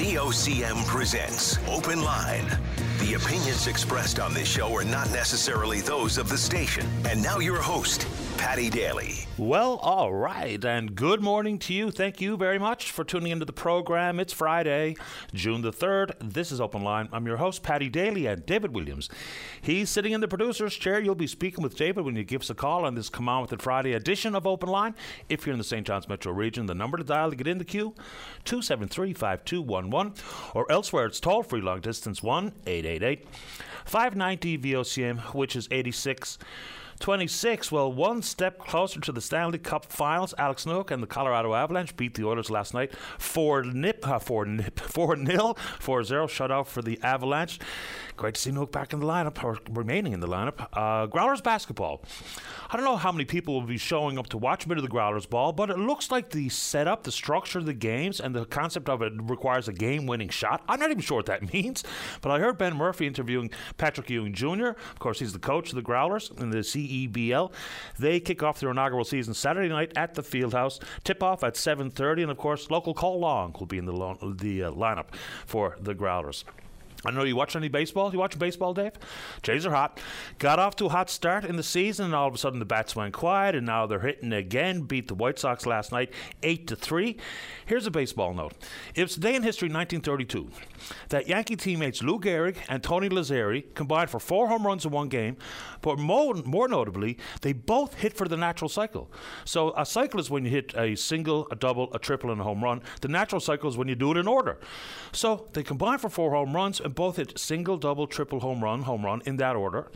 [0.00, 2.46] VOCM presents Open Line.
[3.00, 6.86] The opinions expressed on this show are not necessarily those of the station.
[7.04, 8.06] And now your host,
[8.40, 9.26] Paddy Daly.
[9.36, 11.90] Well, all right, and good morning to you.
[11.90, 14.18] Thank you very much for tuning into the program.
[14.18, 14.96] It's Friday,
[15.34, 16.12] June the 3rd.
[16.22, 17.10] This is Open Line.
[17.12, 19.10] I'm your host, Paddy Daly, and David Williams.
[19.60, 20.98] He's sitting in the producer's chair.
[21.02, 23.42] You'll be speaking with David when you give us a call on this Come On
[23.42, 24.94] With It Friday edition of Open Line.
[25.28, 25.86] If you're in the St.
[25.86, 27.94] John's metro region, the number to dial to get in the queue,
[28.46, 30.14] 273 5211,
[30.54, 33.26] or elsewhere, it's toll free long distance 1 888
[33.84, 36.38] 590 VOCM, which is 86.
[37.00, 37.72] 26.
[37.72, 40.34] Well, one step closer to the Stanley Cup Finals.
[40.36, 44.44] Alex Newhook and the Colorado Avalanche beat the Oilers last night for nip, uh, for
[44.44, 47.58] nip, four nil, four zero shutout for the Avalanche.
[48.16, 50.68] Great to see Newhook back in the lineup or remaining in the lineup.
[50.74, 52.04] Uh, Growlers basketball.
[52.68, 54.82] I don't know how many people will be showing up to watch a bit of
[54.82, 58.34] the Growlers ball, but it looks like the setup, the structure of the games, and
[58.34, 60.62] the concept of it requires a game-winning shot.
[60.68, 61.82] I'm not even sure what that means,
[62.20, 64.68] but I heard Ben Murphy interviewing Patrick Ewing Jr.
[64.68, 67.52] Of course, he's the coach of the Growlers in the CEBL.
[67.98, 70.80] They kick off their inaugural season Saturday night at the Fieldhouse.
[71.04, 74.18] Tip off at 7:30, and of course, local Cole Long will be in the lo-
[74.38, 75.06] the uh, lineup
[75.46, 76.44] for the Growlers.
[77.04, 78.12] I know you watch any baseball.
[78.12, 78.92] You watch baseball, Dave?
[79.42, 80.00] Jays are hot.
[80.38, 82.64] Got off to a hot start in the season, and all of a sudden the
[82.64, 84.82] bats went quiet, and now they're hitting again.
[84.82, 87.16] Beat the White Sox last night, eight to three.
[87.64, 88.52] Here's a baseball note.
[88.94, 90.50] It was a day in history, 1932,
[91.08, 95.08] that Yankee teammates Lou Gehrig and Tony Lazzeri combined for four home runs in one
[95.08, 95.36] game,
[95.80, 99.10] but more, more notably, they both hit for the natural cycle.
[99.44, 102.44] So a cycle is when you hit a single, a double, a triple, and a
[102.44, 102.82] home run.
[103.00, 104.58] The natural cycle is when you do it in order.
[105.12, 109.04] So they combined for four home runs both hit single, double, triple, home run, home
[109.04, 109.90] run in that order.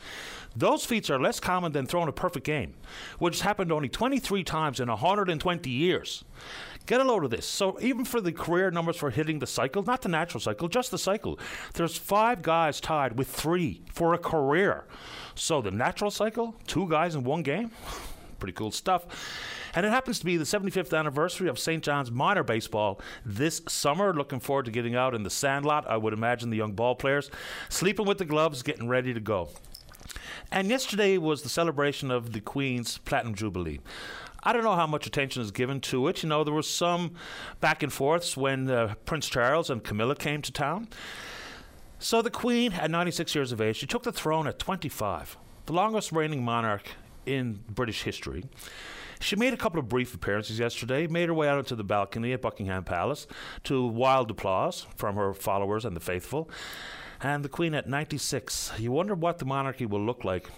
[0.56, 2.74] Those feats are less common than throwing a perfect game,
[3.18, 6.24] which has happened only 23 times in 120 years.
[6.86, 7.46] Get a load of this.
[7.46, 10.90] So even for the career numbers for hitting the cycle, not the natural cycle, just
[10.90, 11.38] the cycle,
[11.72, 14.84] there's five guys tied with three for a career.
[15.34, 17.70] So the natural cycle, two guys in one game,
[18.44, 19.06] pretty cool stuff.
[19.74, 21.82] And it happens to be the 75th anniversary of St.
[21.82, 24.12] John's minor baseball this summer.
[24.12, 25.88] Looking forward to getting out in the sandlot.
[25.88, 27.30] I would imagine the young ball players
[27.70, 29.48] sleeping with the gloves, getting ready to go.
[30.52, 33.80] And yesterday was the celebration of the Queen's Platinum Jubilee.
[34.42, 36.22] I don't know how much attention is given to it.
[36.22, 37.14] You know, there was some
[37.62, 40.88] back and forths when uh, Prince Charles and Camilla came to town.
[41.98, 45.72] So the Queen, at 96 years of age, she took the throne at 25, the
[45.72, 46.90] longest reigning monarch
[47.26, 48.44] in British history.
[49.20, 52.32] She made a couple of brief appearances yesterday, made her way out onto the balcony
[52.32, 53.26] at Buckingham Palace
[53.64, 56.50] to wild applause from her followers and the faithful.
[57.22, 58.72] And the Queen at 96.
[58.78, 60.50] You wonder what the monarchy will look like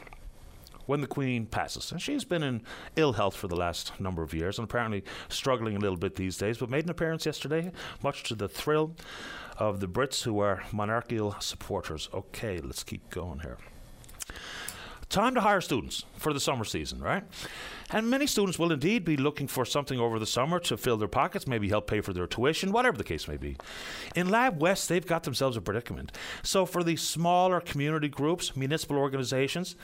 [0.87, 1.93] when the Queen passes.
[1.93, 2.63] And she's been in
[2.97, 6.37] ill health for the last number of years and apparently struggling a little bit these
[6.37, 7.71] days, but made an appearance yesterday,
[8.03, 8.97] much to the thrill
[9.59, 12.09] of the Brits who are monarchical supporters.
[12.13, 13.59] Okay, let's keep going here.
[15.09, 17.23] Time to hire students for the summer season, right?
[17.91, 21.07] And many students will indeed be looking for something over the summer to fill their
[21.07, 23.57] pockets, maybe help pay for their tuition, whatever the case may be.
[24.17, 26.11] In Lab West, they've got themselves a predicament.
[26.43, 29.77] So for these smaller community groups, municipal organizations,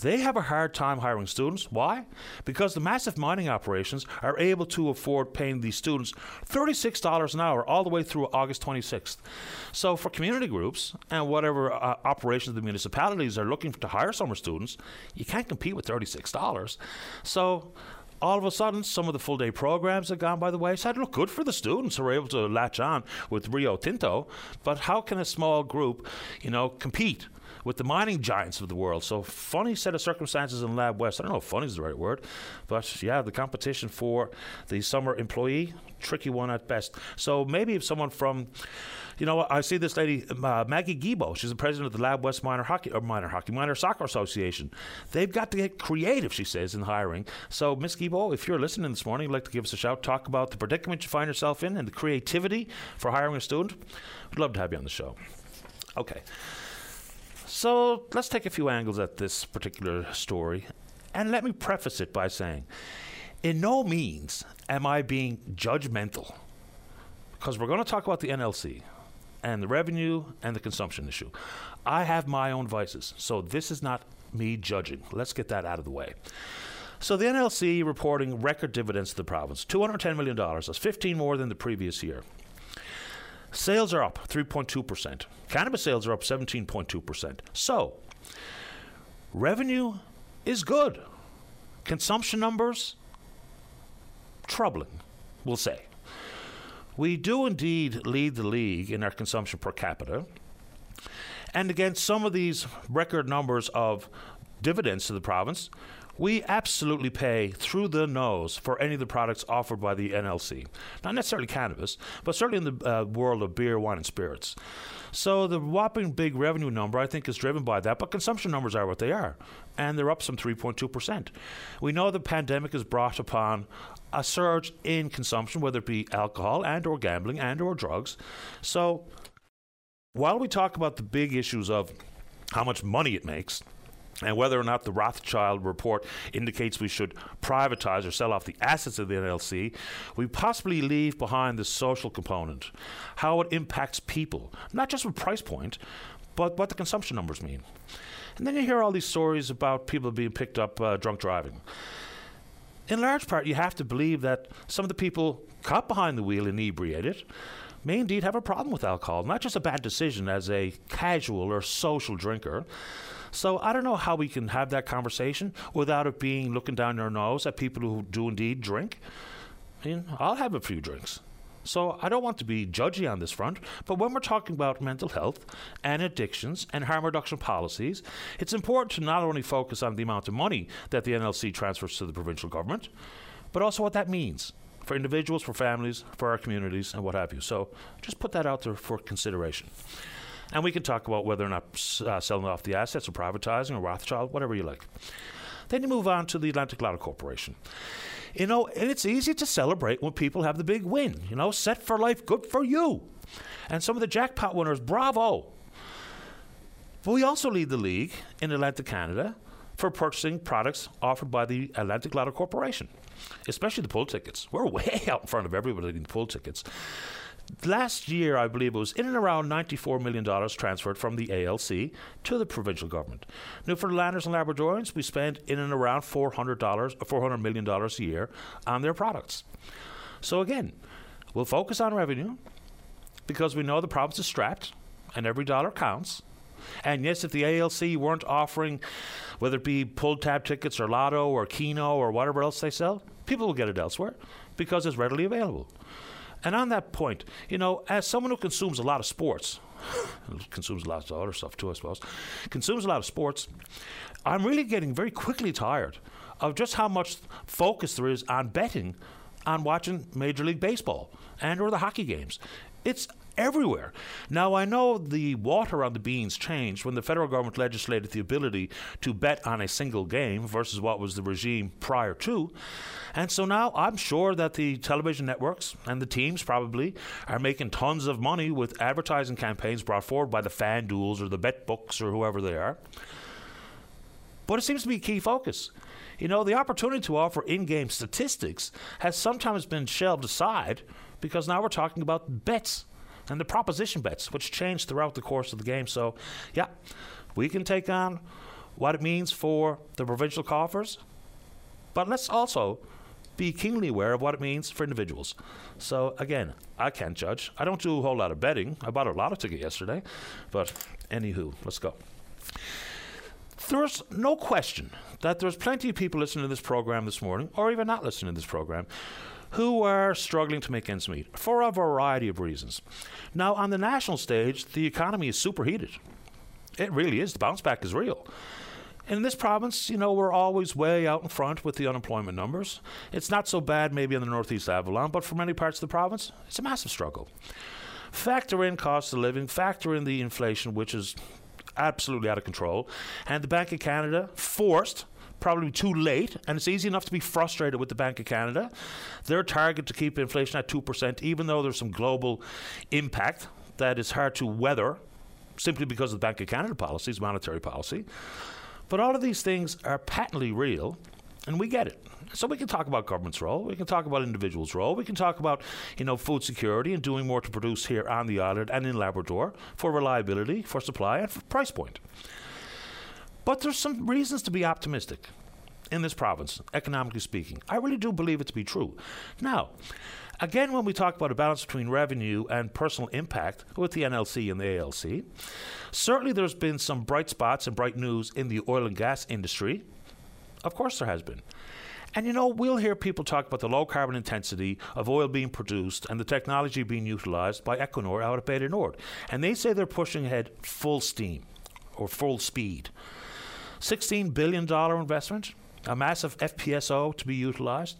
[0.00, 1.70] they have a hard time hiring students.
[1.70, 2.06] Why?
[2.44, 6.12] Because the massive mining operations are able to afford paying these students
[6.48, 9.18] $36 an hour all the way through August 26th.
[9.72, 14.34] So for community groups and whatever uh, operations the municipalities are looking to hire summer
[14.34, 14.76] students,
[15.14, 16.76] you can't compete with $36.
[17.22, 17.72] So
[18.22, 20.96] all of a sudden, some of the full day programs have gone by the wayside.
[20.96, 24.26] Look good for the students who are able to latch on with Rio Tinto,
[24.62, 26.06] but how can a small group,
[26.42, 27.28] you know, compete?
[27.64, 29.04] With the mining giants of the world.
[29.04, 31.20] So, funny set of circumstances in Lab West.
[31.20, 32.22] I don't know if funny is the right word,
[32.66, 34.30] but yeah, the competition for
[34.68, 36.94] the summer employee, tricky one at best.
[37.16, 38.48] So, maybe if someone from
[39.20, 41.36] you know, I see this lady, uh, Maggie Gibo.
[41.36, 44.70] She's the president of the Lab West Minor Hockey or Minor Hockey Minor Soccer Association.
[45.12, 47.26] They've got to get creative, she says, in hiring.
[47.50, 50.02] So, Miss Gibo, if you're listening this morning, you'd like to give us a shout,
[50.02, 52.66] talk about the predicament you find yourself in and the creativity
[52.96, 53.78] for hiring a student.
[54.30, 55.16] We'd love to have you on the show.
[55.98, 56.22] Okay.
[57.60, 60.64] So let's take a few angles at this particular story.
[61.12, 62.64] And let me preface it by saying,
[63.42, 66.34] in no means am I being judgmental,
[67.32, 68.80] because we're going to talk about the NLC
[69.42, 71.30] and the revenue and the consumption issue.
[71.84, 75.02] I have my own vices, so this is not me judging.
[75.12, 76.14] Let's get that out of the way.
[76.98, 80.34] So the NLC reporting record dividends to the province, $210 million.
[80.34, 82.22] That's 15 more than the previous year.
[83.52, 85.24] Sales are up 3.2%.
[85.48, 87.38] Cannabis sales are up 17.2%.
[87.52, 87.94] So,
[89.34, 89.94] revenue
[90.44, 91.00] is good.
[91.84, 92.96] Consumption numbers,
[94.46, 95.00] troubling,
[95.44, 95.82] we'll say.
[96.96, 100.26] We do indeed lead the league in our consumption per capita.
[101.52, 104.08] And against some of these record numbers of
[104.62, 105.70] dividends to the province,
[106.18, 110.66] we absolutely pay through the nose for any of the products offered by the NLC.
[111.04, 114.54] Not necessarily cannabis, but certainly in the uh, world of beer, wine, and spirits.
[115.12, 118.74] So the whopping big revenue number, I think, is driven by that, but consumption numbers
[118.74, 119.36] are what they are,
[119.76, 121.28] and they're up some 3.2%.
[121.80, 123.66] We know the pandemic has brought upon
[124.12, 128.16] a surge in consumption, whether it be alcohol and or gambling and or drugs.
[128.62, 129.04] So
[130.12, 131.92] while we talk about the big issues of
[132.52, 133.62] how much money it makes,
[134.22, 138.56] and whether or not the Rothschild report indicates we should privatize or sell off the
[138.60, 139.74] assets of the NLC,
[140.16, 142.70] we possibly leave behind the social component,
[143.16, 145.78] how it impacts people, not just with price point,
[146.36, 147.62] but what the consumption numbers mean.
[148.38, 151.60] And then you hear all these stories about people being picked up uh, drunk driving.
[152.88, 156.22] In large part, you have to believe that some of the people caught behind the
[156.22, 157.24] wheel inebriated
[157.84, 161.52] may indeed have a problem with alcohol, not just a bad decision as a casual
[161.52, 162.64] or social drinker.
[163.32, 166.96] So I don't know how we can have that conversation without it being looking down
[166.96, 169.00] your nose at people who do indeed drink.
[169.82, 171.20] I mean, I'll have a few drinks.
[171.62, 174.80] So I don't want to be judgy on this front, but when we're talking about
[174.80, 175.44] mental health
[175.84, 178.02] and addictions and harm reduction policies,
[178.38, 181.98] it's important to not only focus on the amount of money that the NLC transfers
[181.98, 182.88] to the provincial government,
[183.52, 184.52] but also what that means
[184.84, 187.40] for individuals, for families, for our communities, and what have you.
[187.40, 187.68] So
[188.00, 189.68] just put that out there for consideration.
[190.52, 191.64] And we can talk about whether or not
[192.04, 194.84] uh, selling off the assets or privatizing or Rothschild, whatever you like.
[195.68, 197.54] Then you move on to the Atlantic Lotto Corporation.
[198.34, 201.20] You know, and it's easy to celebrate when people have the big win.
[201.28, 203.02] You know, set for life, good for you.
[203.68, 205.46] And some of the jackpot winners, bravo.
[207.02, 208.12] But we also lead the league
[208.42, 209.36] in Atlantic Canada
[209.76, 212.88] for purchasing products offered by the Atlantic Lotto Corporation,
[213.48, 214.48] especially the pull tickets.
[214.52, 216.62] We're way out in front of everybody in pull tickets
[217.64, 221.90] last year, I believe it was in and around $94 million transferred from the ALC
[222.24, 223.26] to the provincial government.
[223.66, 228.30] Newfoundlanders and Labradorians, we spend in and around $400, $400 million a year
[228.66, 229.44] on their products.
[230.20, 230.72] So again,
[231.34, 232.36] we'll focus on revenue
[233.26, 234.72] because we know the province is strapped
[235.14, 236.22] and every dollar counts.
[236.84, 238.80] And yes, if the ALC weren't offering,
[239.38, 243.02] whether it be pull tab tickets or lotto or keno or whatever else they sell,
[243.26, 244.14] people will get it elsewhere
[244.56, 245.68] because it's readily available.
[246.44, 249.60] And on that point, you know, as someone who consumes a lot of sports,
[250.50, 252.00] consumes lots of other stuff too, I suppose,
[252.50, 253.48] consumes a lot of sports,
[254.24, 255.98] I'm really getting very quickly tired
[256.40, 257.16] of just how much
[257.46, 258.96] focus there is on betting
[259.46, 261.10] on watching Major League Baseball
[261.40, 262.38] and or the hockey games.
[262.84, 263.08] It's
[263.40, 263.92] everywhere.
[264.28, 268.20] Now, I know the water on the beans changed when the federal government legislated the
[268.20, 268.70] ability
[269.00, 272.52] to bet on a single game versus what was the regime prior to.
[273.14, 276.94] And so now I'm sure that the television networks and the teams probably
[277.26, 281.38] are making tons of money with advertising campaigns brought forward by the FanDuels or the
[281.38, 282.78] Bet Books or whoever they are.
[284.46, 285.70] But it seems to be a key focus.
[286.18, 290.82] You know, the opportunity to offer in game statistics has sometimes been shelved aside
[291.20, 292.84] because now we're talking about bets
[293.30, 295.86] and the proposition bets, which change throughout the course of the game.
[295.86, 296.14] So,
[296.52, 296.66] yeah,
[297.36, 298.20] we can take on
[298.76, 300.98] what it means for the provincial coffers,
[301.94, 302.78] but let's also
[303.36, 305.34] be keenly aware of what it means for individuals.
[305.78, 307.52] So, again, I can't judge.
[307.56, 308.76] I don't do a whole lot of betting.
[308.82, 310.02] I bought a lotto ticket yesterday,
[310.50, 310.72] but
[311.10, 311.94] anywho, let's go.
[313.68, 317.70] There's no question that there's plenty of people listening to this program this morning, or
[317.70, 318.86] even not listening to this program,
[319.52, 322.82] who are struggling to make ends meet for a variety of reasons.
[323.34, 325.90] Now, on the national stage, the economy is superheated.
[326.78, 327.32] It really is.
[327.32, 328.26] The bounce back is real.
[329.08, 332.80] In this province, you know, we're always way out in front with the unemployment numbers.
[333.12, 335.88] It's not so bad maybe in the northeast Avalon, but for many parts of the
[335.88, 337.28] province, it's a massive struggle.
[338.12, 341.16] Factor in cost of living, factor in the inflation, which is
[341.76, 342.88] absolutely out of control,
[343.26, 345.06] and the Bank of Canada forced
[345.40, 348.70] probably too late, and it's easy enough to be frustrated with the Bank of Canada.
[349.24, 352.42] Their target to keep inflation at 2%, even though there's some global
[352.90, 354.98] impact that is hard to weather
[355.56, 358.04] simply because of the Bank of Canada policies, monetary policy.
[358.88, 360.96] But all of these things are patently real,
[361.46, 362.04] and we get it.
[362.32, 365.14] So we can talk about government's role, we can talk about individuals' role, we can
[365.14, 365.62] talk about,
[365.98, 368.96] you know, food security and doing more to produce here on the island and in
[368.96, 371.98] Labrador for reliability, for supply, and for price point.
[373.44, 375.28] But there's some reasons to be optimistic
[375.90, 377.58] in this province, economically speaking.
[377.68, 378.96] I really do believe it to be true.
[379.40, 379.70] Now,
[380.40, 384.50] again, when we talk about a balance between revenue and personal impact with the NLC
[384.50, 385.24] and the ALC,
[385.90, 389.82] certainly there's been some bright spots and bright news in the oil and gas industry.
[390.62, 391.42] Of course, there has been.
[392.14, 395.48] And you know, we'll hear people talk about the low carbon intensity of oil being
[395.48, 398.96] produced and the technology being utilized by Equinor out at du Nord.
[399.30, 401.44] And they say they're pushing ahead full steam
[401.96, 402.90] or full speed.
[403.80, 404.70] $16 billion
[405.00, 405.54] investment,
[405.86, 407.98] a massive FPSO to be utilized,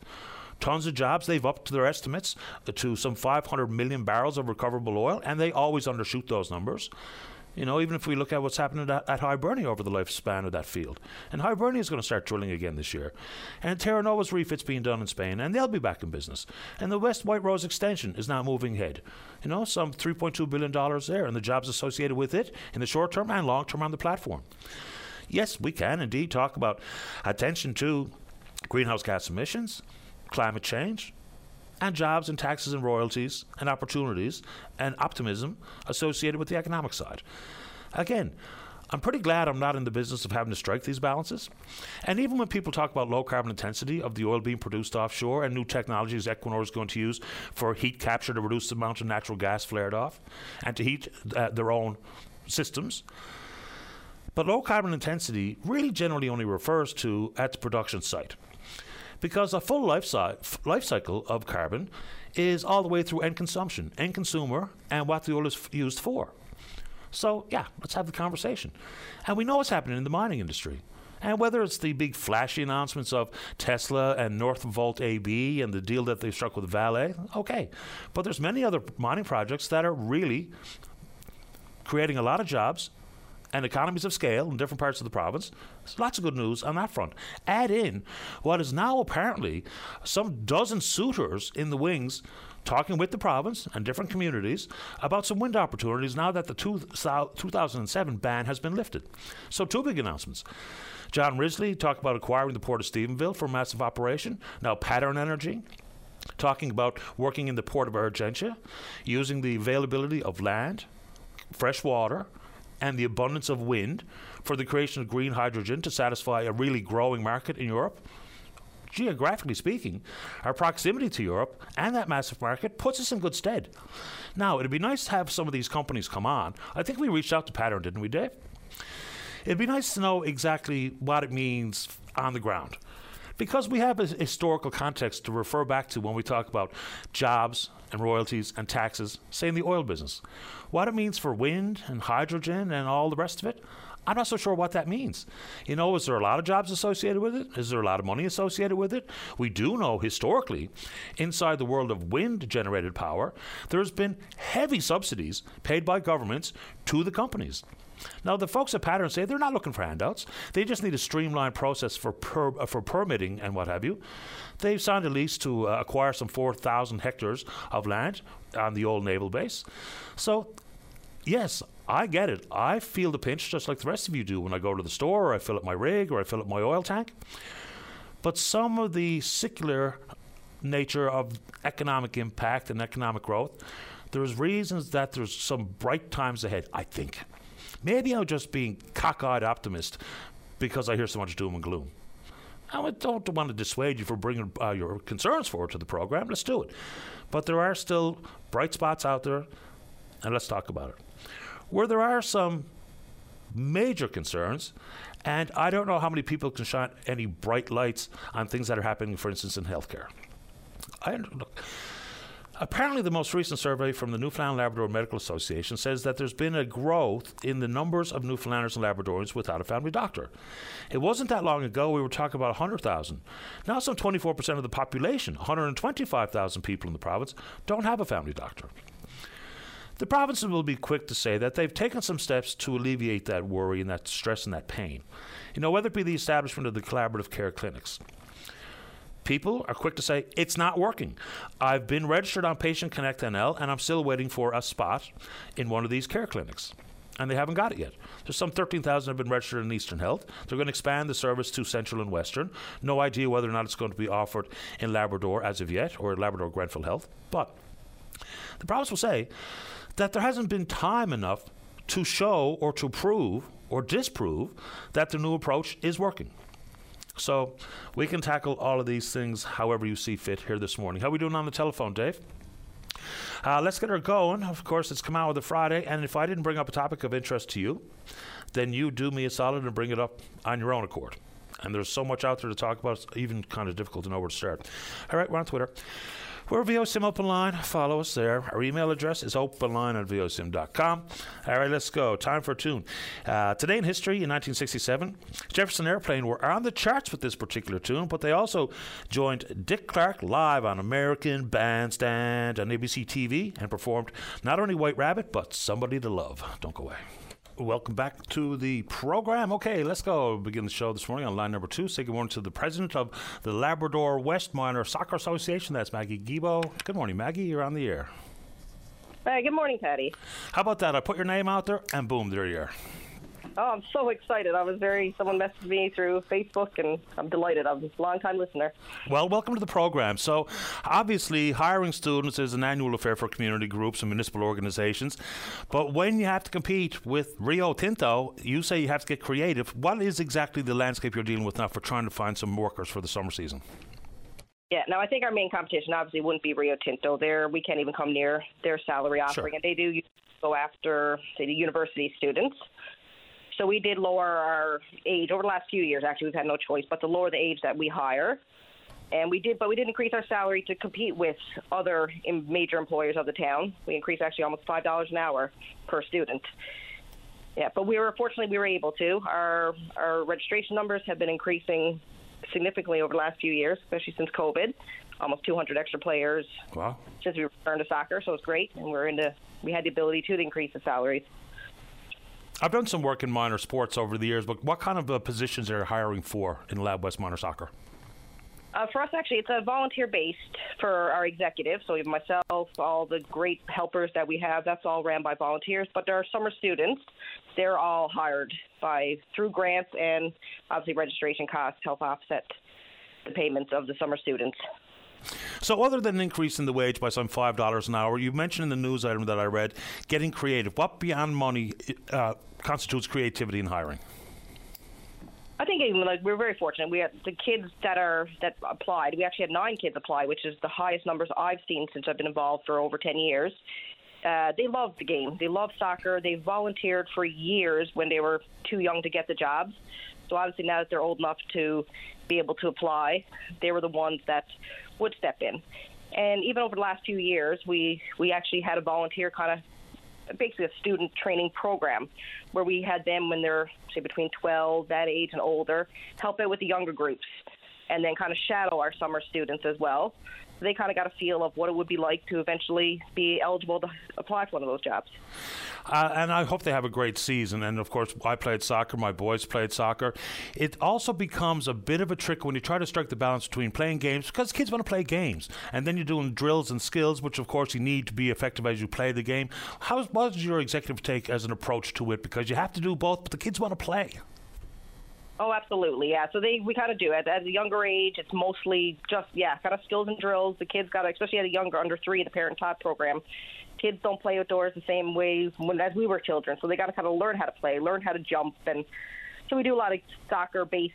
[0.60, 1.26] tons of jobs.
[1.26, 2.36] They've upped their estimates
[2.72, 6.90] to some 500 million barrels of recoverable oil, and they always undershoot those numbers.
[7.56, 10.46] You know, even if we look at what's happening at, at Hibernia over the lifespan
[10.46, 11.00] of that field.
[11.32, 13.12] And Hibernia is going to start drilling again this year.
[13.60, 16.46] And Terra Nova's refit's being done in Spain, and they'll be back in business.
[16.78, 19.02] And the West White Rose extension is now moving ahead.
[19.42, 20.70] You know, some $3.2 billion
[21.08, 23.90] there, and the jobs associated with it in the short term and long term on
[23.90, 24.42] the platform.
[25.30, 26.80] Yes, we can indeed talk about
[27.24, 28.10] attention to
[28.68, 29.80] greenhouse gas emissions,
[30.28, 31.14] climate change,
[31.80, 34.42] and jobs and taxes and royalties and opportunities
[34.78, 35.56] and optimism
[35.86, 37.22] associated with the economic side.
[37.94, 38.32] Again,
[38.92, 41.48] I'm pretty glad I'm not in the business of having to strike these balances.
[42.04, 45.44] And even when people talk about low carbon intensity of the oil being produced offshore
[45.44, 47.20] and new technologies Equinor is going to use
[47.52, 50.20] for heat capture to reduce the amount of natural gas flared off
[50.64, 51.96] and to heat uh, their own
[52.48, 53.04] systems.
[54.34, 58.36] But low carbon intensity really generally only refers to at the production site
[59.20, 61.90] because a full life, si- life cycle of carbon
[62.34, 65.74] is all the way through end consumption, end consumer, and what the oil is f-
[65.74, 66.32] used for.
[67.10, 68.70] So, yeah, let's have the conversation.
[69.26, 70.80] And we know what's happening in the mining industry.
[71.22, 76.04] And whether it's the big flashy announcements of Tesla and Northvolt AB and the deal
[76.04, 77.68] that they've struck with Vale, okay.
[78.14, 80.50] But there's many other mining projects that are really
[81.84, 82.90] creating a lot of jobs
[83.52, 85.50] and economies of scale in different parts of the province.
[85.98, 87.14] Lots of good news on that front.
[87.46, 88.02] Add in
[88.42, 89.64] what is now apparently
[90.04, 92.22] some dozen suitors in the wings
[92.64, 94.68] talking with the province and different communities
[95.02, 99.02] about some wind opportunities now that the two, 2007 ban has been lifted.
[99.48, 100.44] So, two big announcements.
[101.10, 104.38] John Risley talked about acquiring the port of Stephenville for massive operation.
[104.62, 105.62] Now, Pattern Energy
[106.38, 108.56] talking about working in the port of Argentia,
[109.04, 110.84] using the availability of land,
[111.50, 112.26] fresh water,
[112.80, 114.04] and the abundance of wind
[114.42, 118.00] for the creation of green hydrogen to satisfy a really growing market in Europe.
[118.90, 120.02] Geographically speaking,
[120.44, 123.68] our proximity to Europe and that massive market puts us in good stead.
[124.34, 126.54] Now, it'd be nice to have some of these companies come on.
[126.74, 128.30] I think we reached out to Pattern, didn't we, Dave?
[129.44, 132.76] It'd be nice to know exactly what it means on the ground
[133.40, 136.70] because we have a historical context to refer back to when we talk about
[137.14, 140.20] jobs and royalties and taxes, say in the oil business.
[140.70, 143.64] What it means for wind and hydrogen and all the rest of it,
[144.06, 145.24] I'm not so sure what that means.
[145.66, 147.46] You know, is there a lot of jobs associated with it?
[147.56, 149.08] Is there a lot of money associated with it?
[149.38, 150.68] We do know historically,
[151.16, 153.32] inside the world of wind generated power,
[153.70, 156.52] there's been heavy subsidies paid by governments
[156.84, 157.62] to the companies.
[158.24, 160.26] Now, the folks at Pattern say they're not looking for handouts.
[160.52, 164.00] They just need a streamlined process for per, uh, for permitting and what have you.
[164.58, 168.22] They've signed a lease to uh, acquire some 4,000 hectares of land
[168.56, 169.64] on the old naval base.
[170.16, 170.48] So,
[171.24, 172.46] yes, I get it.
[172.52, 174.82] I feel the pinch just like the rest of you do when I go to
[174.82, 177.12] the store or I fill up my rig or I fill up my oil tank.
[178.22, 179.98] But some of the secular
[180.62, 183.62] nature of economic impact and economic growth,
[184.12, 187.18] there's reasons that there's some bright times ahead, I think.
[187.82, 189.98] Maybe I'm just being cockeyed optimist
[190.58, 191.90] because I hear so much doom and gloom.
[192.72, 196.28] I don't want to dissuade you from bringing uh, your concerns forward to the program.
[196.28, 196.70] Let's do it.
[197.30, 198.18] But there are still
[198.50, 199.44] bright spots out there,
[200.22, 200.96] and let's talk about it.
[201.70, 202.64] Where there are some
[203.54, 204.72] major concerns,
[205.24, 208.78] and I don't know how many people can shine any bright lights on things that
[208.78, 210.06] are happening, for instance, in healthcare.
[211.02, 211.60] I look.
[212.62, 216.54] Apparently, the most recent survey from the Newfoundland Labrador Medical Association says that there's been
[216.54, 220.28] a growth in the numbers of Newfoundlanders and Labradorians without a family doctor.
[220.90, 223.22] It wasn't that long ago we were talking about 100,000.
[223.66, 228.34] Now, some 24% of the population, 125,000 people in the province, don't have a family
[228.34, 228.68] doctor.
[229.96, 233.46] The provinces will be quick to say that they've taken some steps to alleviate that
[233.46, 235.02] worry and that stress and that pain.
[235.54, 237.98] You know, whether it be the establishment of the collaborative care clinics,
[239.30, 241.16] people are quick to say, it's not working.
[241.60, 245.08] I've been registered on Patient Connect NL and I'm still waiting for a spot
[245.56, 246.72] in one of these care clinics.
[247.16, 247.92] And they haven't got it yet.
[248.24, 250.26] There's some 13,000 have been registered in Eastern Health.
[250.48, 252.50] They're going to expand the service to Central and Western.
[252.82, 254.48] No idea whether or not it's going to be offered
[254.80, 257.06] in Labrador as of yet or Labrador Grenfell Health.
[257.30, 257.54] But
[258.58, 259.28] the province will say
[259.94, 261.44] that there hasn't been time enough
[261.86, 264.50] to show or to prove or disprove
[264.94, 266.30] that the new approach is working.
[267.20, 267.52] So
[267.94, 271.02] we can tackle all of these things however you see fit here this morning.
[271.02, 272.18] How are we doing on the telephone, Dave?
[273.44, 274.42] Uh, let's get her going.
[274.42, 276.72] Of course, it's come out with a Friday, and if I didn't bring up a
[276.72, 277.82] topic of interest to you,
[278.52, 281.16] then you do me a solid and bring it up on your own accord.
[281.62, 284.10] And there's so much out there to talk about, it's even kind of difficult to
[284.10, 284.68] know where to start.
[285.12, 285.70] All right, we're on Twitter.
[286.50, 287.52] We're VOCM Open Line.
[287.52, 288.42] Follow us there.
[288.52, 291.02] Our email address is openline at vocm.com.
[291.46, 292.16] All right, let's go.
[292.16, 292.84] Time for a tune.
[293.24, 295.16] Uh, today in history, in 1967,
[295.52, 298.68] Jefferson Airplane were on the charts with this particular tune, but they also
[299.08, 304.10] joined Dick Clark live on American Bandstand on ABC TV and performed
[304.42, 306.42] not only White Rabbit, but Somebody to Love.
[306.60, 306.96] Don't go away.
[307.58, 309.52] Welcome back to the program.
[309.52, 311.88] Okay, let's go begin the show this morning on line number two.
[311.88, 313.10] Say good morning to the president of
[313.42, 315.74] the Labrador West Minor Soccer Association.
[315.74, 316.70] That's Maggie Gibo.
[316.84, 317.42] Good morning, Maggie.
[317.42, 318.08] You're on the air.
[319.26, 320.14] Hi, good morning, Paddy.
[320.52, 320.96] How about that?
[320.96, 322.70] I put your name out there, and boom, there you are.
[323.56, 324.54] Oh, I'm so excited.
[324.54, 327.66] I was very, someone messaged me through Facebook, and I'm delighted.
[327.66, 328.72] I'm a long time listener.
[329.10, 330.16] Well, welcome to the program.
[330.16, 330.46] So,
[330.84, 335.16] obviously, hiring students is an annual affair for community groups and municipal organizations.
[335.70, 339.20] But when you have to compete with Rio Tinto, you say you have to get
[339.20, 339.74] creative.
[339.76, 342.88] What is exactly the landscape you're dealing with now for trying to find some workers
[342.88, 343.62] for the summer season?
[344.70, 347.18] Yeah, now I think our main competition obviously wouldn't be Rio Tinto.
[347.18, 349.54] There, we can't even come near their salary offering, Sure.
[349.56, 350.00] and they do
[350.40, 352.56] go after, say, the university students.
[353.60, 356.02] So we did lower our age over the last few years.
[356.02, 358.38] Actually, we've had no choice but to lower the age that we hire,
[359.12, 361.36] and we did, but we did increase our salary to compete with
[361.70, 362.10] other
[362.48, 363.74] major employers of the town.
[363.84, 365.52] We increased actually almost five dollars an hour
[365.88, 366.40] per student.
[367.54, 369.20] Yeah, but we were fortunately we were able to.
[369.28, 372.00] Our our registration numbers have been increasing
[372.54, 374.72] significantly over the last few years, especially since COVID.
[375.20, 376.96] Almost 200 extra players Wow.
[377.22, 380.22] since we returned to soccer, so it's great, and we're into we had the ability
[380.22, 381.24] to increase the salaries.
[382.62, 385.18] I've done some work in minor sports over the years, but what kind of uh,
[385.18, 387.70] positions are you hiring for in Lab West Minor Soccer?
[388.74, 390.38] Uh, for us, actually, it's a volunteer based
[390.78, 391.80] for our executive.
[391.86, 395.34] So, we have myself, all the great helpers that we have, that's all ran by
[395.34, 395.88] volunteers.
[395.94, 397.00] But there are summer students,
[397.56, 400.32] they're all hired by through grants and
[400.70, 402.44] obviously registration costs help offset
[403.26, 404.56] the payments of the summer students.
[405.60, 408.68] So, other than increasing the wage by some five dollars an hour, you mentioned in
[408.70, 409.74] the news item that I read
[410.08, 410.76] getting creative.
[410.78, 411.72] What beyond money
[412.12, 413.98] uh, constitutes creativity in hiring?
[415.58, 416.88] I think like we're very fortunate.
[416.88, 419.14] We had the kids that are that applied.
[419.16, 422.16] We actually had nine kids apply, which is the highest numbers I've seen since I've
[422.16, 423.52] been involved for over ten years.
[424.24, 425.36] Uh, they love the game.
[425.38, 426.20] They love soccer.
[426.22, 429.74] They volunteered for years when they were too young to get the jobs.
[430.28, 431.84] So obviously now that they're old enough to
[432.28, 433.24] be able to apply,
[433.60, 434.44] they were the ones that
[434.98, 435.60] would step in.
[436.14, 439.58] And even over the last few years, we we actually had a volunteer kind of
[440.38, 442.08] basically a student training program
[442.52, 445.88] where we had them when they're say between 12 that age and older
[446.18, 447.26] help out with the younger groups
[447.88, 450.14] and then kind of shadow our summer students as well
[450.60, 453.40] they kind of got a feel of what it would be like to eventually be
[453.40, 455.10] eligible to apply for one of those jobs
[455.86, 457.62] Uh, and I hope they have a great season.
[457.62, 460.12] And of course, I played soccer, my boys played soccer.
[460.54, 463.48] It also becomes a bit of a trick when you try to strike the balance
[463.48, 466.80] between playing games, because kids want to play games, and then you're doing drills and
[466.80, 469.48] skills, which of course you need to be effective as you play the game.
[469.80, 472.22] How what is your executive take as an approach to it?
[472.22, 474.12] Because you have to do both, but the kids want to play.
[475.42, 476.26] Oh, absolutely, yeah.
[476.34, 478.16] So they we kind of do it at a younger age.
[478.18, 480.56] It's mostly just yeah, kind of skills and drills.
[480.58, 483.22] The kids got, to especially at a younger under three, the parent taught program.
[483.78, 486.86] Kids don't play outdoors the same way when as we were children, so they got
[486.86, 488.84] to kind of learn how to play, learn how to jump, and
[489.48, 490.92] so we do a lot of soccer-based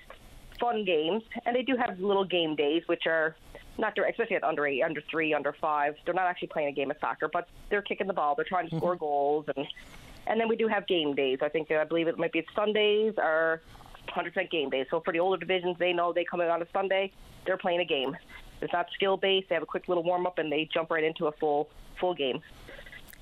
[0.60, 3.36] fun games, and they do have little game days, which are
[3.80, 5.96] not direct, especially at under eight, under three, under five.
[6.06, 8.36] They're not actually playing a game of soccer, but they're kicking the ball.
[8.36, 8.78] They're trying to mm-hmm.
[8.78, 9.66] score goals, and
[10.28, 11.40] and then we do have game days.
[11.42, 13.64] I think I believe it might be Sundays or
[14.08, 14.86] 100% game day.
[14.90, 17.12] So for the older divisions, they know they come in on a Sunday,
[17.46, 18.18] they're playing a game.
[18.62, 19.50] It's not skill based.
[19.50, 22.14] They have a quick little warm up and they jump right into a full full
[22.14, 22.42] game.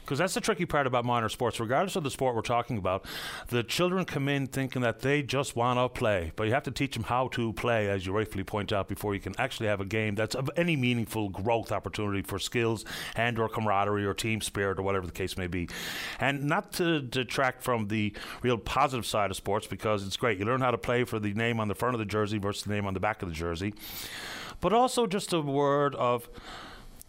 [0.04, 1.60] Because that's the tricky part about minor sports.
[1.60, 3.06] Regardless of the sport we're talking about,
[3.48, 6.34] the children come in thinking that they just want to play.
[6.36, 9.14] But you have to teach them how to play, as you rightfully point out, before
[9.14, 12.84] you can actually have a game that's of any meaningful growth opportunity for skills
[13.16, 15.70] and or camaraderie or team spirit or whatever the case may be.
[16.20, 20.38] And not to detract from the real positive side of sports, because it's great.
[20.38, 22.64] You learn how to play for the name on the front of the jersey versus
[22.64, 23.74] the name on the back of the jersey.
[24.60, 26.30] But also just a word of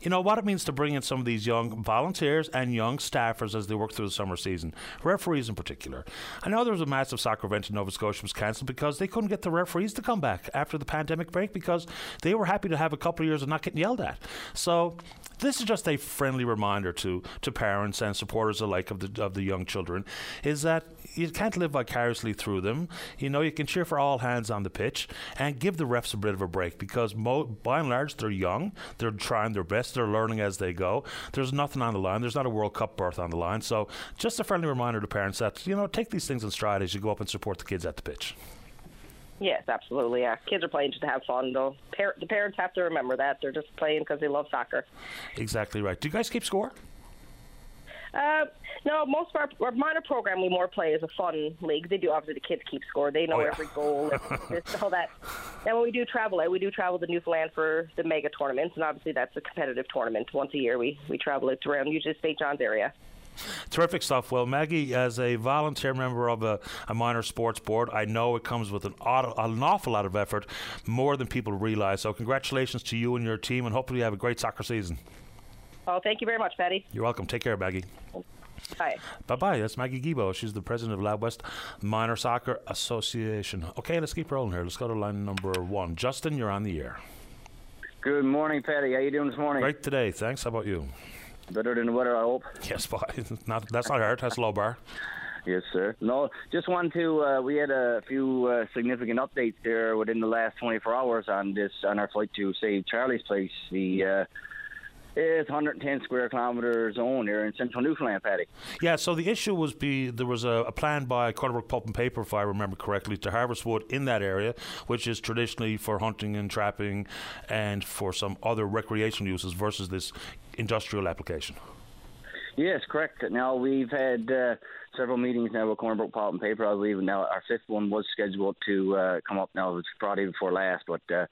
[0.04, 2.98] you know what it means to bring in some of these young volunteers and young
[2.98, 6.04] staffers as they work through the summer season, referees in particular.
[6.42, 9.06] I know there was a massive soccer event in Nova Scotia was cancelled because they
[9.06, 11.86] couldn't get the referees to come back after the pandemic break because
[12.22, 14.18] they were happy to have a couple of years of not getting yelled at.
[14.52, 14.96] So
[15.38, 19.34] this is just a friendly reminder to, to parents and supporters alike of the of
[19.34, 20.04] the young children,
[20.42, 22.88] is that you can't live vicariously through them.
[23.18, 26.14] You know, you can cheer for all hands on the pitch and give the refs
[26.14, 29.64] a bit of a break because mo- by and large they're young, they're trying their
[29.64, 31.04] best, they're learning as they go.
[31.32, 32.20] There's nothing on the line.
[32.20, 33.60] There's not a World Cup berth on the line.
[33.60, 36.82] So just a friendly reminder to parents that you know take these things in stride
[36.82, 38.34] as you go up and support the kids at the pitch.
[39.40, 40.20] Yes, absolutely.
[40.22, 41.74] Yeah, kids are playing just to have fun, though.
[41.96, 44.84] Par- the parents have to remember that they're just playing because they love soccer.
[45.36, 46.00] Exactly right.
[46.00, 46.72] Do you guys keep score?
[48.14, 48.44] Uh,
[48.86, 51.88] no, most of our, our minor program we more play as a fun league.
[51.88, 53.10] They do obviously the kids keep score.
[53.10, 53.48] They know Oh, yeah.
[53.48, 55.10] every goal and this, all that.
[55.66, 58.76] And when we do travel out, we do travel to Newfoundland for the mega tournaments,
[58.76, 60.32] and obviously that's a competitive tournament.
[60.32, 62.38] Once a year, we we travel out around usually St.
[62.38, 62.92] John's area.
[63.70, 64.30] Terrific stuff.
[64.32, 68.44] Well, Maggie, as a volunteer member of a, a minor sports board, I know it
[68.44, 70.46] comes with an, odd, an awful lot of effort,
[70.86, 72.02] more than people realise.
[72.02, 74.98] So, congratulations to you and your team, and hopefully, you have a great soccer season.
[75.86, 76.86] Oh, thank you very much, Paddy.
[76.92, 77.26] You're welcome.
[77.26, 77.84] Take care, Maggie.
[78.78, 78.96] Bye.
[79.26, 79.58] Bye bye.
[79.58, 80.34] That's Maggie Gibo.
[80.34, 81.42] She's the president of Lab West
[81.82, 83.66] Minor Soccer Association.
[83.78, 84.62] Okay, let's keep rolling here.
[84.62, 85.96] Let's go to line number one.
[85.96, 86.98] Justin, you're on the air.
[88.00, 88.92] Good morning, Paddy.
[88.92, 89.62] How are you doing this morning?
[89.62, 90.10] Great today.
[90.10, 90.44] Thanks.
[90.44, 90.88] How about you?
[91.50, 92.44] Better than the weather, I hope.
[92.68, 93.02] Yes, boy.
[93.46, 94.20] Not, that's not hard.
[94.20, 94.78] That's low bar.
[95.46, 95.94] Yes, sir.
[96.00, 97.22] No, just wanted to.
[97.22, 101.52] Uh, we had a few uh, significant updates there within the last 24 hours on
[101.52, 103.50] this on our flight to save Charlie's place.
[103.70, 104.24] The uh,
[105.16, 108.46] it's 110 square kilometer zone here in central Newfoundland, Paddy.
[108.82, 111.86] Yeah, so the issue was be there was a, a plan by Corner Brook Pulp
[111.86, 114.54] and Paper, if I remember correctly, to harvest wood in that area,
[114.86, 117.06] which is traditionally for hunting and trapping
[117.48, 120.12] and for some other recreational uses versus this
[120.58, 121.56] industrial application.
[122.56, 123.24] Yes, correct.
[123.30, 124.54] Now we've had uh,
[124.96, 126.66] several meetings now with Corner Brook Pulp and Paper.
[126.66, 129.72] I believe now our fifth one was scheduled to uh, come up now.
[129.72, 131.26] It was Friday before last, but uh,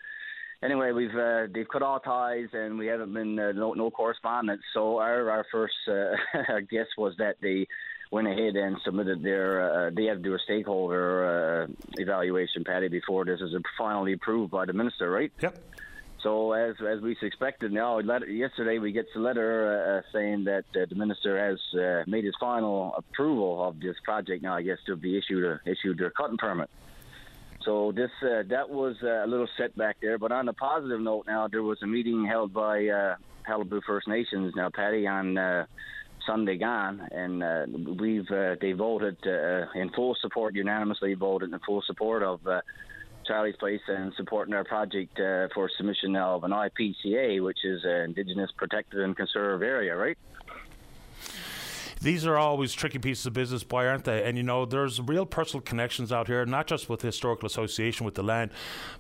[0.63, 4.63] anyway, we've uh, they've cut all ties and we haven't been uh, no no correspondence.
[4.75, 7.67] So our our first uh, guess was that they
[8.11, 12.89] went ahead and submitted their uh, they had to do a stakeholder uh, evaluation, Paddy,
[12.89, 15.33] before this is finally approved by the minister, right?
[15.41, 15.59] Yep.
[16.23, 20.87] So as as we expected, now yesterday we get the letter uh, saying that uh,
[20.89, 24.43] the minister has uh, made his final approval of this project.
[24.43, 26.71] Now I guess to be issued a issued their cutting permit.
[27.65, 30.17] So this uh, that was uh, a little setback there.
[30.17, 33.17] But on a positive note, now there was a meeting held by uh,
[33.49, 35.67] Qalipu First Nations now, Paddy, on uh,
[36.25, 37.67] Sunday gone, and uh,
[37.99, 42.41] we've uh, they voted uh, in full support, unanimously voted in full support of.
[43.27, 47.85] Charlie's Place and supporting our project uh, for submission now of an IPCA, which is
[47.85, 50.17] an Indigenous Protected and Conserved Area, right?
[52.01, 54.25] These are always tricky pieces of business, boy, aren't they?
[54.25, 58.17] And you know, there's real personal connections out here, not just with historical association with
[58.17, 58.51] the land,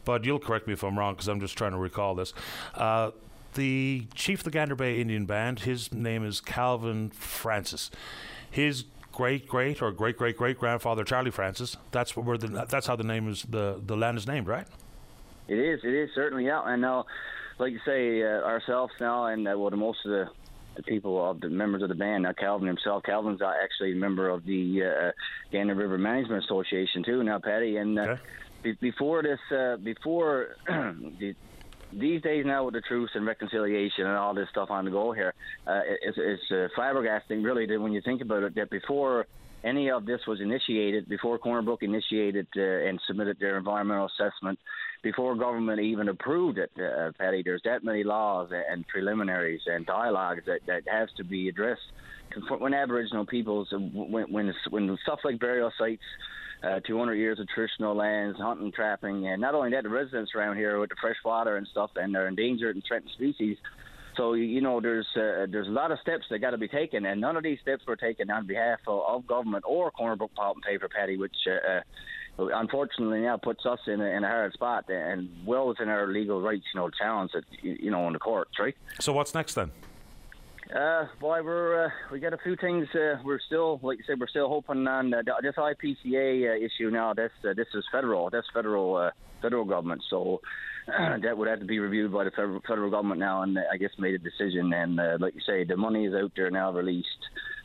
[0.04, 2.32] but you'll correct me if I'm wrong because I'm just trying to recall this.
[2.74, 3.10] Uh,
[3.54, 7.90] the chief of the Gander Bay Indian Band, his name is Calvin Francis.
[8.48, 11.76] His great great or great great great grandfather Charlie Francis.
[11.90, 14.66] That's where the that's how the name is the the land is named, right?
[15.48, 15.80] It is.
[15.84, 16.66] It is certainly out.
[16.66, 17.04] And now,
[17.58, 20.28] like you say, uh, ourselves now, and uh, well, the most of the,
[20.76, 22.22] the people of the members of the band.
[22.22, 23.02] Now, Calvin himself.
[23.02, 25.10] Calvin's uh, actually a member of the uh,
[25.50, 27.22] Gander River Management Association too.
[27.24, 28.20] Now, Paddy, and uh, Okay.
[28.62, 31.34] be- before this, uh, before the.
[31.98, 35.12] These days now with the truth and reconciliation and all this stuff on the go
[35.12, 35.34] here,
[35.66, 39.26] uh, it's, it's uh, flabbergasting really that when you think about it that before
[39.64, 44.58] any of this was initiated, before Corner Brook initiated uh, and submitted their environmental assessment,
[45.02, 50.42] before government even approved it, uh, Paddy, there's that many laws and preliminaries and dialogues
[50.46, 51.80] that, that has to be addressed.
[52.58, 56.02] When Aboriginal peoples, when, when, when stuff like burial sites,
[56.62, 60.56] uh, 200 years of traditional lands, hunting, trapping, and not only that, the residents around
[60.56, 63.56] here with the fresh water and stuff, and they're endangered and threatened species.
[64.16, 67.06] So you know, there's uh, there's a lot of steps that got to be taken,
[67.06, 70.32] and none of these steps were taken on behalf of, of government or Corner Brook
[70.36, 71.80] Pulp and Paper, Paddy, which uh,
[72.38, 76.06] uh, unfortunately now puts us in a, in a hard spot and well within our
[76.06, 78.74] legal rights, you know, to challenge it, you you know, in the courts, right?
[79.00, 79.70] So what's next then?
[80.74, 82.86] Uh, boy, we're uh, we got a few things.
[82.94, 86.90] Uh, we're still, like you said, we're still hoping on uh, this IPCA uh, issue.
[86.90, 88.30] Now, this uh, this is federal.
[88.30, 89.10] That's federal uh,
[89.42, 90.02] federal government.
[90.08, 90.40] So
[90.86, 93.76] that would have to be reviewed by the federal, federal government now, and uh, I
[93.76, 94.72] guess made a decision.
[94.72, 97.08] And uh, like you say, the money is out there now, released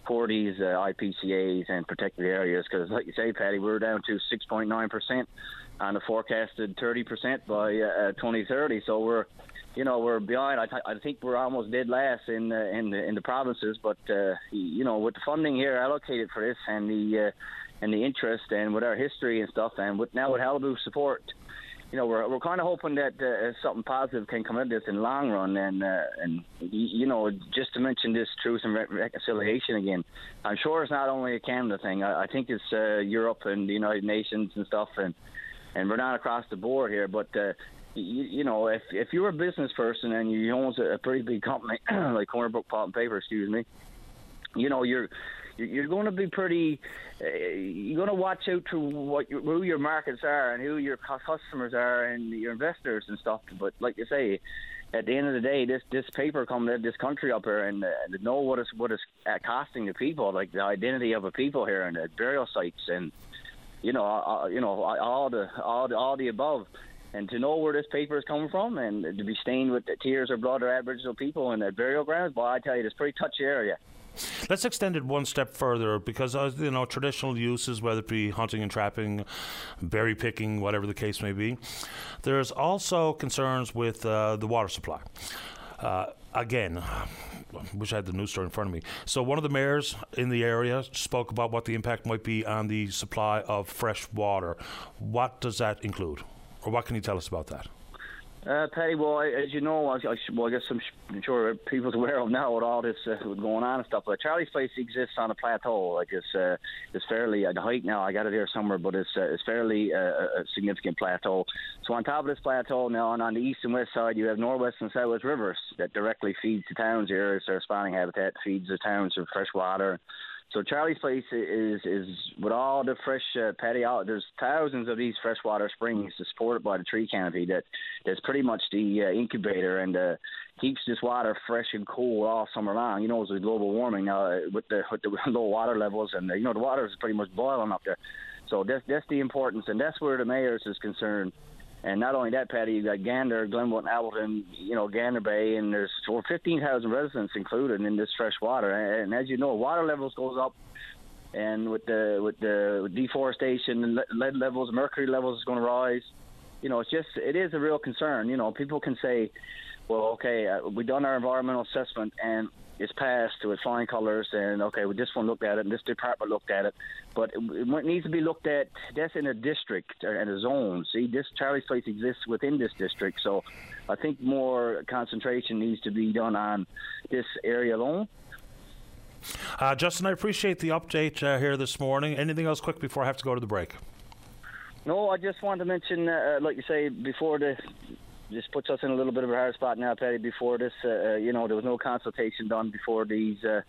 [0.05, 2.65] for these uh, IPCA's and protected areas.
[2.69, 4.19] Because, like you say, Paddy, we're down to
[4.51, 5.29] 6.9 percent
[5.79, 8.81] on the forecasted 30 percent by uh, 2030.
[8.85, 9.27] So we're
[9.77, 10.59] you know we're behind.
[10.59, 13.77] I, th- I think we're almost dead last in in the in the provinces.
[13.81, 17.31] But uh, you know, with the funding here allocated for this and the uh,
[17.83, 21.21] and the interest and with our history and stuff, and with now with Qalipu support,
[21.91, 24.69] you know, we're we're kind of hoping that uh, something positive can come out of
[24.69, 25.55] this in the long run.
[25.55, 30.03] And uh, and you know, just to mention this truth and re- reconciliation again,
[30.43, 32.01] I'm sure it's not only a Canada thing.
[32.01, 35.13] I, I think it's uh, Europe and the United Nations and stuff, and
[35.75, 37.27] and we're not across the board here, but.
[37.35, 37.53] Uh,
[37.97, 41.41] you, you know, if if you're a business person and you own a, pretty big
[41.41, 43.65] company like Corner Brook Pulp and Paper, excuse me,
[44.55, 45.09] you know, you're
[45.57, 46.79] you're going to be pretty.
[47.19, 50.77] Uh, you're going to watch out to what your, who your markets are and who
[50.77, 53.41] your customers are and your investors and stuff.
[53.59, 54.39] But like you say,
[54.93, 57.83] at the end of the day, this this paper come this country up here and
[57.83, 57.89] uh,
[58.21, 58.99] know what is what is
[59.43, 63.11] costing the people, like the identity of a people here and the burial sites and
[63.81, 66.67] you know uh you know all the all the all the above.
[67.13, 69.95] And to know where this paper is coming from and to be stained with the
[70.01, 72.93] tears of blood of Aboriginal people in their burial grounds, well, I tell you, it's
[72.93, 73.77] a pretty touchy area.
[74.49, 78.31] Let's extend it one step further because uh, you know traditional uses, whether it be
[78.31, 79.25] hunting and trapping,
[79.81, 81.57] berry picking, whatever the case may be.
[82.23, 85.01] There's also concerns with uh, the water supply.
[85.79, 86.81] Uh, again,
[87.73, 88.81] wish I had the news story in front of me.
[89.05, 92.45] So, one of the mayors in the area spoke about what the impact might be
[92.45, 94.57] on the supply of fresh water.
[94.97, 96.23] What does that include?
[96.71, 97.67] What can you tell us about that?
[98.45, 101.95] Uh, Paddy, well, as you know, I, I, well, I guess I'm, I'm sure people's
[102.01, 104.03] aware of now with all this uh, going on and stuff.
[104.05, 105.89] But Charlie's place exists on a plateau.
[105.89, 106.55] Like it's uh,
[106.93, 108.03] it's fairly at the height now.
[108.03, 111.45] I got it here somewhere, but it's uh, it's fairly uh, a significant plateau.
[111.85, 114.27] So on top of this plateau now, and on the east and west side, you
[114.27, 117.35] have northwest and southwest rivers that directly feed the towns here.
[117.35, 119.99] It's their spawning habitat feeds the towns with fresh water.
[120.51, 122.07] So Charlie's Place is is
[122.41, 123.51] with all the fresh uh,
[123.85, 124.05] out.
[124.05, 127.63] There's thousands of these freshwater springs supported by the tree canopy that
[128.05, 130.15] that's pretty much the uh, incubator and uh,
[130.61, 133.01] keeps this water fresh and cool all summer long.
[133.01, 136.31] You know, with global warming now uh, with the with the low water levels and
[136.31, 137.97] uh, you know the water is pretty much boiling up there.
[138.49, 141.33] So that's that's the importance and that's where the mayors is concerned
[141.83, 145.55] and not only that, Paddy, you got Gander, Glenwood, and Appleton, you know, Gander Bay,
[145.55, 148.71] and there's over 15,000 residents included in this fresh water.
[149.01, 150.55] And as you know, water levels goes up,
[151.33, 156.01] and with the with the deforestation, lead levels, mercury levels is going to rise.
[156.61, 158.27] You know, it's just it is a real concern.
[158.27, 159.29] You know, people can say,
[159.87, 164.61] well, okay, uh, we've done our environmental assessment, and it's passed with flying colours, and
[164.61, 166.75] okay, well, this one looked at it, and this department looked at it,
[167.15, 168.67] but it needs to be looked at.
[168.95, 170.85] That's in a district and a zone.
[170.93, 173.43] See, this Charlie's Place exists within this district, so
[173.89, 176.67] I think more concentration needs to be done on
[177.09, 178.07] this area alone.
[179.59, 182.15] Uh, Justin, I appreciate the update uh, here this morning.
[182.15, 183.73] Anything else quick before I have to go to the break?
[184.85, 187.57] No, I just wanted to mention, uh, like you say, before the
[188.31, 190.17] this puts us in a little bit of a hard spot now, Paddy.
[190.17, 193.61] Before this, uh, uh, you know, there was no consultation done before these, uh,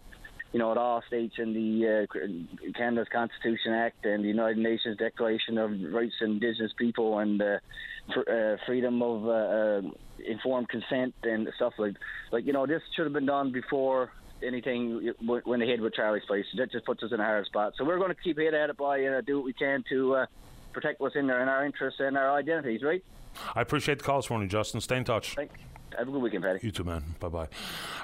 [0.52, 4.96] you know, at all states in the uh, Canada's Constitution Act and the United Nations
[4.96, 7.58] Declaration of Rights of Indigenous People and uh,
[8.12, 9.80] fr- uh, freedom of uh, uh,
[10.26, 11.94] informed consent and stuff like,
[12.32, 14.10] like you know, this should have been done before
[14.42, 15.12] anything
[15.44, 16.44] when they hit with Charlie's place.
[16.56, 17.74] That just puts us in a hard spot.
[17.76, 20.24] So we're going to keep hit at it by uh, do what we can to
[20.72, 23.02] protect what's in there and our interests and our identities, right?
[23.54, 24.80] I appreciate the call this morning, Justin.
[24.80, 25.34] Stay in touch.
[25.34, 25.54] Thanks.
[25.96, 26.60] Have a good weekend, Paddy.
[26.62, 27.02] You too, man.
[27.18, 27.38] Bye bye.
[27.38, 27.46] All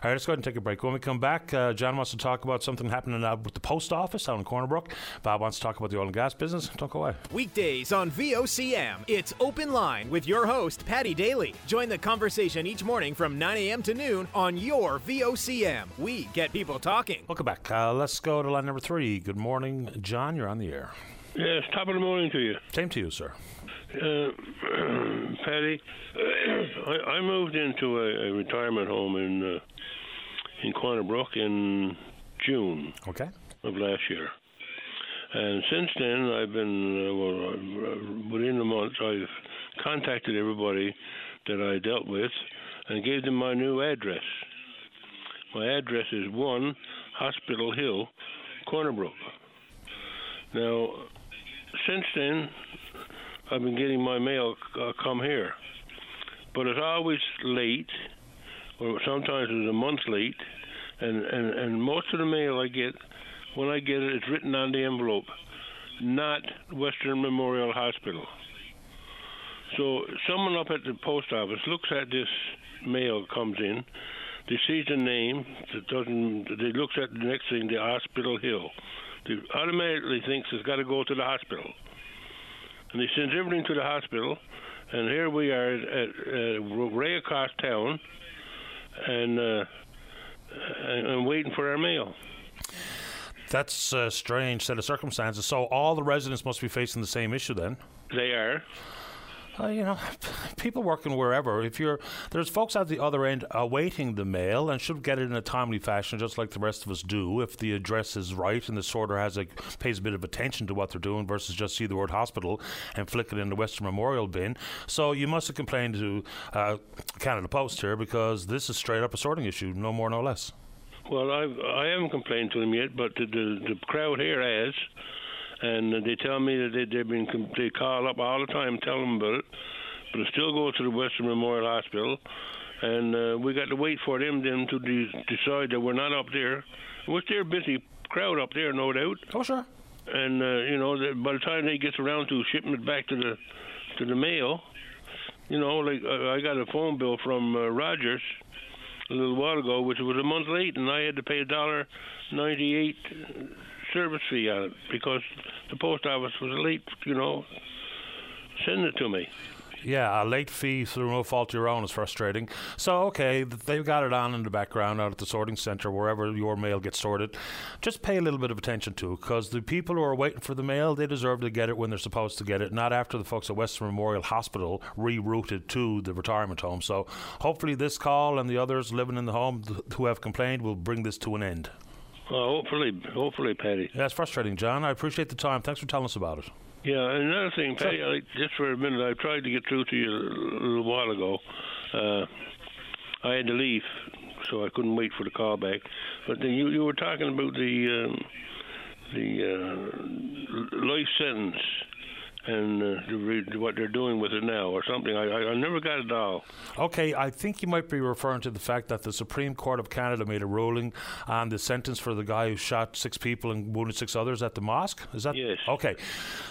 [0.02, 0.82] right, let's go ahead and take a break.
[0.82, 3.60] When we come back, uh, John wants to talk about something happening out with the
[3.60, 4.92] post office out in Corner Brook.
[5.22, 6.70] Bob wants to talk about the oil and gas business.
[6.76, 7.14] Don't go away.
[7.30, 11.54] Weekdays on VOCM, it's Open Line with your host, Paddy Daly.
[11.66, 13.82] Join the conversation each morning from 9 a.m.
[13.82, 15.84] to noon on your VOCM.
[15.98, 17.22] We get people talking.
[17.28, 17.70] Welcome back.
[17.70, 19.20] Uh, let's go to line number three.
[19.20, 20.36] Good morning, John.
[20.36, 20.90] You're on the air.
[21.36, 22.54] Yes, top of the morning to you.
[22.72, 23.32] Same to you, sir.
[23.94, 24.28] Uh,
[25.44, 25.80] Paddy,
[26.86, 29.58] I, I, moved into a, a, retirement home in uh,
[30.62, 31.96] in Corner Brook in
[32.46, 33.28] June okay.
[33.64, 34.28] of last year,
[35.34, 40.94] and since then I've been uh, well within the month I've contacted everybody
[41.48, 42.30] that I dealt with
[42.88, 44.22] and gave them my new address.
[45.54, 46.76] My address is one
[47.18, 48.08] Hospital Hill,
[48.66, 49.12] Corner Brook.
[50.54, 50.88] Now,
[51.86, 52.48] since then,
[53.50, 55.52] I've been getting my mail uh, come here,
[56.54, 57.90] but it's always late,
[58.80, 60.36] or sometimes it's a month late,
[61.00, 62.94] and, and and most of the mail I get,
[63.56, 65.24] when I get it, it's written on the envelope,
[66.02, 66.42] not
[66.72, 68.24] Western Memorial Hospital.
[69.76, 72.28] So someone up at the post office looks at this
[72.86, 73.84] mail comes in,
[74.48, 75.44] they sees the name,
[75.74, 76.44] it doesn't.
[76.58, 78.70] They looks at the next thing, the Hospital Hill.
[79.26, 81.64] They automatically thinks it's got to go to the hospital
[82.94, 84.38] and they sent everything to the hospital.
[84.92, 87.98] And here we are at, at way across town,
[89.06, 89.64] and, uh,
[90.86, 92.14] and, and waiting for our mail.
[93.50, 95.44] That's a strange set of circumstances.
[95.44, 97.76] So all the residents must be facing the same issue then.
[98.14, 98.62] They are.
[99.58, 99.96] Uh, you know,
[100.56, 101.62] people working wherever.
[101.62, 105.22] If you're there's folks at the other end awaiting the mail and should get it
[105.22, 107.40] in a timely fashion, just like the rest of us do.
[107.40, 109.46] If the address is right and the sorter has a
[109.78, 112.60] pays a bit of attention to what they're doing versus just see the word hospital
[112.96, 114.56] and flick it in the Western Memorial bin.
[114.86, 116.76] So you must have complained to uh,
[117.18, 120.52] Canada Post here because this is straight up a sorting issue, no more, no less.
[121.10, 124.74] Well, I've I haven't complained to them yet, but the the, the crowd here has,
[125.62, 129.00] and they tell me that they, they've been they call up all the time, tell
[129.00, 129.44] them about it,
[130.12, 132.18] but it still goes to the Western Memorial Hospital,
[132.82, 136.12] and uh, we got to wait for them then to de- decide that we're not
[136.12, 136.64] up there,
[137.06, 139.16] which they're busy crowd up there, no doubt.
[139.34, 139.64] Oh, sure.
[140.06, 143.06] And uh, you know, the, by the time they get around to shipping it back
[143.08, 143.38] to the
[143.98, 144.60] to the mail,
[145.48, 148.20] you know, like uh, I got a phone bill from uh, Rogers
[149.10, 151.44] a little while ago, which was a month late, and I had to pay a
[151.44, 151.86] dollar
[152.32, 152.96] ninety-eight
[153.94, 155.22] service fee on it because
[155.70, 157.44] the post office was late, you know,
[158.66, 159.26] sending it to me.
[159.84, 162.48] Yeah, a late fee through no fault of your own is frustrating.
[162.78, 166.34] So, okay, they've got it on in the background out at the sorting centre, wherever
[166.34, 167.36] your mail gets sorted.
[167.82, 170.54] Just pay a little bit of attention to because the people who are waiting for
[170.54, 173.18] the mail, they deserve to get it when they're supposed to get it, not after
[173.18, 176.80] the folks at Western Memorial Hospital rerouted to the retirement home.
[176.80, 177.06] So,
[177.42, 180.76] hopefully, this call and the others living in the home th- who have complained will
[180.76, 181.68] bring this to an end.
[182.30, 183.90] Well, hopefully, hopefully, Paddy.
[183.94, 184.84] Yeah, it's frustrating, John.
[184.84, 185.62] I appreciate the time.
[185.62, 186.50] Thanks for telling us about it.
[186.84, 189.86] Yeah, and another thing, Paddy, I, just for a minute, I tried to get through
[189.86, 191.38] to you a little while ago.
[191.92, 192.26] Uh,
[193.26, 193.82] I had to leave,
[194.50, 195.80] so I couldn't wait for the call back.
[196.26, 198.24] But then you you were talking about the um,
[199.14, 201.56] the uh, life sentence
[202.46, 205.16] and uh, what they're doing with it now, or something.
[205.16, 206.44] I, I I never got it all.
[206.78, 209.90] Okay, I think you might be referring to the fact that the Supreme Court of
[209.90, 210.92] Canada made a ruling
[211.26, 214.54] on the sentence for the guy who shot six people and wounded six others at
[214.54, 215.02] the mosque.
[215.12, 215.58] Is that Yes.
[215.68, 215.96] Okay.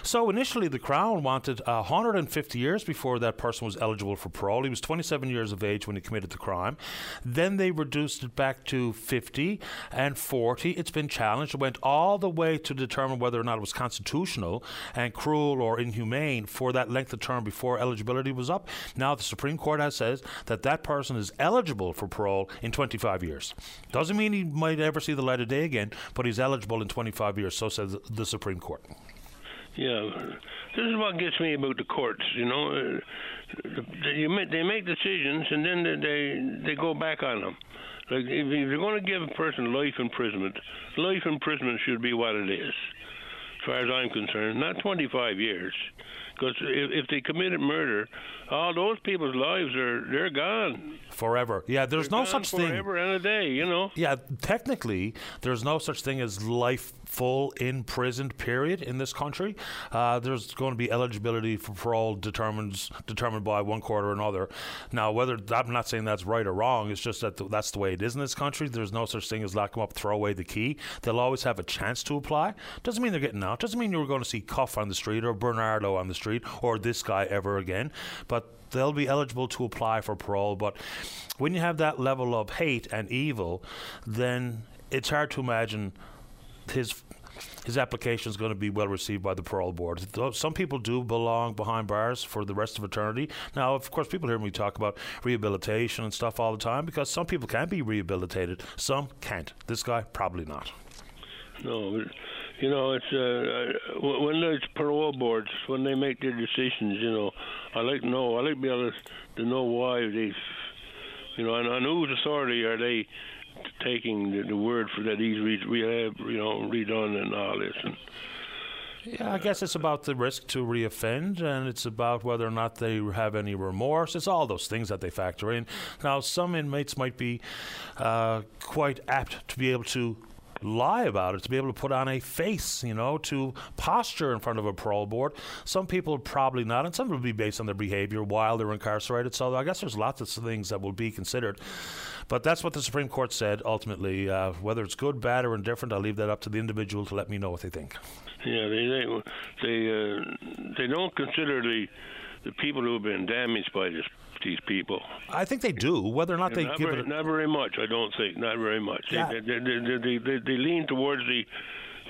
[0.01, 4.63] So initially, the Crown wanted 150 years before that person was eligible for parole.
[4.63, 6.77] He was 27 years of age when he committed the crime.
[7.23, 9.60] Then they reduced it back to 50
[9.91, 10.71] and 40.
[10.71, 11.53] It's been challenged.
[11.53, 14.63] It went all the way to determine whether or not it was constitutional
[14.95, 18.67] and cruel or inhumane for that length of term before eligibility was up.
[18.96, 23.24] Now the Supreme Court has says that that person is eligible for parole in 25
[23.24, 23.54] years.
[23.91, 26.88] Doesn't mean he might ever see the light of day again, but he's eligible in
[26.88, 27.56] 25 years.
[27.56, 28.84] So says the Supreme Court.
[29.76, 30.10] Yeah,
[30.76, 32.24] this is what gets me about the courts.
[32.36, 33.00] You know,
[34.15, 37.58] you make, they make decisions and then they they, go back on them.
[38.12, 40.56] Like if you're going to give a person life imprisonment,
[40.98, 42.74] life imprisonment should be what it is,
[43.65, 44.60] far as I'm concerned.
[44.60, 45.73] Not 25 years,
[46.36, 48.08] because if, if they committed murder,
[48.49, 50.99] all those people's lives are they're gone.
[51.12, 51.63] Forever.
[51.67, 52.67] Yeah, there's no Gone such thing.
[52.69, 53.49] forever and a day.
[53.52, 53.91] You know.
[53.95, 59.56] Yeah, technically, there's no such thing as life full imprisoned period in this country.
[59.91, 64.49] Uh, there's going to be eligibility for parole determines determined by one court or another.
[64.91, 67.78] Now, whether I'm not saying that's right or wrong, it's just that th- that's the
[67.78, 68.67] way it is in this country.
[68.67, 70.78] There's no such thing as lock them up, throw away the key.
[71.04, 72.56] They'll always have a chance to apply.
[72.82, 73.60] Doesn't mean they're getting out.
[73.60, 76.41] Doesn't mean you're going to see Cuff on the street or Bernardo on the street
[76.63, 77.91] or this guy ever again.
[78.28, 80.56] But they'll be eligible to apply for parole.
[80.56, 80.78] But
[81.38, 83.63] when you have that level of hate and evil,
[84.08, 85.93] then it's hard to imagine
[86.71, 87.04] his
[87.65, 90.06] his application is going to be well received by the parole board.
[90.34, 93.30] Some people do belong behind bars for the rest of eternity.
[93.56, 97.10] Now, of course, people hear me talk about rehabilitation and stuff all the time because
[97.10, 99.54] some people can be rehabilitated, some can't.
[99.67, 100.71] This guy probably not.
[101.63, 102.04] No,
[102.60, 106.97] you know, it's uh, uh, when there's parole boards when they make their decisions.
[106.99, 107.32] You know,
[107.76, 108.38] I like to know.
[108.38, 108.91] I like to be able
[109.38, 110.32] to, know why they,
[111.38, 113.08] you know, and on whose authority are they
[113.84, 117.76] taking the, the word for that he's re- rehab, you know, redone and all this.
[117.84, 117.97] And
[119.06, 122.76] Yeah, I guess it's about the risk to reoffend, and it's about whether or not
[122.76, 124.15] they have any remorse.
[124.15, 125.65] It's all those things that they factor in.
[126.04, 127.41] Now, some inmates might be
[127.97, 130.17] uh, quite apt to be able to
[130.63, 134.34] lie about it, to be able to put on a face, you know, to posture
[134.34, 135.34] in front of a parole board.
[135.65, 138.71] Some people are probably not, and some will be based on their behavior while they're
[138.71, 139.36] incarcerated.
[139.36, 141.60] So I guess there's lots of things that will be considered.
[142.28, 144.30] But that's what the Supreme Court said ultimately.
[144.30, 147.16] Uh, whether it's good, bad, or indifferent, I'll leave that up to the individual to
[147.16, 147.96] let me know what they think.
[148.46, 149.06] yeah, they they
[149.62, 151.88] they, uh, they don't consider the
[152.46, 154.06] the people who have been damaged by this
[154.44, 155.02] these people.
[155.30, 156.02] I think they do.
[156.02, 157.06] Whether or not they not, give very, it.
[157.06, 158.38] A, not very much, I don't think.
[158.38, 159.06] Not very much.
[159.10, 159.30] Yeah.
[159.32, 161.46] They, they, they, they, they, they, they lean towards the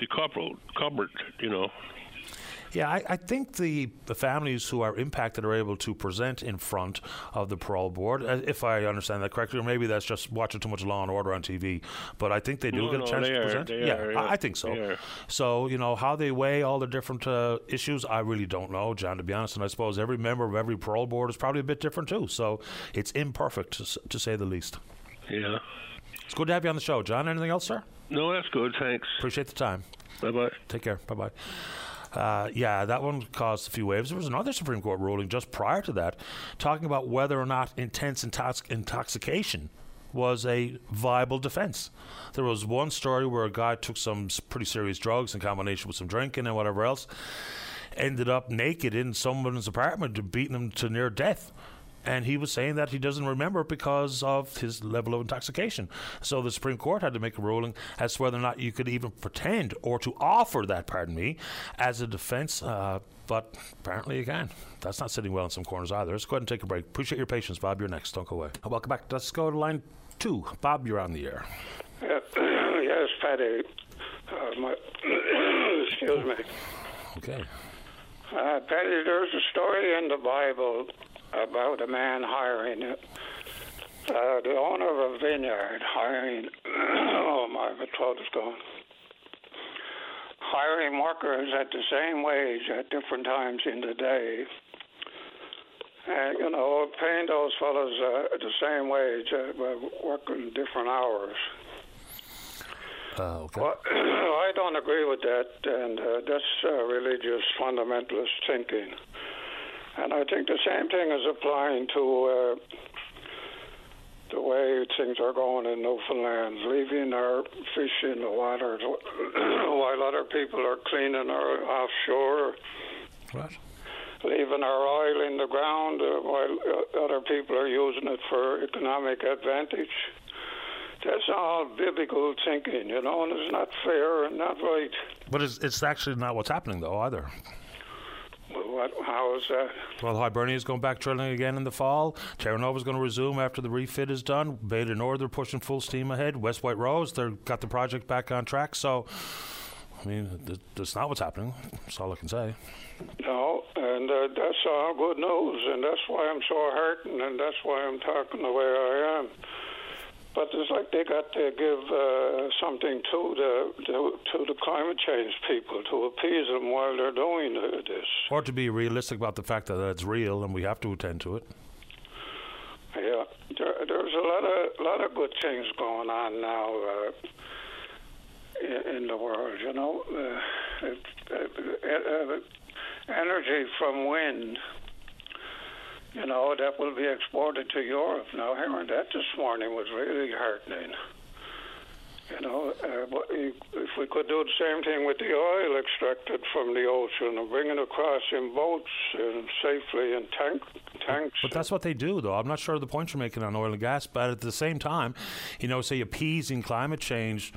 [0.00, 1.68] the couple, cupboard, you know.
[2.74, 6.58] Yeah, I, I think the, the families who are impacted are able to present in
[6.58, 7.00] front
[7.32, 10.60] of the parole board, uh, if I understand that correctly, or maybe that's just watching
[10.60, 11.82] too much Law and Order on TV.
[12.18, 13.68] But I think they do No, get a no, chance to are, present.
[13.70, 14.96] yeah, are, I, yeah, I think so.
[15.28, 18.04] So you know how they weigh all the different uh, issues.
[18.04, 19.18] I really don't know, John.
[19.18, 21.64] To be honest, and I suppose every member of every parole board is probably a
[21.64, 22.26] bit different too.
[22.26, 22.58] So
[22.92, 24.78] it's imperfect to, to say the least.
[25.30, 25.58] Yeah.
[26.24, 27.28] It's good to have you on the show, John.
[27.28, 27.84] Anything else, sir?
[28.10, 28.74] No, that's good.
[28.80, 29.06] Thanks.
[29.18, 29.84] Appreciate the time.
[30.20, 30.50] Bye bye.
[30.68, 30.98] Take care.
[31.06, 31.30] Bye bye.
[32.16, 34.10] Uh, yeah, that one caused a few waves.
[34.10, 36.16] There was another Supreme Court ruling just prior to that
[36.58, 39.70] talking about whether or not intense intox- intoxication
[40.12, 41.90] was a viable defense.
[42.34, 45.96] There was one story where a guy took some pretty serious drugs in combination with
[45.96, 47.06] some drinking and whatever else,
[47.96, 51.52] ended up naked in someone's apartment, beating him to near death
[52.04, 55.88] and he was saying that he doesn't remember because of his level of intoxication.
[56.20, 58.72] So the Supreme Court had to make a ruling as to whether or not you
[58.72, 61.36] could even pretend or to offer that, pardon me,
[61.78, 62.62] as a defense.
[62.62, 64.50] Uh, but apparently you can.
[64.80, 66.12] That's not sitting well in some corners either.
[66.12, 66.84] Let's go ahead and take a break.
[66.84, 67.80] Appreciate your patience, Bob.
[67.80, 68.12] You're next.
[68.12, 68.50] Don't go away.
[68.64, 69.04] Welcome back.
[69.10, 69.82] Let's go to line
[70.18, 70.44] two.
[70.60, 71.44] Bob, you're on the air.
[72.02, 72.06] Uh,
[72.82, 73.62] yes, Paddy.
[74.30, 74.74] Uh, my
[75.88, 76.44] excuse me.
[77.18, 77.44] Okay.
[78.30, 80.86] Uh, Paddy, there's a story in the Bible
[81.42, 82.94] about a man hiring
[84.08, 86.48] uh, the owner of a vineyard hiring.
[86.66, 88.54] oh my, the throat is gone.
[90.40, 94.44] Hiring workers at the same wage at different times in the day.
[96.06, 101.36] And, you know, paying those fellows uh, the same wage, uh, working different hours.
[103.18, 103.60] Uh, okay.
[103.60, 108.90] Well, I don't agree with that, and uh, that's uh, religious fundamentalist thinking.
[109.96, 112.76] And I think the same thing is applying to uh,
[114.32, 118.78] the way things are going in Newfoundland, leaving our fish in the water
[119.36, 122.54] while other people are cleaning our offshore.
[123.32, 123.52] What?
[124.24, 128.62] Leaving our oil in the ground uh, while uh, other people are using it for
[128.64, 129.94] economic advantage.
[131.04, 134.90] That's all biblical thinking, you know, and it's not fair and not right.
[135.30, 137.30] But it's, it's actually not what's happening, though, either.
[138.74, 138.90] What?
[139.06, 139.68] How is that?
[140.02, 142.16] Well, Hibernia is going back drilling again in the fall.
[142.38, 144.58] Terra Nova is going to resume after the refit is done.
[144.66, 146.34] Bay du Nord they're pushing full steam ahead.
[146.36, 148.74] West White Rose they've got the project back on track.
[148.74, 149.06] So,
[150.04, 151.54] I mean, that's not what's happening.
[151.84, 152.56] That's all I can say.
[153.20, 157.56] No, and uh, that's all good news, and that's why I'm so hurting, and that's
[157.62, 159.28] why I'm talking the way I am.
[160.34, 164.98] But it's like they got to give uh, something to the to, to, the climate
[165.06, 168.06] change people to appease them while they're doing this.
[168.30, 171.20] Or to be realistic about the fact that it's real and we have to attend
[171.20, 171.44] to it.
[172.96, 173.24] Yeah,
[173.58, 177.12] there, there's a lot of lot of good things going on now uh,
[178.96, 179.60] in, the world.
[179.60, 180.40] You know, uh,
[180.86, 182.40] uh,
[183.08, 184.58] energy from wind
[186.14, 188.26] you know, that will be exported to Europe.
[188.34, 190.92] Now, hearing that this morning was really heartening.
[192.30, 196.72] You know, uh, if we could do the same thing with the oil extracted from
[196.72, 200.62] the ocean and bring it across in boats and safely in tank,
[201.06, 201.36] tanks.
[201.42, 202.32] But that's what they do, though.
[202.32, 204.52] I'm not sure of the point you're making on oil and gas, but at the
[204.52, 205.14] same time,
[205.60, 207.52] you know, say appeasing climate change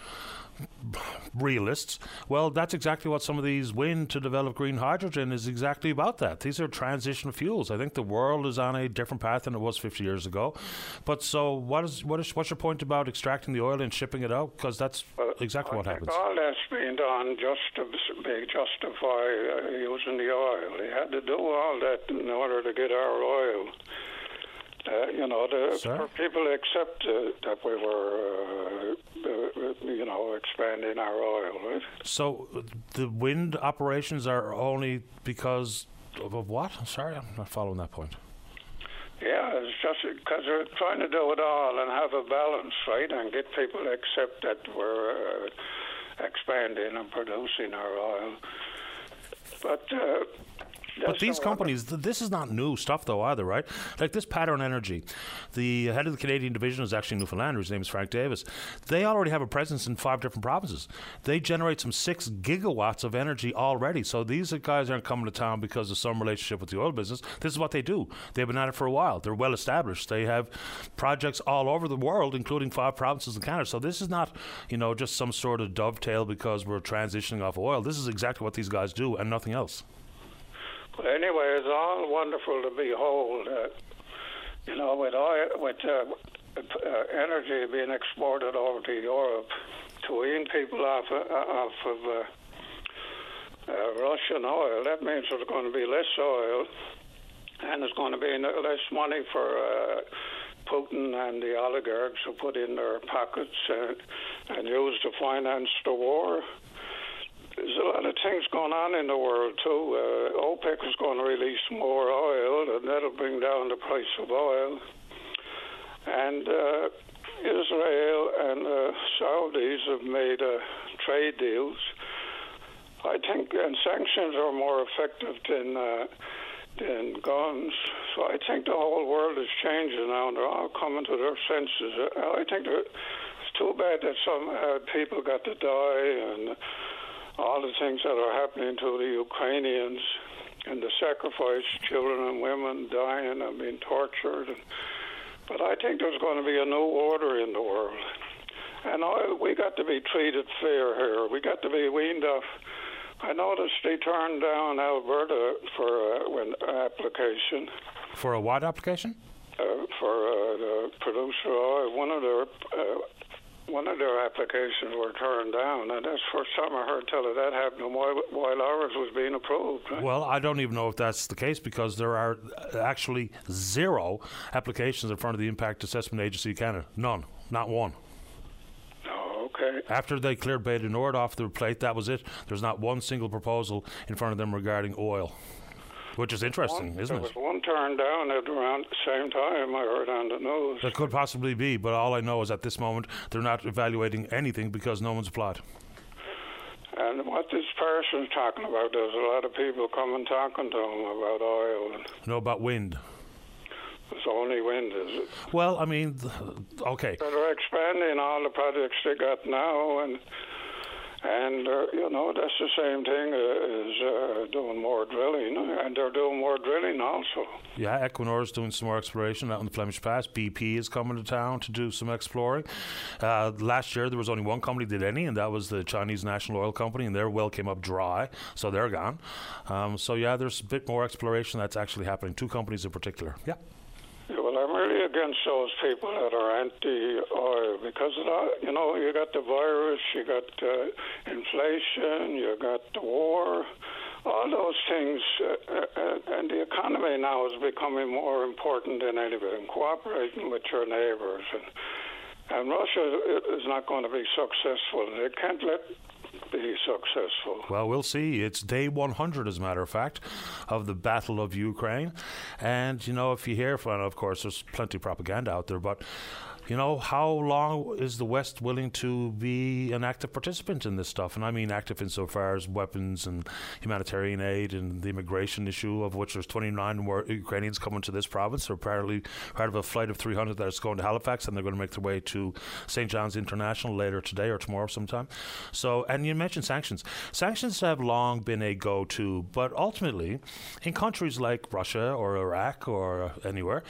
[1.33, 1.99] realists,
[2.29, 6.17] well, that's exactly what some of these wind to develop green hydrogen is exactly about
[6.19, 6.41] that.
[6.41, 7.69] These are transition fuels.
[7.71, 10.53] I think the world is on a different path than it was 50 years ago.
[11.05, 14.23] But so, what is what is what's your point about extracting the oil and shipping
[14.23, 14.55] it out?
[14.57, 16.09] Because that's well, exactly I what happens.
[16.11, 20.77] All that's being done just to be justify uh, using the oil.
[20.77, 23.67] They had to do all that in order to get our oil.
[24.87, 28.93] Uh, you know, the, for people to accept uh, that we were,
[29.25, 31.59] uh, uh, you know, expanding our oil.
[31.65, 31.81] Right?
[32.03, 32.47] So
[32.93, 35.87] the wind operations are only because
[36.23, 36.71] of, of what?
[36.87, 38.15] Sorry, I'm not following that point.
[39.21, 43.11] Yeah, it's just because we're trying to do it all and have a balance, right,
[43.11, 48.33] and get people to accept that we're uh, expanding and producing our oil.
[49.61, 50.23] But uh,
[51.05, 53.65] but these companies, th- this is not new stuff, though, either, right?
[53.99, 55.03] Like this Pattern Energy,
[55.53, 57.59] the head of the Canadian division is actually Newfoundlander.
[57.59, 58.43] His name is Frank Davis.
[58.87, 60.87] They already have a presence in five different provinces.
[61.23, 64.03] They generate some six gigawatts of energy already.
[64.03, 67.21] So these guys aren't coming to town because of some relationship with the oil business.
[67.41, 68.07] This is what they do.
[68.33, 69.19] They've been at it for a while.
[69.19, 70.09] They're well established.
[70.09, 70.49] They have
[70.95, 73.65] projects all over the world, including five provinces in Canada.
[73.65, 74.35] So this is not,
[74.69, 77.81] you know, just some sort of dovetail because we're transitioning off oil.
[77.81, 79.83] This is exactly what these guys do and nothing else.
[80.99, 83.47] Anyway, it's all wonderful to behold.
[83.47, 83.67] Uh,
[84.65, 86.05] you know, with oil, with uh,
[86.57, 89.47] uh, energy being exported over to Europe,
[90.07, 95.71] to wean people off uh, off of uh, uh, Russian oil, that means there's going
[95.71, 96.65] to be less oil,
[97.61, 100.01] and there's going to be less money for.
[100.67, 103.95] Putin and the oligarchs who put in their pockets and,
[104.49, 106.41] and use to finance the war
[107.57, 109.97] there's a lot of things going on in the world too.
[109.97, 114.29] Uh, OPEC is going to release more oil, and that'll bring down the price of
[114.29, 114.79] oil.
[116.05, 116.89] And uh,
[117.41, 120.61] Israel and uh, Saudis have made uh,
[121.05, 121.77] trade deals.
[123.03, 126.05] I think, and sanctions are more effective than uh,
[126.77, 127.73] than guns.
[128.15, 131.37] So I think the whole world is changing now, and they're all coming to their
[131.49, 131.93] senses.
[132.17, 136.55] I think it's too bad that some uh, people got to die, and
[137.37, 139.99] all the things that are happening to the Ukrainians,
[140.65, 144.47] and the sacrifice, children and women dying and being tortured.
[145.47, 147.95] But I think there's going to be a new order in the world,
[148.85, 151.27] and I, we got to be treated fair here.
[151.31, 152.43] We got to be weaned off
[153.21, 156.53] I noticed they turned down Alberta for uh, an
[156.85, 157.67] application.
[158.15, 159.15] For a what application?
[159.57, 159.63] Uh,
[159.99, 161.97] for uh, the producer oil.
[161.97, 162.99] One of their uh,
[163.69, 167.27] one of their applications were turned down, and that's the first time I heard tell
[167.27, 169.83] of that happening while, while ours was being approved.
[169.91, 170.01] Right?
[170.01, 172.37] Well, I don't even know if that's the case because there are
[172.79, 174.21] actually zero
[174.53, 176.85] applications in front of the Impact Assessment Agency of Canada.
[176.95, 177.93] None, not one.
[179.09, 179.81] Oh, okay.
[179.89, 182.23] After they cleared Bay du Nord off their plate, that was it.
[182.47, 185.33] There's not one single proposal in front of them regarding oil.
[186.17, 187.19] Which is interesting, one, isn't it?
[187.19, 187.35] there it?
[187.35, 190.81] was one turned down at around the same time I heard on the news.
[190.81, 194.25] That could possibly be, but all I know is at this moment they're not evaluating
[194.27, 195.59] anything because no one's applied.
[196.97, 200.99] And what this person's talking about, there's a lot of people coming talking to him
[201.05, 201.93] about oil.
[201.93, 202.97] And no, about wind.
[204.11, 205.53] It's only wind, is it?
[205.53, 206.17] Well, I mean,
[206.81, 207.17] okay.
[207.19, 210.17] They're expanding all the projects they got now, and
[211.27, 216.11] and uh, you know that's the same thing as uh, doing more drilling, and they're
[216.11, 217.45] doing more drilling also.
[217.75, 220.27] Yeah, Equinor is doing some more exploration out in the Flemish Pass.
[220.27, 222.63] BP is coming to town to do some exploring.
[223.21, 226.23] Uh, last year there was only one company did any, and that was the Chinese
[226.23, 229.19] National Oil Company, and their well came up dry, so they're gone.
[229.67, 232.33] Um, so yeah, there's a bit more exploration that's actually happening.
[232.33, 233.35] Two companies in particular.
[233.45, 233.55] Yeah.
[235.07, 238.11] Against those people that are anti-oil because
[238.61, 243.65] you know you got the virus, you got uh, inflation, you got the war,
[244.25, 249.67] all those things, uh, uh, and the economy now is becoming more important than anything.
[249.71, 251.63] Cooperating with your neighbors and.
[252.49, 253.19] And Russia
[253.59, 255.03] is not going to be successful.
[255.19, 255.81] They can't let
[256.51, 257.63] be successful.
[257.69, 258.41] Well, we'll see.
[258.43, 260.19] It's day 100, as a matter of fact,
[260.67, 262.13] of the Battle of Ukraine.
[262.59, 265.79] And, you know, if you hear from, of course, there's plenty of propaganda out there,
[265.79, 266.01] but
[266.69, 271.07] you know, how long is the West willing to be an active participant in this
[271.07, 271.35] stuff?
[271.35, 273.47] And I mean active insofar as weapons and
[273.81, 278.27] humanitarian aid and the immigration issue, of which there's 29 more Ukrainians coming to this
[278.27, 278.67] province.
[278.67, 281.75] They're apparently part of a flight of 300 that's going to Halifax, and they're going
[281.75, 282.53] to make their way to
[282.87, 283.09] St.
[283.09, 285.27] John's International later today or tomorrow sometime.
[285.71, 287.03] So, and you mentioned sanctions.
[287.31, 290.39] Sanctions have long been a go-to, but ultimately,
[290.83, 293.83] in countries like Russia or Iraq or anywhere,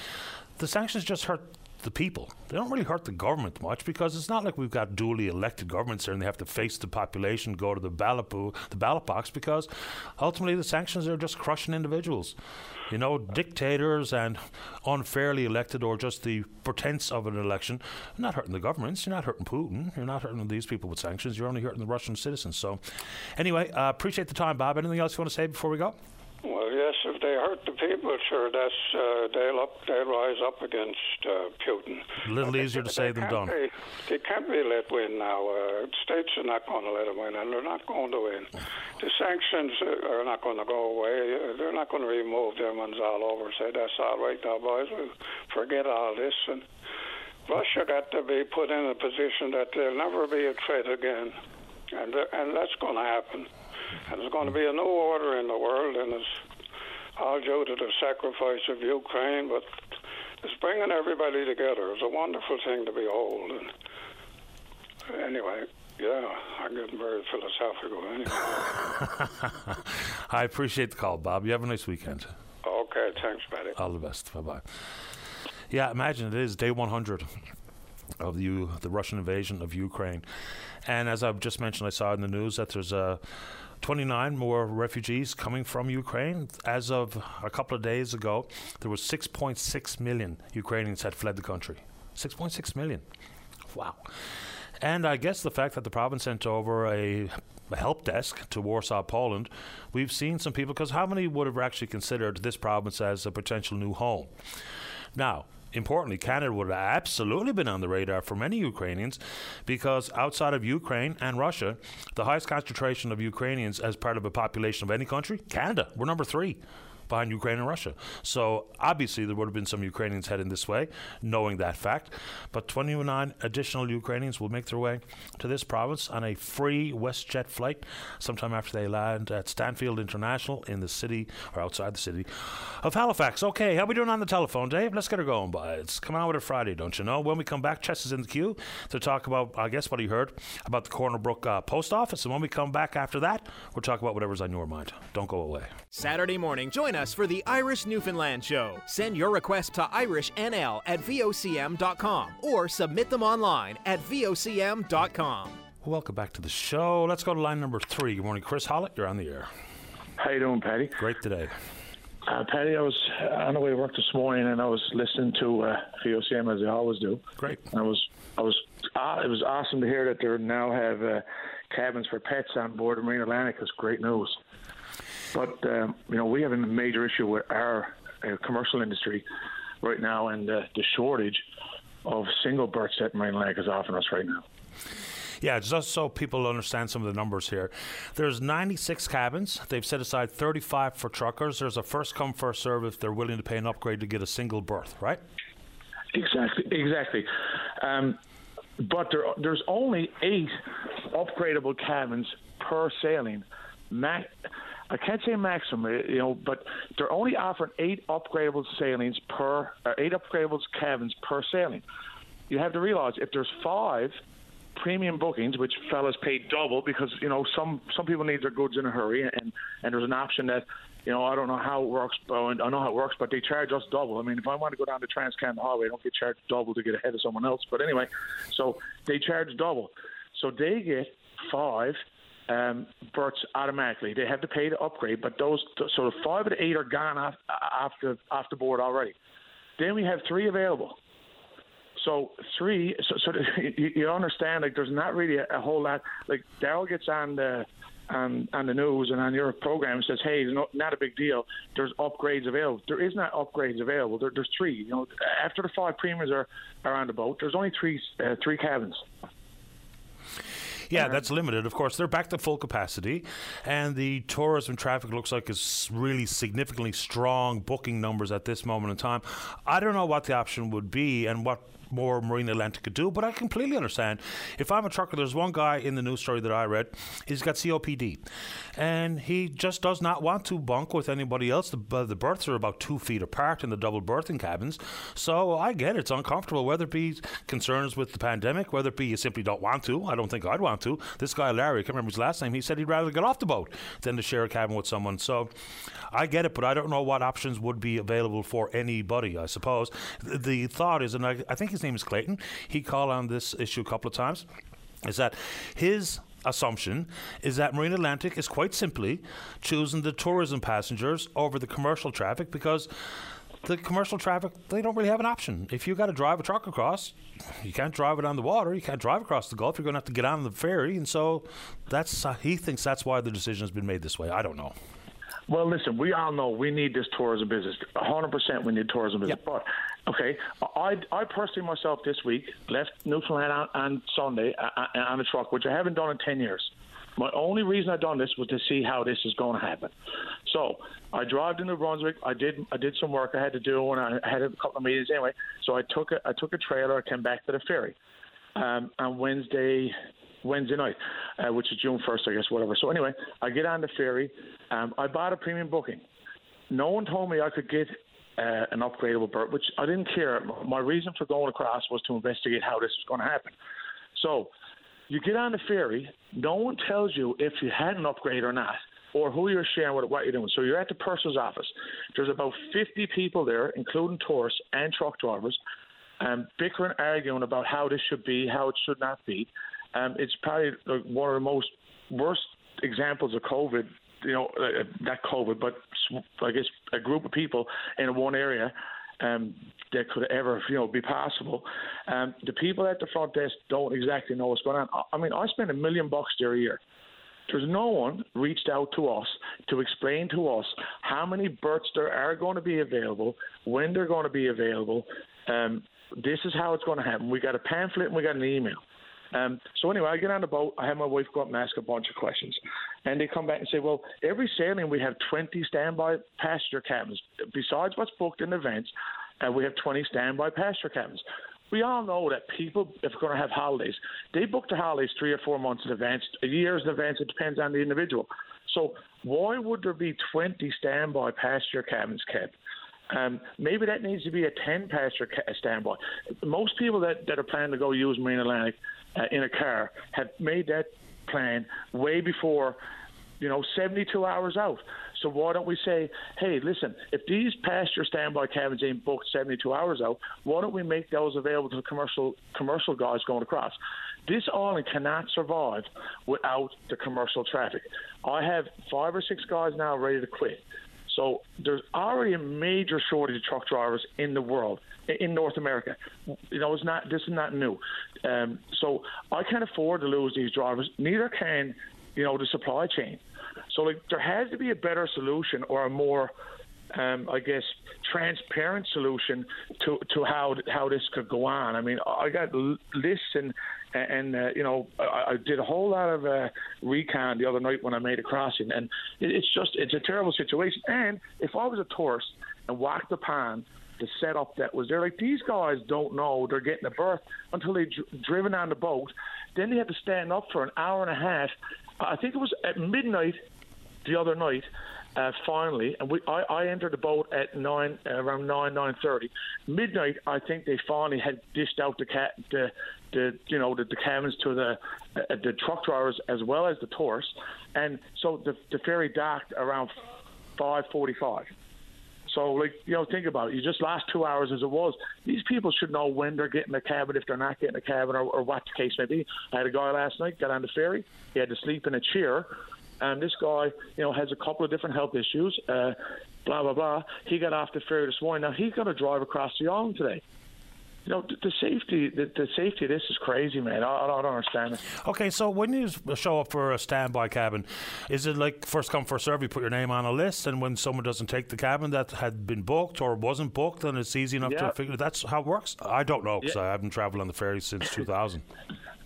[0.57, 2.31] the sanctions just hurt the people.
[2.49, 5.67] They don't really hurt the government much because it's not like we've got duly elected
[5.67, 8.77] governments there and they have to face the population, go to the ballot booth, the
[8.77, 9.67] ballot box, because
[10.19, 12.35] ultimately the sanctions are just crushing individuals.
[12.91, 14.37] You know, dictators and
[14.85, 17.81] unfairly elected or just the pretense of an election,
[18.17, 19.05] you're not hurting the governments.
[19.05, 19.95] You're not hurting Putin.
[19.97, 21.37] You're not hurting these people with sanctions.
[21.37, 22.55] You're only hurting the Russian citizens.
[22.55, 22.79] So,
[23.37, 24.77] anyway, uh, appreciate the time, Bob.
[24.77, 25.93] Anything else you want to say before we go?
[26.43, 30.61] Well, yes, if they hurt the people, sure, that's uh, they'll up, they'll rise up
[30.61, 31.99] against uh, Putin.
[32.27, 33.47] A little easier to say than done.
[33.47, 33.69] Be,
[34.07, 35.49] they can't be let win now.
[35.49, 38.45] Uh, states are not going to let them win, and they're not going to win.
[39.01, 41.55] The sanctions are not going to go away.
[41.57, 43.51] They're not going to remove them ones all over.
[43.57, 44.87] Say that's all right now, boys.
[44.91, 45.09] We'll
[45.53, 46.61] forget all this and.
[47.49, 51.31] Russia got to be put in a position that there'll never be a threat again,
[51.93, 53.47] and and that's going to happen.
[54.11, 56.25] And there's going to be a new order in the world, and it's
[57.19, 59.63] all due to the sacrifice of Ukraine, but
[60.43, 61.91] it's bringing everybody together.
[61.91, 63.51] It's a wonderful thing to behold.
[63.51, 65.63] And anyway,
[65.99, 66.29] yeah,
[66.59, 69.81] I'm getting very philosophical anyway.
[70.29, 71.45] I appreciate the call, Bob.
[71.45, 72.25] You have a nice weekend.
[72.65, 73.71] Okay, thanks, Paddy.
[73.77, 74.31] All the best.
[74.33, 74.61] Bye bye.
[75.69, 77.23] Yeah, imagine it is day 100
[78.19, 80.23] of the, the Russian invasion of Ukraine.
[80.87, 83.19] And as I've just mentioned, I saw in the news that there's a
[83.81, 86.49] 29 more refugees coming from Ukraine.
[86.65, 88.47] As of a couple of days ago,
[88.79, 91.77] there was 6.6 million Ukrainians had fled the country.
[92.15, 93.01] 6.6 million.
[93.75, 93.95] Wow.
[94.81, 97.29] And I guess the fact that the province sent over a
[97.75, 99.49] help desk to Warsaw, Poland,
[99.91, 103.31] we've seen some people, because how many would have actually considered this province as a
[103.31, 104.27] potential new home?
[105.15, 109.19] Now, importantly, Canada would have absolutely been on the radar for many Ukrainians
[109.65, 111.77] because outside of Ukraine and Russia,
[112.15, 115.89] the highest concentration of Ukrainians as part of a population of any country, Canada.
[115.95, 116.57] We're number three.
[117.07, 117.93] Behind Ukraine and Russia.
[118.23, 120.89] So obviously there would have been some Ukrainians heading this way,
[121.21, 122.11] knowing that fact.
[122.51, 124.99] But 29 additional Ukrainians will make their way
[125.39, 127.85] to this province on a free WestJet flight
[128.19, 132.25] sometime after they land at Stanfield International in the city or outside the city
[132.83, 133.43] of Halifax.
[133.43, 134.93] Okay, how are we doing on the telephone, Dave?
[134.93, 135.79] Let's get her going, boys.
[135.81, 137.19] It's coming out with a Friday, don't you know?
[137.19, 138.55] When we come back, Chess is in the queue
[138.89, 140.31] to talk about, I guess, what he heard
[140.65, 142.25] about the Corner Brook uh, post office.
[142.25, 144.93] And when we come back after that, we'll talk about whatever's on your mind.
[145.13, 145.63] Don't go away.
[145.89, 148.81] Saturday morning, join us for the Irish Newfoundland Show.
[148.85, 155.51] Send your request to irishnl at vocm.com or submit them online at vocm.com.
[155.85, 157.05] Welcome back to the show.
[157.05, 158.15] Let's go to line number three.
[158.15, 158.91] Good morning, Chris Hollett.
[158.97, 159.47] You're on the air.
[160.17, 160.89] How you doing, Paddy?
[160.99, 161.47] Great today.
[162.27, 162.97] Uh, Paddy, I was
[163.31, 166.61] on the way to work this morning, and I was listening to uh, VOCM as
[166.61, 167.17] I always do.
[167.37, 167.59] Great.
[167.71, 168.05] And I was,
[168.37, 168.55] I was,
[168.95, 171.21] uh, it was awesome to hear that they now have uh,
[171.73, 173.55] cabins for pets on board the Marine Atlantic.
[173.61, 174.29] It's great news.
[175.33, 179.23] But um, you know, we have a major issue with our uh, commercial industry
[179.81, 181.37] right now, and uh, the shortage
[182.05, 184.43] of single berths set Marine Atlantic is offering us right now.
[185.41, 187.69] Yeah, just so people understand some of the numbers here.
[188.15, 189.59] There's 96 cabins.
[189.69, 191.59] They've set aside 35 for truckers.
[191.59, 194.21] There's a first come, first serve if they're willing to pay an upgrade to get
[194.21, 195.19] a single berth, right?
[196.15, 197.25] Exactly, exactly.
[197.83, 198.17] Um,
[198.79, 200.49] but there, there's only eight
[201.13, 202.27] upgradable cabins
[202.59, 203.43] per sailing.
[204.89, 206.63] I can't say maximum, you know, but
[206.97, 211.83] they're only offering eight upgradable sailings per, uh, eight upgradable cabins per sailing.
[212.49, 214.11] You have to realize if there's five
[214.77, 218.77] premium bookings, which fellas pay double because you know some some people need their goods
[218.77, 219.51] in a hurry, and
[219.83, 220.65] and there's an option that
[221.05, 223.29] you know I don't know how it works, but I know how it works, but
[223.29, 224.17] they charge us double.
[224.17, 226.39] I mean, if I want to go down the Transcan Highway, I don't get charged
[226.47, 227.61] double to get ahead of someone else.
[227.69, 228.07] But anyway,
[228.53, 229.91] so they charge double,
[230.39, 231.07] so they get
[231.51, 231.95] five
[232.49, 232.87] um,
[233.55, 234.13] automatically.
[234.13, 235.63] They have to pay to upgrade, but those
[235.95, 239.13] so the five the eight are gone off off the off the board already.
[239.79, 240.95] Then we have three available.
[242.05, 243.31] So three, so, so
[243.77, 246.01] you, you understand like there's not really a, a whole lot.
[246.27, 247.65] Like Daryl gets on the
[248.09, 251.15] on, on the news and on your program and says, "Hey, no, not a big
[251.15, 251.45] deal.
[251.75, 252.81] There's upgrades available.
[252.87, 254.17] There is not upgrades available.
[254.19, 254.73] There, there's three.
[254.73, 255.07] You know,
[255.43, 256.47] after the five premiums are,
[256.85, 258.95] are on the boat, there's only three uh, three cabins."
[260.89, 261.65] Yeah, that's limited.
[261.65, 263.23] Of course, they're back to full capacity,
[263.65, 268.91] and the tourism traffic looks like it's really significantly strong booking numbers at this moment
[268.91, 269.21] in time.
[269.65, 271.61] I don't know what the option would be and what
[271.91, 274.19] more Marine Atlantic could do, but I completely understand.
[274.59, 276.87] If I'm a trucker, there's one guy in the news story that I read,
[277.25, 278.19] he's got COPD,
[278.75, 281.69] and he just does not want to bunk with anybody else.
[281.69, 284.77] The, uh, the berths are about two feet apart in the double berthing cabins,
[285.15, 285.99] so I get it.
[286.07, 289.61] It's uncomfortable, whether it be concerns with the pandemic, whether it be you simply don't
[289.61, 290.05] want to.
[290.05, 290.99] I don't think I'd want to.
[291.19, 293.39] This guy, Larry, I can't remember his last name, he said he'd rather get off
[293.39, 293.71] the boat
[294.01, 295.17] than to share a cabin with someone.
[295.17, 295.49] So
[296.11, 299.45] I get it, but I don't know what options would be available for anybody, I
[299.45, 299.89] suppose.
[300.23, 303.27] The, the thought is, and I, I think his name is Clayton, he called on
[303.27, 304.45] this issue a couple of times,
[305.07, 305.35] is that
[305.75, 307.07] his assumption
[307.41, 309.21] is that Marine Atlantic is quite simply
[309.61, 312.87] choosing the tourism passengers over the commercial traffic because
[313.63, 315.67] the commercial traffic they don't really have an option.
[315.71, 317.13] If you got to drive a truck across,
[317.63, 318.73] you can't drive it on the water.
[318.73, 319.77] You can't drive across the Gulf.
[319.77, 321.43] You're going to have to get on the ferry, and so
[321.89, 324.29] that's uh, he thinks that's why the decision has been made this way.
[324.29, 324.73] I don't know.
[325.49, 327.75] Well, listen, we all know we need this tourism business.
[327.95, 329.39] 100% we need tourism business.
[329.45, 329.45] Yep.
[329.45, 329.63] But,
[330.07, 330.37] okay,
[330.75, 335.23] I, I personally myself this week left Newfoundland on, on Sunday uh, uh, on a
[335.25, 336.61] truck, which I haven't done in 10 years.
[337.17, 339.89] My only reason I done this was to see how this is going to happen.
[340.53, 340.75] So
[341.11, 342.15] I drove to New Brunswick.
[342.23, 344.77] I did I did some work I had to do, and I had a couple
[344.77, 345.31] of meetings anyway.
[345.65, 347.95] So I took a I took a trailer, I came back to the ferry.
[348.55, 349.91] Um, on Wednesday
[350.43, 350.95] Wednesday night,
[351.39, 352.75] uh, which is June 1st, I guess, whatever.
[352.79, 354.31] So anyway, I get on the ferry.
[354.71, 355.99] Um, I bought a premium booking.
[356.69, 357.87] No one told me I could get
[358.37, 360.41] uh, an upgradable berth, which I didn't care.
[360.65, 363.51] My reason for going across was to investigate how this was going to happen.
[364.21, 364.49] So
[365.07, 366.09] you get on the ferry.
[366.33, 368.75] No one tells you if you had an upgrade or not
[369.13, 370.49] or who you're sharing with, what you're doing.
[370.55, 371.65] So you're at the purser's office.
[372.15, 375.57] There's about 50 people there, including tourists and truck drivers,
[376.19, 379.47] um, bickering, arguing about how this should be, how it should not be.
[379.93, 380.71] Um, it's probably
[381.05, 381.67] one of the most
[382.11, 382.41] worst
[382.83, 383.87] examples of COVID.
[384.23, 385.75] You know, uh, not COVID, but
[386.41, 387.65] I guess a group of people
[387.97, 388.73] in one area
[389.21, 389.53] um,
[389.93, 391.63] that could ever, you know, be possible.
[392.07, 394.87] Um, the people at the front desk don't exactly know what's going on.
[395.13, 396.79] I mean, I spend a million bucks there a year.
[397.51, 399.27] There's no one reached out to us
[399.69, 400.65] to explain to us
[401.01, 405.05] how many berths there are going to be available, when they're going to be available.
[405.47, 405.83] Um,
[406.15, 407.29] this is how it's going to happen.
[407.29, 408.77] We got a pamphlet and we got an email.
[409.33, 410.73] Um, so anyway, I get on the boat.
[410.77, 412.55] I have my wife go up and ask a bunch of questions,
[413.07, 417.19] and they come back and say, well, every sailing we have 20 standby passenger cabins.
[417.53, 418.87] Besides what's booked in advance,
[419.39, 421.21] uh, we have 20 standby passenger cabins.
[421.71, 423.93] We all know that people, if they're going to have holidays,
[424.33, 427.17] they book the holidays three or four months in advance, year's in advance.
[427.21, 428.27] It depends on the individual.
[428.73, 428.93] So
[429.23, 432.55] why would there be 20 standby passenger cabins kept?
[433.17, 435.95] Um, maybe that needs to be a 10 passenger ca- standby.
[436.43, 438.75] Most people that, that are planning to go use Marine Atlantic
[439.15, 440.87] uh, in a car have made that
[441.27, 442.75] plan way before,
[443.39, 444.79] you know, 72 hours out.
[445.21, 446.09] So why don't we say,
[446.39, 450.83] hey, listen, if these passenger standby cabins ain't booked 72 hours out, why don't we
[450.83, 453.71] make those available to commercial commercial guys going across?
[454.27, 455.83] This island cannot survive
[456.25, 457.81] without the commercial traffic.
[458.25, 460.59] I have five or six guys now ready to quit.
[461.17, 464.79] So there's already a major shortage of truck drivers in the world,
[465.19, 465.97] in North America.
[466.25, 467.77] You know, it's not this is not new.
[468.23, 469.01] Um, so
[469.31, 470.89] I can't afford to lose these drivers.
[470.99, 471.73] Neither can,
[472.15, 473.19] you know, the supply chain.
[473.75, 476.31] So like there has to be a better solution or a more
[476.95, 477.63] um, I guess,
[478.11, 479.45] transparent solution
[479.85, 481.75] to, to how how this could go on.
[481.75, 483.53] I mean, I got lists and
[483.93, 486.49] and uh, you know I, I, did a whole lot of uh,
[486.81, 489.99] recon the other night when I made a crossing, and it, it's just it's a
[489.99, 490.81] terrible situation.
[490.87, 492.27] And if I was a tourist
[492.67, 493.65] and walked upon
[493.99, 497.21] the setup that was there, like these guys don't know they're getting a berth
[497.53, 499.11] until they dr- driven on the boat.
[499.55, 501.49] Then they had to stand up for an hour and a half.
[501.99, 503.33] I think it was at midnight
[504.05, 504.63] the other night
[505.17, 508.95] uh, finally, and we, I, I, entered the boat at nine, uh, around nine nine
[509.01, 509.31] thirty,
[509.65, 510.17] midnight.
[510.27, 512.71] I think they finally had dished out the cat, the,
[513.13, 514.77] the you know the, the cabins to the
[515.15, 517.33] uh, the truck drivers as well as the tourists,
[517.73, 519.89] and so the, the ferry docked around
[520.55, 521.45] five forty five.
[522.35, 523.55] So, like, you know, think about it.
[523.55, 524.93] You just lost two hours as it was.
[525.25, 528.15] These people should know when they're getting a cabin, if they're not getting a cabin,
[528.15, 529.25] or, or what the case may be.
[529.51, 531.03] I had a guy last night, got on the ferry.
[531.33, 532.45] He had to sleep in a chair
[533.01, 535.59] and this guy, you know, has a couple of different health issues.
[535.67, 535.91] Uh,
[536.45, 537.03] blah blah blah.
[537.25, 538.49] He got off the ferry this morning.
[538.49, 540.21] Now he's got to drive across the island today.
[541.05, 543.81] You know, the, the safety, the, the, safety of this is crazy, man.
[543.81, 544.81] I, I, don't understand it.
[545.07, 547.65] Okay, so when you show up for a standby cabin,
[548.09, 549.41] is it like first come first serve?
[549.41, 552.11] You put your name on a list, and when someone doesn't take the cabin that
[552.11, 554.67] had been booked or wasn't booked, then it's easy enough yeah.
[554.67, 554.97] to figure.
[554.97, 555.77] That's how it works.
[555.81, 556.63] I don't know because yeah.
[556.63, 558.41] I haven't traveled on the ferry since 2000.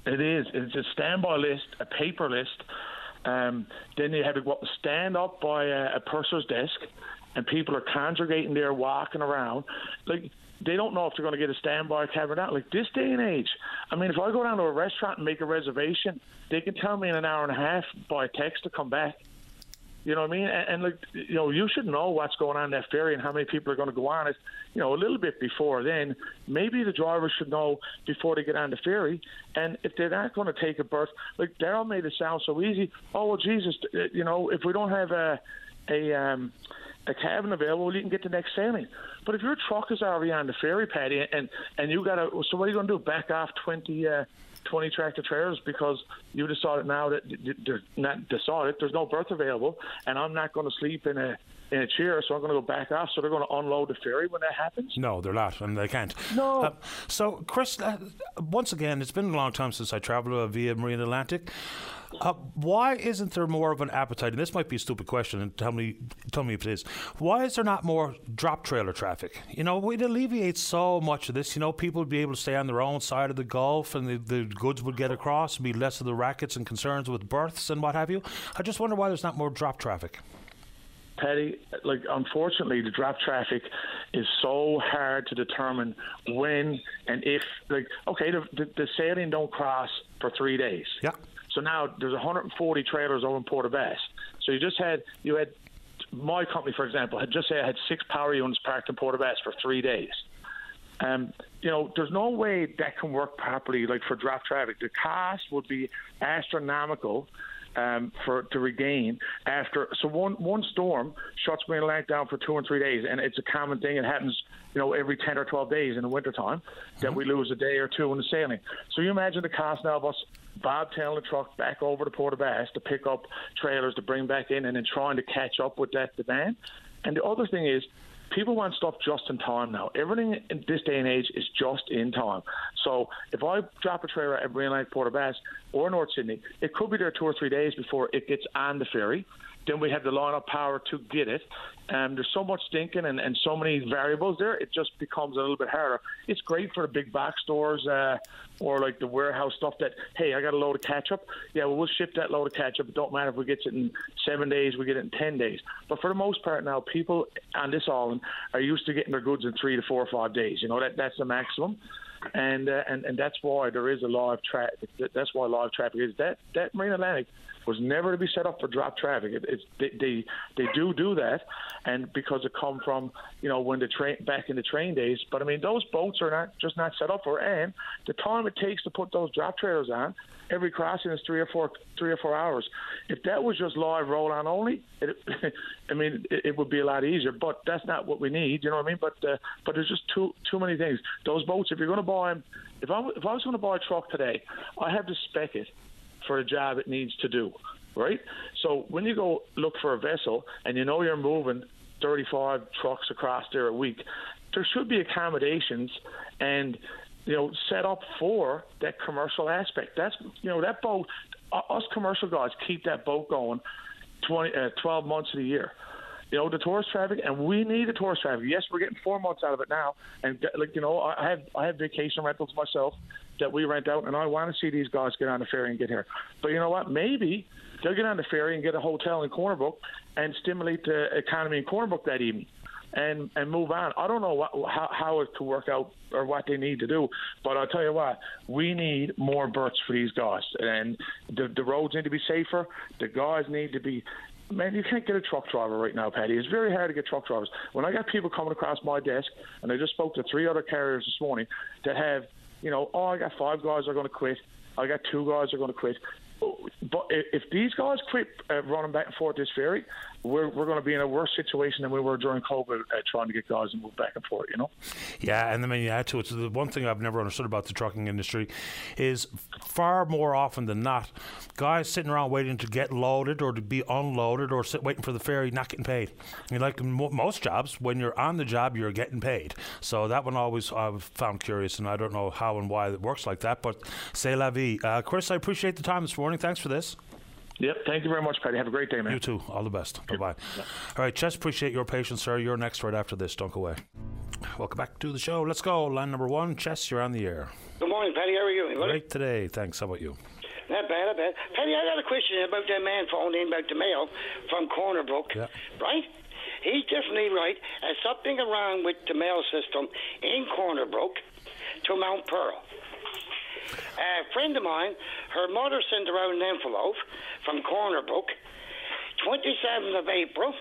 [0.03, 0.47] It is.
[0.51, 2.63] It's a standby list, a paper list
[3.26, 3.67] um,
[3.97, 6.80] then you have to stand up by a, a purser's desk,
[7.36, 9.63] and people are congregating there, walking around.
[10.05, 10.32] Like
[10.65, 12.53] they don't know if they're going to get a standby cab or not.
[12.53, 13.49] Like this day and age,
[13.91, 16.19] I mean, if I go down to a restaurant and make a reservation,
[16.49, 19.15] they can tell me in an hour and a half by text to come back.
[20.04, 20.47] You know what I mean?
[20.47, 23.22] And, and like, you know, you should know what's going on in that ferry and
[23.22, 24.36] how many people are going to go on it.
[24.74, 26.16] You know, a little bit before then.
[26.47, 29.22] Maybe the drivers should know before they get on the ferry.
[29.56, 32.62] And if they're not going to take a berth, like Daryl made it sound so
[32.62, 32.91] easy.
[33.14, 35.39] Oh well, Jesus, uh, you know, if we don't have a
[35.89, 36.52] a um,
[37.06, 38.88] a cabin available, you can get the next sailing.
[39.26, 42.43] But if your truck is already on the ferry, Paddy, and and you got to,
[42.49, 42.99] so what are you going to do?
[42.99, 44.08] Back off twenty.
[44.08, 44.26] Uh,
[44.66, 46.03] 20 tractor trailers because
[46.34, 47.24] you decided now that
[47.66, 51.38] they're not decided there's no berth available and I'm not going to sleep in a
[51.72, 53.09] in a chair, so I'm going to go back off.
[53.15, 54.93] So they're going to unload the ferry when that happens.
[54.97, 56.13] No, they're not, and they can't.
[56.36, 56.63] No.
[56.63, 56.74] Uh,
[57.07, 57.97] so, Chris, uh,
[58.38, 61.49] once again, it's been a long time since I travelled via Marine Atlantic.
[62.19, 64.34] Uh, why isn't there more of an appetite?
[64.34, 65.95] And this might be a stupid question, and tell me,
[66.32, 66.84] tell me if it is.
[67.19, 69.41] Why is there not more drop trailer traffic?
[69.49, 71.55] You know, we'd alleviate so much of this.
[71.55, 73.95] You know, people would be able to stay on their own side of the Gulf,
[73.95, 77.09] and the, the goods would get across, and be less of the rackets and concerns
[77.09, 78.22] with berths and what have you.
[78.57, 80.19] I just wonder why there's not more drop traffic.
[81.84, 83.63] Like unfortunately, the drop traffic
[84.13, 85.95] is so hard to determine
[86.28, 87.43] when and if.
[87.69, 90.86] Like, okay, the, the, the sailing don't cross for three days.
[91.01, 91.11] Yeah.
[91.53, 94.01] So now there's 140 trailers over in Port aux Basques.
[94.45, 95.49] So you just had you had
[96.11, 99.15] my company, for example, had just say I had six power units parked in Port
[99.15, 100.09] aux Basques for three days.
[100.99, 104.80] Um, you know, there's no way that can work properly, like for drop traffic.
[104.80, 105.89] The cost would be
[106.22, 107.28] astronomical
[107.76, 109.88] um, for to regain after.
[110.01, 111.13] So one one storm
[111.45, 113.97] shuts Marine Atlantic down for two and three days, and it's a common thing.
[113.97, 114.41] It happens,
[114.74, 117.01] you know, every ten or twelve days in the wintertime mm-hmm.
[117.01, 118.59] that we lose a day or two in the sailing.
[118.95, 120.15] So you imagine the cost now of us
[120.61, 124.28] bobtailing the truck back over to Port aux Basques to pick up trailers to bring
[124.28, 126.57] back in, and then trying to catch up with that demand.
[127.03, 127.84] And the other thing is,
[128.32, 129.91] people want stuff just in time now.
[129.95, 132.41] Everything in this day and age is just in time.
[132.84, 136.73] So if I drop a trailer at Marine Port aux Basques or North Sydney, it
[136.73, 139.25] could be there two or three days before it gets on the ferry.
[139.68, 141.41] Then we have the line-up power to get it.
[141.89, 145.39] And there's so much thinking and, and so many variables there, it just becomes a
[145.39, 145.99] little bit harder.
[146.28, 148.18] It's great for the big back stores uh,
[148.59, 151.26] or like the warehouse stuff that, hey, I got a load of ketchup.
[151.53, 152.88] Yeah, well, we'll ship that load of ketchup.
[152.88, 153.91] It don't matter if we get it in
[154.26, 155.59] seven days, we get it in 10 days.
[155.89, 158.22] But for the most part now, people on this island
[158.53, 160.62] are used to getting their goods in three to four or five days.
[160.62, 161.78] You know, that that's the maximum
[162.34, 164.89] and uh, and and that's why there is a live traffic.
[165.14, 167.28] That's why live traffic is that that Marine Atlantic
[167.68, 169.34] was never to be set up for drop traffic.
[169.34, 170.26] It, it's they, they
[170.57, 171.41] they do do that,
[171.86, 175.20] and because it come from you know when the train back in the train days.
[175.32, 177.74] But I mean those boats are not just not set up for, and
[178.07, 180.16] the time it takes to put those drop trailers on.
[180.49, 182.68] Every crossing is three or four three or four hours.
[183.07, 185.16] If that was just live roll on only, it,
[185.89, 187.32] I mean it, it, would be a lot easier.
[187.32, 188.64] But that's not what we need.
[188.64, 188.99] You know what I mean?
[188.99, 190.99] But uh, but there's just too too many things.
[191.26, 192.43] Those boats, if you're going to buy them,
[192.82, 194.43] if I if I was going to buy a truck today,
[194.78, 195.68] I have to spec it
[196.28, 197.51] for the job it needs to do,
[197.95, 198.19] right?
[198.63, 201.63] So when you go look for a vessel and you know you're moving
[202.01, 203.97] 35 trucks across there a week,
[204.53, 205.89] there should be accommodations
[206.39, 206.78] and
[207.26, 209.91] you know set up for that commercial aspect.
[209.95, 211.07] That's you know that boat.
[211.69, 213.59] Us commercial guys keep that boat going
[214.26, 215.74] 20, uh, 12 months of the year
[216.32, 218.45] you know, the tourist traffic, and we need the tourist traffic.
[218.47, 221.29] Yes, we're getting four months out of it now, and uh, like you know, I
[221.29, 222.93] have I have vacation rentals myself,
[223.41, 225.71] that we rent out, and I want to see these guys get on the ferry
[225.71, 226.05] and get here.
[226.41, 226.89] But you know what?
[226.89, 227.45] Maybe
[227.84, 229.79] they'll get on the ferry and get a hotel in Corner Brook
[230.15, 232.45] and stimulate the economy in Corner Brook that evening.
[232.93, 233.93] And, and move on.
[233.95, 236.88] I don't know what, how, how it could work out or what they need to
[236.88, 237.07] do,
[237.41, 238.19] but I'll tell you what,
[238.49, 240.97] we need more berths for these guys, and
[241.29, 242.67] the, the roads need to be safer.
[242.99, 244.03] The guys need to be
[244.52, 246.36] man, you can't get a truck driver right now, Paddy.
[246.36, 247.49] It's very hard to get truck drivers.
[247.74, 249.28] When I got people coming across my desk,
[249.62, 251.47] and I just spoke to three other carriers this morning
[251.86, 252.24] that have
[252.62, 254.38] you know, oh, I got five guys are going to quit.
[254.78, 255.97] I got two guys are going to quit.
[256.91, 259.85] But if these guys quit uh, running back and forth this ferry,
[260.23, 263.01] we're, we're going to be in a worse situation than we were during COVID uh,
[263.09, 264.69] trying to get guys to move back and forth, you know?
[265.19, 267.45] Yeah, and then when you add to it, so the one thing I've never understood
[267.45, 268.47] about the trucking industry
[268.97, 269.27] is
[269.63, 271.09] far more often than not,
[271.55, 275.11] guys sitting around waiting to get loaded or to be unloaded or sit waiting for
[275.11, 276.11] the ferry not getting paid.
[276.49, 279.55] I mean, like most jobs, when you're on the job, you're getting paid.
[279.79, 283.01] So that one always I've found curious, and I don't know how and why it
[283.01, 283.81] works like that, but
[284.13, 284.77] c'est la vie.
[284.83, 286.37] Uh, Chris, I appreciate the time this morning.
[286.37, 286.80] Thanks for this.
[287.59, 287.77] Yep.
[287.86, 288.57] Thank you very much, Paddy.
[288.57, 289.13] Have a great day, man.
[289.13, 289.41] You too.
[289.47, 290.05] All the best.
[290.07, 290.36] Bye bye.
[290.57, 292.39] All right, Chess, appreciate your patience, sir.
[292.39, 293.36] You're next right after this.
[293.36, 293.75] Don't go away.
[294.57, 295.43] Welcome back to the show.
[295.43, 295.86] Let's go.
[295.86, 296.55] Line number one.
[296.55, 297.49] Chess, you're on the air.
[297.79, 298.34] Good morning, Paddy.
[298.34, 298.75] How are you?
[298.75, 299.47] Great today.
[299.47, 299.79] Thanks.
[299.79, 300.17] How about you?
[300.69, 301.34] Not bad, not bad.
[301.55, 304.07] Paddy, I got a question about that man phoned in about the mail
[304.49, 305.27] from Corner Brook.
[305.36, 305.47] Yeah.
[305.79, 306.03] Right?
[306.63, 307.57] He's definitely right.
[307.82, 309.88] There's something wrong with the mail system
[310.23, 311.17] in Corner Brook
[311.86, 312.61] to Mount Pearl.
[313.97, 314.93] A friend of mine,
[315.34, 316.95] her mother sent her out an envelope
[317.45, 318.28] from Corner Brook,
[319.28, 320.53] 27th of April.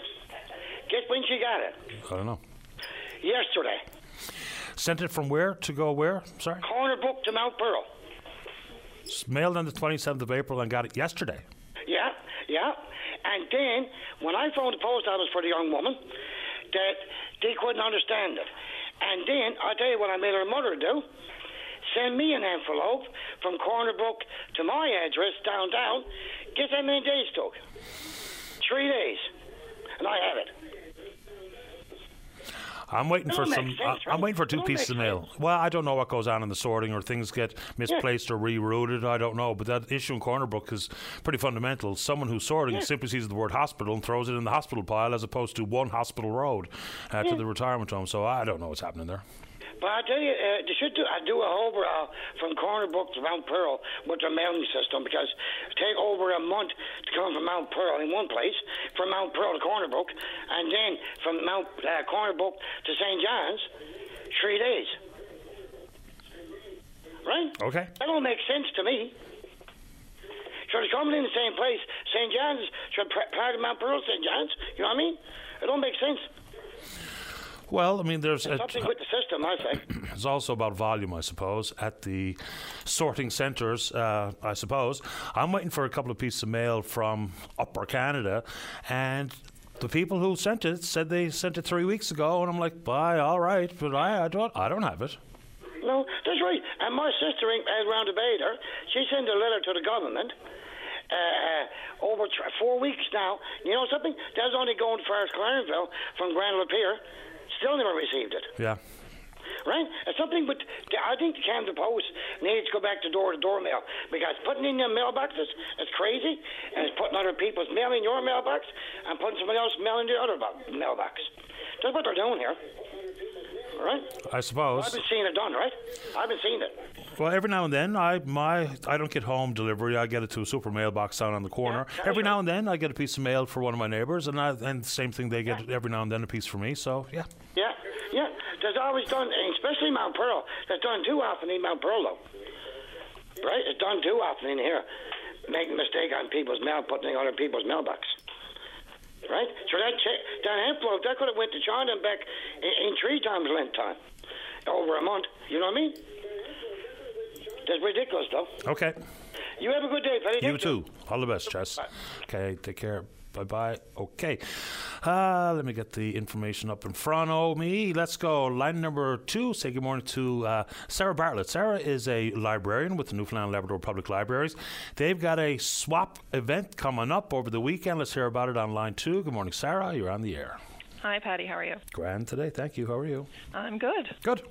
[0.91, 1.75] Guess when she got it?
[2.11, 2.39] I don't know.
[3.23, 3.79] Yesterday.
[4.77, 6.23] Sent it from where to go where?
[6.39, 6.61] Sorry?
[6.63, 7.85] Corner Brook to Mount Pearl.
[9.05, 11.41] It's mailed on the 27th of April and got it yesterday.
[11.87, 12.11] Yeah,
[12.49, 12.73] yeah.
[13.25, 13.87] And then,
[14.23, 15.95] when I phoned the post office for the young woman,
[16.73, 16.97] that
[17.43, 18.47] they couldn't understand it.
[19.03, 21.03] And then, I'll tell you what I made her mother do
[21.95, 23.03] send me an envelope
[23.43, 24.19] from Corner Brook
[24.57, 26.05] to my address downtown.
[26.57, 27.53] Guess how many days took?
[28.69, 29.19] Three days.
[29.99, 30.49] And I have it.
[32.93, 33.55] I'm waiting for some.
[33.55, 35.29] sense, uh, I'm waiting for two Don't pieces of mail.
[35.39, 38.39] Well, I don't know what goes on in the sorting, or things get misplaced or
[38.39, 39.05] rerouted.
[39.05, 40.89] I don't know, but that issue in Corner Brook is
[41.23, 41.95] pretty fundamental.
[41.95, 42.81] Someone who's sorting Yeah.
[42.81, 45.65] simply sees the word hospital and throws it in the hospital pile, as opposed to
[45.65, 46.69] one hospital road
[47.13, 48.07] uh, to the retirement home.
[48.09, 49.23] So I don't know what's happening there.
[49.81, 51.09] But I tell you, uh, they should do.
[51.09, 52.07] I do a over uh,
[52.37, 55.29] from Corner Brook to Mount Pearl with the mailing system because
[55.73, 58.55] it take over a month to come from Mount Pearl in one place,
[58.95, 63.19] from Mount Pearl to Corner Brook, and then from Mount uh, Corner Brook to St.
[63.25, 63.63] John's,
[64.45, 64.89] three days.
[67.25, 67.49] Right?
[67.73, 67.89] Okay.
[67.99, 69.17] That don't make sense to me.
[70.73, 71.81] So they're coming in the same place.
[72.13, 72.31] St.
[72.37, 74.21] John's, so part of Mount Pearl, St.
[74.21, 74.53] John's.
[74.77, 75.17] You know what I mean?
[75.63, 76.21] It don't make sense.
[77.71, 79.81] Well, I mean, there's a, Something with the system, I say.
[80.13, 82.37] it's also about volume, I suppose, at the
[82.85, 83.93] sorting centres.
[83.93, 85.01] Uh, I suppose
[85.35, 88.43] I'm waiting for a couple of pieces of mail from Upper Canada,
[88.89, 89.35] and
[89.79, 92.85] the people who sent it said they sent it three weeks ago, and I'm like,
[92.85, 95.17] bye, all right, but I, I don't, I don't have it.
[95.83, 96.61] No, that's right.
[96.81, 98.55] And my sister in uh, round about her,
[98.93, 100.33] she sent a letter to the government.
[101.11, 103.41] Uh, uh, over tr- four weeks now.
[103.65, 104.15] You know something?
[104.37, 107.03] That's only going far as Clarenville from Grand Pier.
[107.61, 108.43] Still never received it.
[108.59, 108.77] Yeah.
[109.67, 109.87] Right?
[110.07, 110.57] It's something, but
[111.05, 112.07] I think the Canada Post
[112.43, 113.81] needs to go back to door to door mail
[114.11, 115.49] because putting in their mailboxes
[115.81, 116.41] is crazy,
[116.77, 118.65] and it's putting other people's mail in your mailbox
[119.07, 121.21] and putting somebody else's mail in the other bo- mailbox.
[121.83, 122.55] That's what they're doing here.
[123.83, 124.03] Right?
[124.33, 124.85] I suppose.
[124.87, 125.73] I've been seeing it done, right?
[126.17, 127.19] I've been seeing it.
[127.19, 129.97] Well, every now and then, I my I don't get home delivery.
[129.97, 131.87] I get it to a super mailbox down on the corner.
[131.97, 133.87] Yeah, every now and then, I get a piece of mail for one of my
[133.87, 135.31] neighbours, and I, and same thing.
[135.31, 136.75] They get every now and then a piece for me.
[136.75, 137.25] So yeah,
[137.57, 137.73] Yeah,
[138.13, 138.29] yeah.
[138.61, 140.45] There's always done, especially Mount Pearl.
[140.69, 142.19] There's done too often in Mount Pearl, though.
[143.47, 143.63] Right?
[143.67, 144.83] It's done too often in here,
[145.49, 148.01] making mistake on people's mail, putting it other people's mailbox.
[149.29, 149.49] Right?
[149.71, 152.21] So that che- that envelope, that could have went to John and Beck
[152.63, 153.97] in, in three times length time,
[154.67, 155.25] over a month.
[155.49, 155.95] You know what I mean?
[157.69, 158.49] That's ridiculous, though.
[158.73, 158.93] okay.
[159.61, 160.47] You have a good day, Paddy.
[160.47, 160.85] You too.
[161.11, 161.79] All the best, Jess.
[162.25, 163.05] Okay, take care.
[163.33, 163.79] Bye bye.
[163.97, 164.39] Okay.
[165.07, 167.93] Uh, let me get the information up in front of me.
[167.93, 168.47] Let's go.
[168.47, 169.55] Line number two.
[169.55, 171.49] Say good morning to uh, Sarah Bartlett.
[171.49, 174.57] Sarah is a librarian with the Newfoundland Labrador Public Libraries.
[174.97, 177.99] They've got a swap event coming up over the weekend.
[177.99, 179.23] Let's hear about it on line two.
[179.23, 179.95] Good morning, Sarah.
[179.95, 180.59] You're on the air.
[181.03, 181.47] Hi, Paddy.
[181.47, 181.77] How are you?
[181.95, 182.51] Grand today.
[182.51, 182.87] Thank you.
[182.87, 183.27] How are you?
[183.55, 184.15] I'm good.
[184.23, 184.43] Good.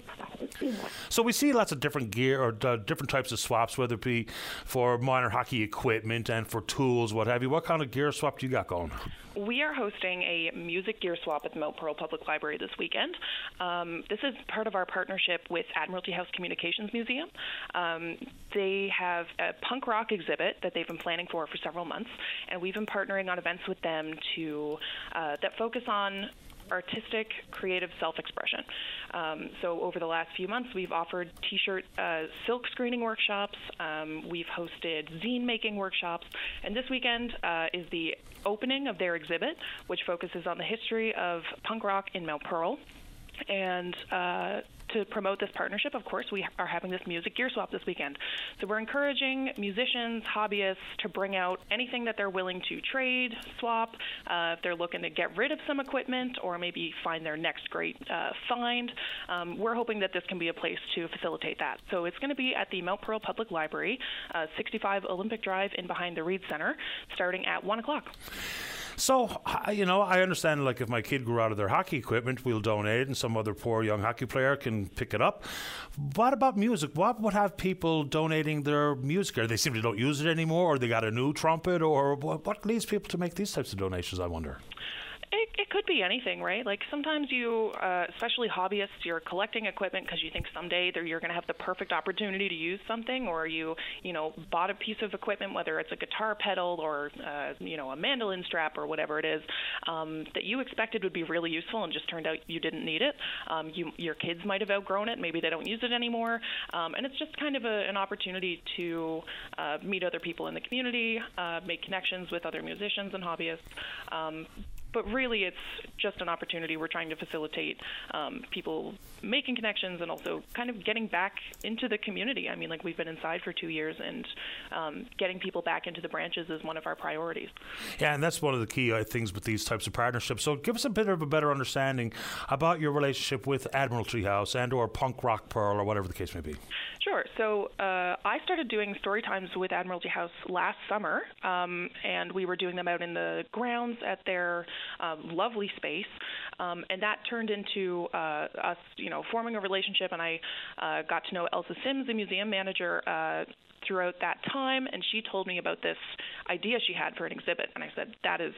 [1.09, 4.01] So we see lots of different gear or uh, different types of swaps, whether it
[4.01, 4.25] be
[4.65, 7.51] for minor hockey equipment and for tools, what have you.
[7.51, 8.91] What kind of gear swap do you got going?
[9.35, 13.15] We are hosting a music gear swap at the Mount Pearl Public Library this weekend.
[13.59, 17.29] Um, this is part of our partnership with Admiralty House Communications Museum.
[17.75, 18.17] Um,
[18.53, 22.09] they have a punk rock exhibit that they've been planning for for several months,
[22.49, 24.77] and we've been partnering on events with them to
[25.13, 26.29] uh, that focus on
[26.71, 28.59] artistic, creative self-expression.
[29.13, 33.57] Um, so over the last few months, we've offered T-shirt uh, silk screening workshops.
[33.79, 36.27] Um, we've hosted zine making workshops,
[36.63, 38.15] and this weekend uh, is the
[38.45, 39.57] opening of their exhibit,
[39.87, 42.77] which focuses on the history of punk rock in Mount Pearl.
[43.47, 44.61] And uh,
[44.93, 48.17] to promote this partnership, of course, we are having this music gear swap this weekend.
[48.59, 53.91] So we're encouraging musicians, hobbyists to bring out anything that they're willing to trade, swap.
[54.27, 57.69] Uh, if they're looking to get rid of some equipment or maybe find their next
[57.69, 58.91] great uh, find,
[59.29, 61.77] um, we're hoping that this can be a place to facilitate that.
[61.91, 63.99] So it's going to be at the Mount Pearl Public Library,
[64.33, 66.75] uh, 65 Olympic Drive in behind the Reid Center,
[67.15, 68.05] starting at 1 o'clock.
[68.99, 72.43] So, you know, I understand, like, if my kid grew out of their hockey equipment,
[72.43, 75.43] we'll donate it and some other poor young hockey player can pick it up.
[76.15, 76.91] What about music?
[76.93, 79.37] What would have people donating their music?
[79.37, 82.45] Or they simply don't use it anymore, or they got a new trumpet, or what,
[82.45, 84.59] what leads people to make these types of donations, I wonder?
[85.31, 86.65] It, it could be anything, right?
[86.65, 91.29] Like sometimes you, uh, especially hobbyists, you're collecting equipment because you think someday you're going
[91.29, 94.97] to have the perfect opportunity to use something, or you, you know, bought a piece
[95.03, 98.87] of equipment, whether it's a guitar pedal or, uh, you know, a mandolin strap or
[98.87, 99.43] whatever it is,
[99.87, 103.03] um, that you expected would be really useful and just turned out you didn't need
[103.03, 103.13] it.
[103.47, 106.41] Um, you, your kids might have outgrown it, maybe they don't use it anymore,
[106.73, 109.21] um, and it's just kind of a, an opportunity to
[109.59, 113.59] uh, meet other people in the community, uh, make connections with other musicians and hobbyists.
[114.93, 115.57] But really it's
[115.97, 117.77] just an opportunity we're trying to facilitate
[118.11, 121.33] um, people making connections and also kind of getting back
[121.63, 124.25] into the community i mean like we've been inside for two years and
[124.71, 127.49] um, getting people back into the branches is one of our priorities
[127.99, 130.43] Yeah, and that's one of the key uh, things with these types of partnerships.
[130.43, 132.13] So, give us a bit of a better understanding
[132.49, 136.33] about your relationship with Admiralty House and or Punk Rock Pearl or whatever the case
[136.33, 136.55] may be.
[137.09, 137.25] Sure.
[137.37, 142.45] So uh, I started doing story times with Admiralty House last summer, um, and we
[142.45, 144.65] were doing them out in the grounds at their
[144.99, 146.05] um, lovely space,
[146.59, 150.11] um, and that turned into uh, us, you know, forming a relationship.
[150.11, 150.39] And I
[150.77, 153.01] uh, got to know Elsa Sims, the museum manager.
[153.07, 153.45] Uh,
[153.87, 155.95] throughout that time and she told me about this
[156.49, 158.53] idea she had for an exhibit and I said that is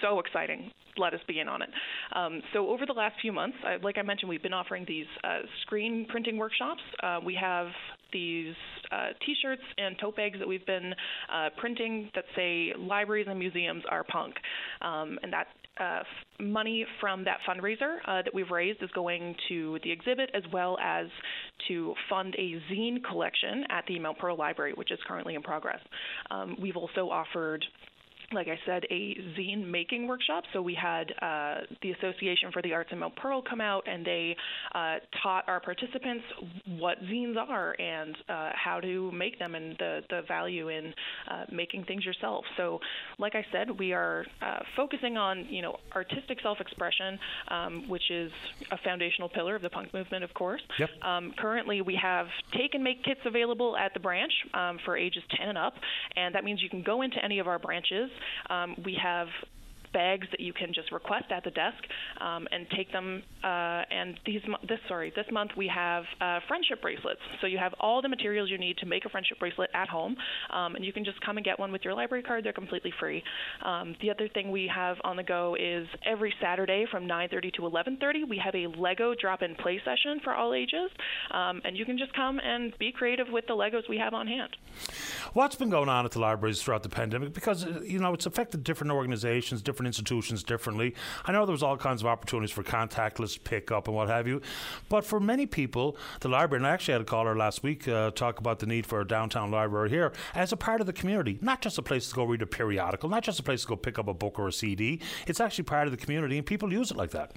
[0.00, 0.70] so exciting.
[0.96, 1.70] Let us be in on it.
[2.14, 5.06] Um, so over the last few months, I, like I mentioned, we've been offering these
[5.24, 6.82] uh, screen printing workshops.
[7.02, 7.68] Uh, we have
[8.12, 8.54] these
[8.90, 10.92] uh, T-shirts and tote bags that we've been
[11.32, 14.34] uh, printing that say "Libraries and Museums are punk,"
[14.82, 15.46] um, and that
[15.78, 16.02] uh,
[16.40, 20.76] money from that fundraiser uh, that we've raised is going to the exhibit as well
[20.82, 21.06] as
[21.68, 25.80] to fund a zine collection at the Mount Pearl Library, which is currently in progress.
[26.30, 27.64] Um, we've also offered
[28.32, 30.44] like I said, a zine making workshop.
[30.52, 34.04] So we had uh, the Association for the Arts in Mount Pearl come out and
[34.04, 34.36] they
[34.74, 36.24] uh, taught our participants
[36.78, 40.92] what zines are and uh, how to make them and the, the value in
[41.30, 42.44] uh, making things yourself.
[42.56, 42.78] So,
[43.18, 47.18] like I said, we are uh, focusing on you know artistic self-expression,
[47.48, 48.30] um, which is
[48.70, 50.62] a foundational pillar of the punk movement, of course.
[50.78, 50.90] Yep.
[51.02, 55.22] Um, currently, we have take and make kits available at the branch um, for ages
[55.36, 55.74] 10 and up,
[56.16, 58.10] and that means you can go into any of our branches.
[58.48, 59.28] Um, we have
[59.92, 61.78] bags that you can just request at the desk
[62.20, 63.22] um, and take them.
[63.42, 67.20] Uh, and these this sorry this month we have uh, friendship bracelets.
[67.40, 70.16] So you have all the materials you need to make a friendship bracelet at home,
[70.50, 72.44] um, and you can just come and get one with your library card.
[72.44, 73.22] They're completely free.
[73.64, 77.62] Um, the other thing we have on the go is every Saturday from 9:30 to
[77.62, 80.90] 11:30 we have a Lego drop-in play session for all ages,
[81.30, 84.26] um, and you can just come and be creative with the Legos we have on
[84.26, 84.56] hand.
[85.32, 87.32] What's been going on at the libraries throughout the pandemic?
[87.32, 90.94] Because uh, you know it's affected different organizations, different institutions differently.
[91.24, 94.40] I know there was all kinds of opportunities for contactless pickup and what have you,
[94.88, 96.60] but for many people, the library.
[96.60, 99.06] And I actually had a caller last week uh, talk about the need for a
[99.06, 102.24] downtown library here as a part of the community, not just a place to go
[102.24, 104.52] read a periodical, not just a place to go pick up a book or a
[104.52, 105.00] CD.
[105.26, 107.32] It's actually part of the community, and people use it like that.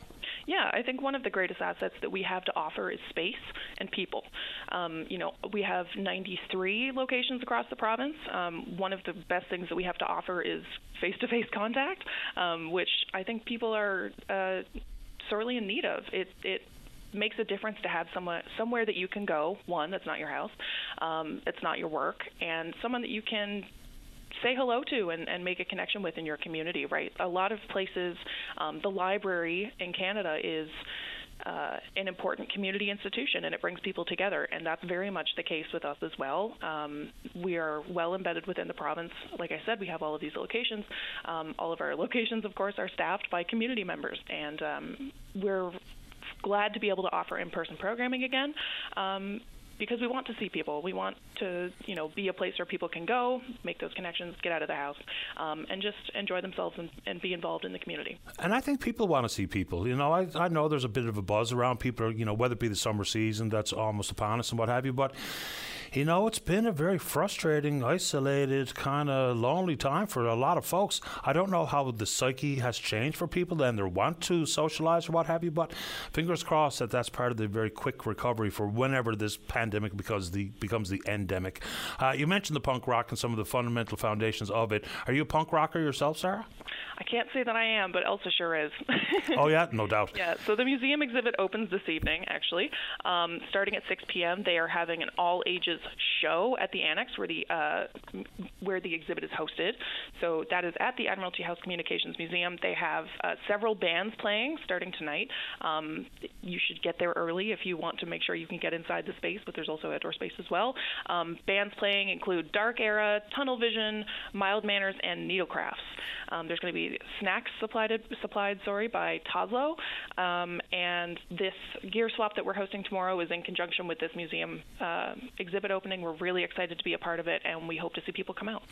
[0.46, 3.34] Yeah, I think one of the greatest assets that we have to offer is space
[3.78, 4.24] and people.
[4.72, 8.16] Um, you know, we have 93 locations across the province.
[8.32, 10.62] Um, one of the best things that we have to offer is
[11.02, 12.04] face-to-face contact,
[12.36, 14.62] um, which I think people are uh,
[15.30, 16.04] sorely in need of.
[16.12, 16.62] It it
[17.14, 19.58] makes a difference to have someone somewhere that you can go.
[19.68, 20.52] One, that's not your house,
[21.00, 23.64] um, it's not your work, and someone that you can
[24.42, 27.12] say hello to and, and make a connection with in your community, right?
[27.20, 28.16] A lot of places,
[28.58, 30.68] um, the library in Canada is
[31.46, 35.44] uh, an important community institution and it brings people together, and that's very much the
[35.44, 36.54] case with us as well.
[36.62, 39.12] Um, we are well embedded within the province.
[39.38, 40.86] Like I said, we have all of these locations.
[41.26, 45.72] Um, all of our locations, of course, are staffed by community members, and um, we're
[46.42, 48.54] glad to be able to offer in-person programming again.
[49.84, 50.82] Because we want to see people.
[50.82, 54.34] We want to, you know, be a place where people can go, make those connections,
[54.42, 54.96] get out of the house,
[55.36, 58.18] um, and just enjoy themselves and, and, be involved in the community.
[58.40, 59.86] And I think people want to see people.
[59.86, 62.34] You know, I, I know there's a bit of a buzz around people, you know,
[62.34, 65.14] whether it be the summer season that's almost upon us and what have you, but
[65.96, 70.58] you know, it's been a very frustrating, isolated, kind of lonely time for a lot
[70.58, 71.00] of folks.
[71.24, 75.08] I don't know how the psyche has changed for people and they want to socialize
[75.08, 75.72] or what have you, but
[76.12, 80.32] fingers crossed that that's part of the very quick recovery for whenever this pandemic becomes
[80.32, 81.64] the becomes the endemic.
[82.00, 84.86] Uh, you mentioned the punk rock and some of the fundamental foundations of it.
[85.06, 86.46] Are you a punk rocker yourself, Sarah?
[86.98, 88.72] I can't say that I am, but Elsa sure is.
[89.38, 90.12] oh yeah, no doubt.
[90.16, 90.36] Yeah.
[90.46, 92.26] So the museum exhibit opens this evening.
[92.28, 92.70] Actually,
[93.06, 95.80] um, starting at 6 p.m., they are having an all ages
[96.22, 97.86] show at the annex where the uh,
[98.60, 99.72] where the exhibit is hosted.
[100.22, 102.58] So that is at the Admiralty House Communications Museum.
[102.62, 105.30] They have uh, several bands playing starting tonight.
[105.62, 106.06] Um,
[106.42, 109.06] you should get there early if you want to make sure you can get inside
[109.06, 110.76] the space, but there's also outdoor space as well.
[111.08, 115.74] Um, bands playing include Dark Era, Tunnel Vision, Mild Manners, and Needlecrafts.
[116.30, 116.83] Um, there's going to be
[117.20, 119.76] snacks supplied supplied sorry by Toslow,
[120.18, 121.54] um, and this
[121.92, 126.02] gear swap that we're hosting tomorrow is in conjunction with this museum uh, exhibit opening.
[126.02, 128.34] We're really excited to be a part of it, and we hope to see people
[128.34, 128.64] come out.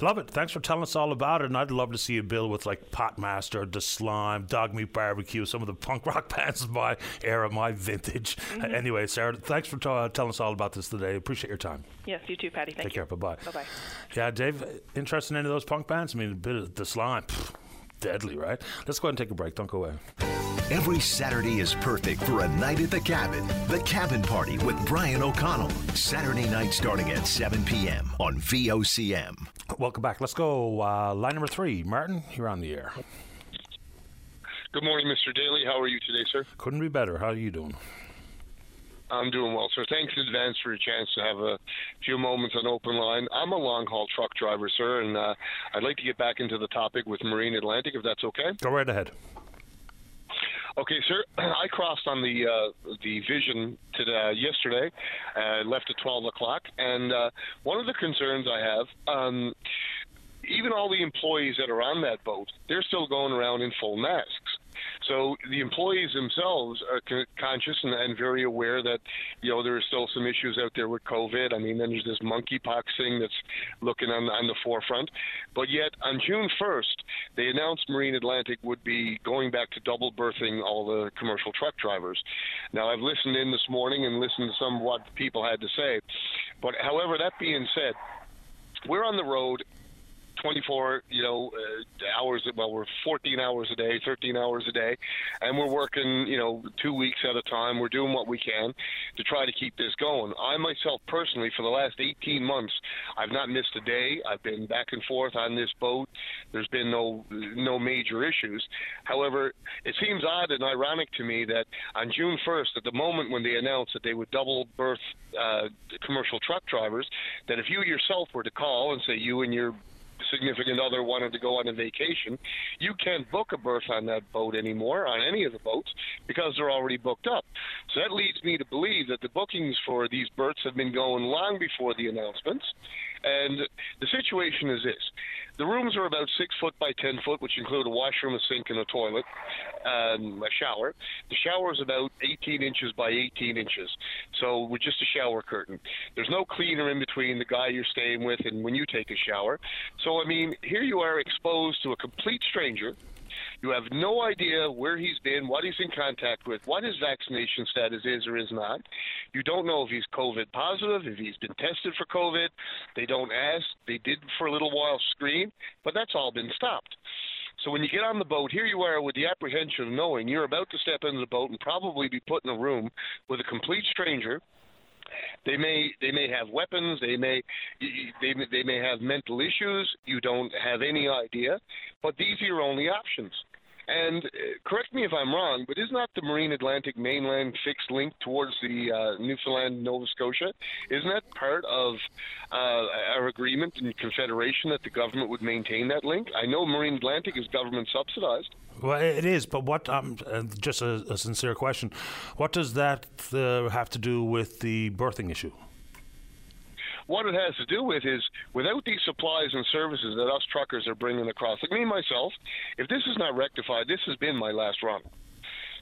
[0.00, 0.28] Love it.
[0.28, 1.46] Thanks for telling us all about it.
[1.46, 5.44] And I'd love to see a bill with like Potmaster, The Slyme, Dog Meat Barbecue,
[5.44, 8.36] some of the punk rock bands of my era, my vintage.
[8.36, 8.74] Mm-hmm.
[8.74, 11.16] Anyway, Sarah, thanks for t- telling us all about this today.
[11.16, 11.84] Appreciate your time.
[12.06, 12.72] Yes, you too, Paddy.
[12.72, 13.04] Thank Take you.
[13.04, 13.06] care.
[13.06, 13.36] Bye bye.
[13.44, 13.64] Bye bye.
[14.16, 14.64] Yeah, Dave,
[14.94, 16.14] interested in any of those punk bands?
[16.14, 17.26] I mean, a bit of The Slyme.
[17.26, 17.54] Pfft
[18.00, 18.60] deadly, right?
[18.86, 19.54] Let's go ahead and take a break.
[19.54, 19.94] Don't go away.
[20.70, 23.46] Every Saturday is perfect for a night at the cabin.
[23.68, 25.70] The Cabin Party with Brian O'Connell.
[25.94, 28.10] Saturday night starting at 7 p.m.
[28.20, 29.34] on VOCM.
[29.78, 30.20] Welcome back.
[30.20, 30.80] Let's go.
[30.80, 31.82] Uh, line number three.
[31.82, 32.92] Martin, you're on the air.
[34.72, 35.34] Good morning, Mr.
[35.34, 35.64] Daly.
[35.66, 36.44] How are you today, sir?
[36.58, 37.18] Couldn't be better.
[37.18, 37.74] How are you doing?
[39.10, 39.84] I'm doing well, sir.
[39.90, 41.58] Thanks in advance for a chance to have a
[42.04, 43.26] few moments on open line.
[43.32, 45.34] I'm a long haul truck driver, sir, and uh,
[45.74, 48.52] I'd like to get back into the topic with Marine Atlantic, if that's okay.
[48.60, 49.10] Go right ahead.
[50.78, 51.24] Okay, sir.
[51.38, 54.90] I crossed on the uh, the Vision today, uh, yesterday.
[55.36, 57.30] Uh, left at 12 o'clock, and uh,
[57.64, 58.86] one of the concerns I have.
[59.08, 59.52] Um,
[60.48, 63.96] even all the employees that are on that boat, they're still going around in full
[63.96, 64.49] masks.
[65.10, 67.00] So the employees themselves are
[67.36, 69.00] conscious and, and, very aware that
[69.42, 71.52] you know there are still some issues out there with COVID.
[71.52, 73.34] I mean, then there's this monkeypox thing that's
[73.80, 75.10] looking on, on the forefront.
[75.52, 76.96] But yet on June 1st,
[77.36, 81.76] they announced Marine Atlantic would be going back to double berthing all the commercial truck
[81.76, 82.22] drivers.
[82.72, 85.68] Now I've listened in this morning and listened to some of what people had to
[85.76, 85.98] say.
[86.62, 87.94] But however, that being said,
[88.86, 89.64] we're on the road
[90.40, 92.46] 24, you know, uh, hours.
[92.56, 94.96] Well, we're 14 hours a day, 13 hours a day,
[95.40, 97.78] and we're working, you know, two weeks at a time.
[97.78, 98.72] We're doing what we can
[99.16, 100.32] to try to keep this going.
[100.40, 102.72] I myself, personally, for the last 18 months,
[103.16, 104.20] I've not missed a day.
[104.28, 106.08] I've been back and forth on this boat.
[106.52, 108.66] There's been no no major issues.
[109.04, 109.52] However,
[109.84, 113.42] it seems odd and ironic to me that on June 1st, at the moment when
[113.42, 114.98] they announced that they would double berth
[115.38, 115.68] uh,
[116.02, 117.08] commercial truck drivers,
[117.48, 119.74] that if you yourself were to call and say you and your
[120.30, 122.38] significant other wanted to go on a vacation,
[122.78, 125.90] you can't book a berth on that boat anymore, on any of the boats,
[126.26, 127.44] because they're already booked up.
[127.94, 131.24] So that leads me to believe that the bookings for these berths have been going
[131.24, 132.64] long before the announcements.
[133.24, 133.60] And
[134.00, 135.10] the situation is this
[135.58, 138.70] the rooms are about six foot by ten foot, which include a washroom, a sink,
[138.70, 139.26] and a toilet,
[139.84, 140.94] um, a shower.
[141.28, 143.90] The shower is about 18 inches by 18 inches,
[144.40, 145.78] so with just a shower curtain.
[146.14, 149.16] There's no cleaner in between the guy you're staying with and when you take a
[149.16, 149.60] shower.
[150.02, 152.96] So I mean, here you are exposed to a complete stranger
[153.62, 157.66] you have no idea where he's been, what he's in contact with, what his vaccination
[157.70, 158.80] status is or is not.
[159.34, 162.48] You don't know if he's COVID positive, if he's been tested for COVID.
[162.96, 163.64] They don't ask.
[163.86, 165.52] They did for a little while screen,
[165.84, 166.96] but that's all been stopped.
[167.64, 170.26] So when you get on the boat, here you are with the apprehension of knowing
[170.26, 172.88] you're about to step into the boat and probably be put in a room
[173.28, 174.40] with a complete stranger
[175.46, 177.00] they may they may have weapons.
[177.00, 177.42] They may
[177.80, 179.90] they they may have mental issues.
[180.04, 181.58] You don't have any idea,
[182.02, 183.32] but these are your only options.
[183.90, 184.28] And uh,
[184.64, 188.52] correct me if I'm wrong, but is not the Marine Atlantic mainland fixed link towards
[188.62, 190.52] the uh, Newfoundland, Nova Scotia?
[190.90, 191.96] Isn't that part of
[192.52, 192.84] uh,
[193.16, 196.28] our agreement and confederation that the government would maintain that link?
[196.40, 198.54] I know Marine Atlantic is government subsidized.
[198.80, 199.88] Well, it is, but what?
[199.88, 201.90] Um, uh, just a, a, sincere question:
[202.36, 205.52] What does that uh, have to do with the birthing issue?
[207.10, 208.22] What it has to do with is
[208.54, 212.32] without these supplies and services that us truckers are bringing across, like me myself,
[212.78, 215.00] if this is not rectified, this has been my last run.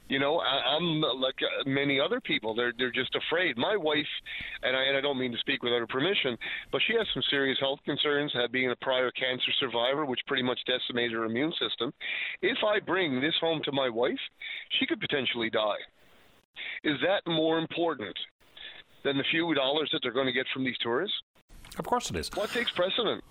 [0.07, 2.55] You know, I, I'm like uh, many other people.
[2.55, 3.59] They're they're just afraid.
[3.59, 4.09] My wife,
[4.63, 6.35] and I and I don't mean to speak without her permission,
[6.71, 10.41] but she has some serious health concerns, uh, being a prior cancer survivor, which pretty
[10.41, 11.93] much decimated her immune system.
[12.41, 14.23] If I bring this home to my wife,
[14.79, 15.83] she could potentially die.
[16.83, 18.17] Is that more important
[19.03, 21.15] than the few dollars that they're going to get from these tourists?
[21.77, 22.29] Of course it is.
[22.33, 23.23] What takes precedent?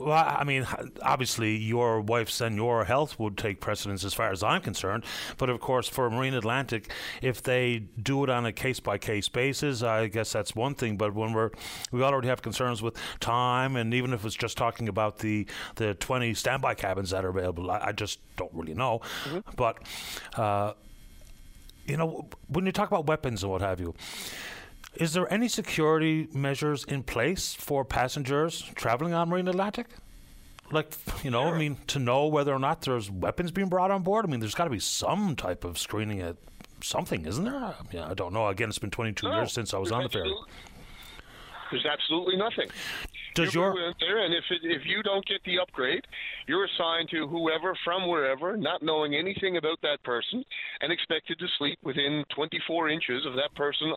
[0.00, 0.66] Well, I mean,
[1.02, 5.04] obviously, your wife's and your health would take precedence as far as I'm concerned.
[5.36, 6.92] But of course, for Marine Atlantic,
[7.22, 10.96] if they do it on a case by case basis, I guess that's one thing.
[10.96, 11.50] But when we're
[11.90, 15.46] we already have concerns with time, and even if it's just talking about the
[15.76, 19.00] the 20 standby cabins that are available, I, I just don't really know.
[19.24, 19.38] Mm-hmm.
[19.56, 19.78] But
[20.36, 20.74] uh,
[21.86, 23.94] you know, when you talk about weapons and what have you.
[24.94, 29.86] Is there any security measures in place for passengers traveling on Marine Atlantic?
[30.70, 30.92] Like,
[31.22, 31.54] you know, sure.
[31.54, 34.24] I mean, to know whether or not there's weapons being brought on board?
[34.24, 36.36] I mean, there's got to be some type of screening at
[36.82, 37.54] something, isn't there?
[37.54, 38.48] I, mean, I don't know.
[38.48, 40.34] Again, it's been 22 no, years since I was on the ferry.
[41.70, 42.68] There's absolutely nothing.
[43.34, 46.04] Does you your there, and if it, if you don't get the upgrade,
[46.46, 50.44] you're assigned to whoever from wherever, not knowing anything about that person,
[50.80, 53.92] and expected to sleep within 24 inches of that person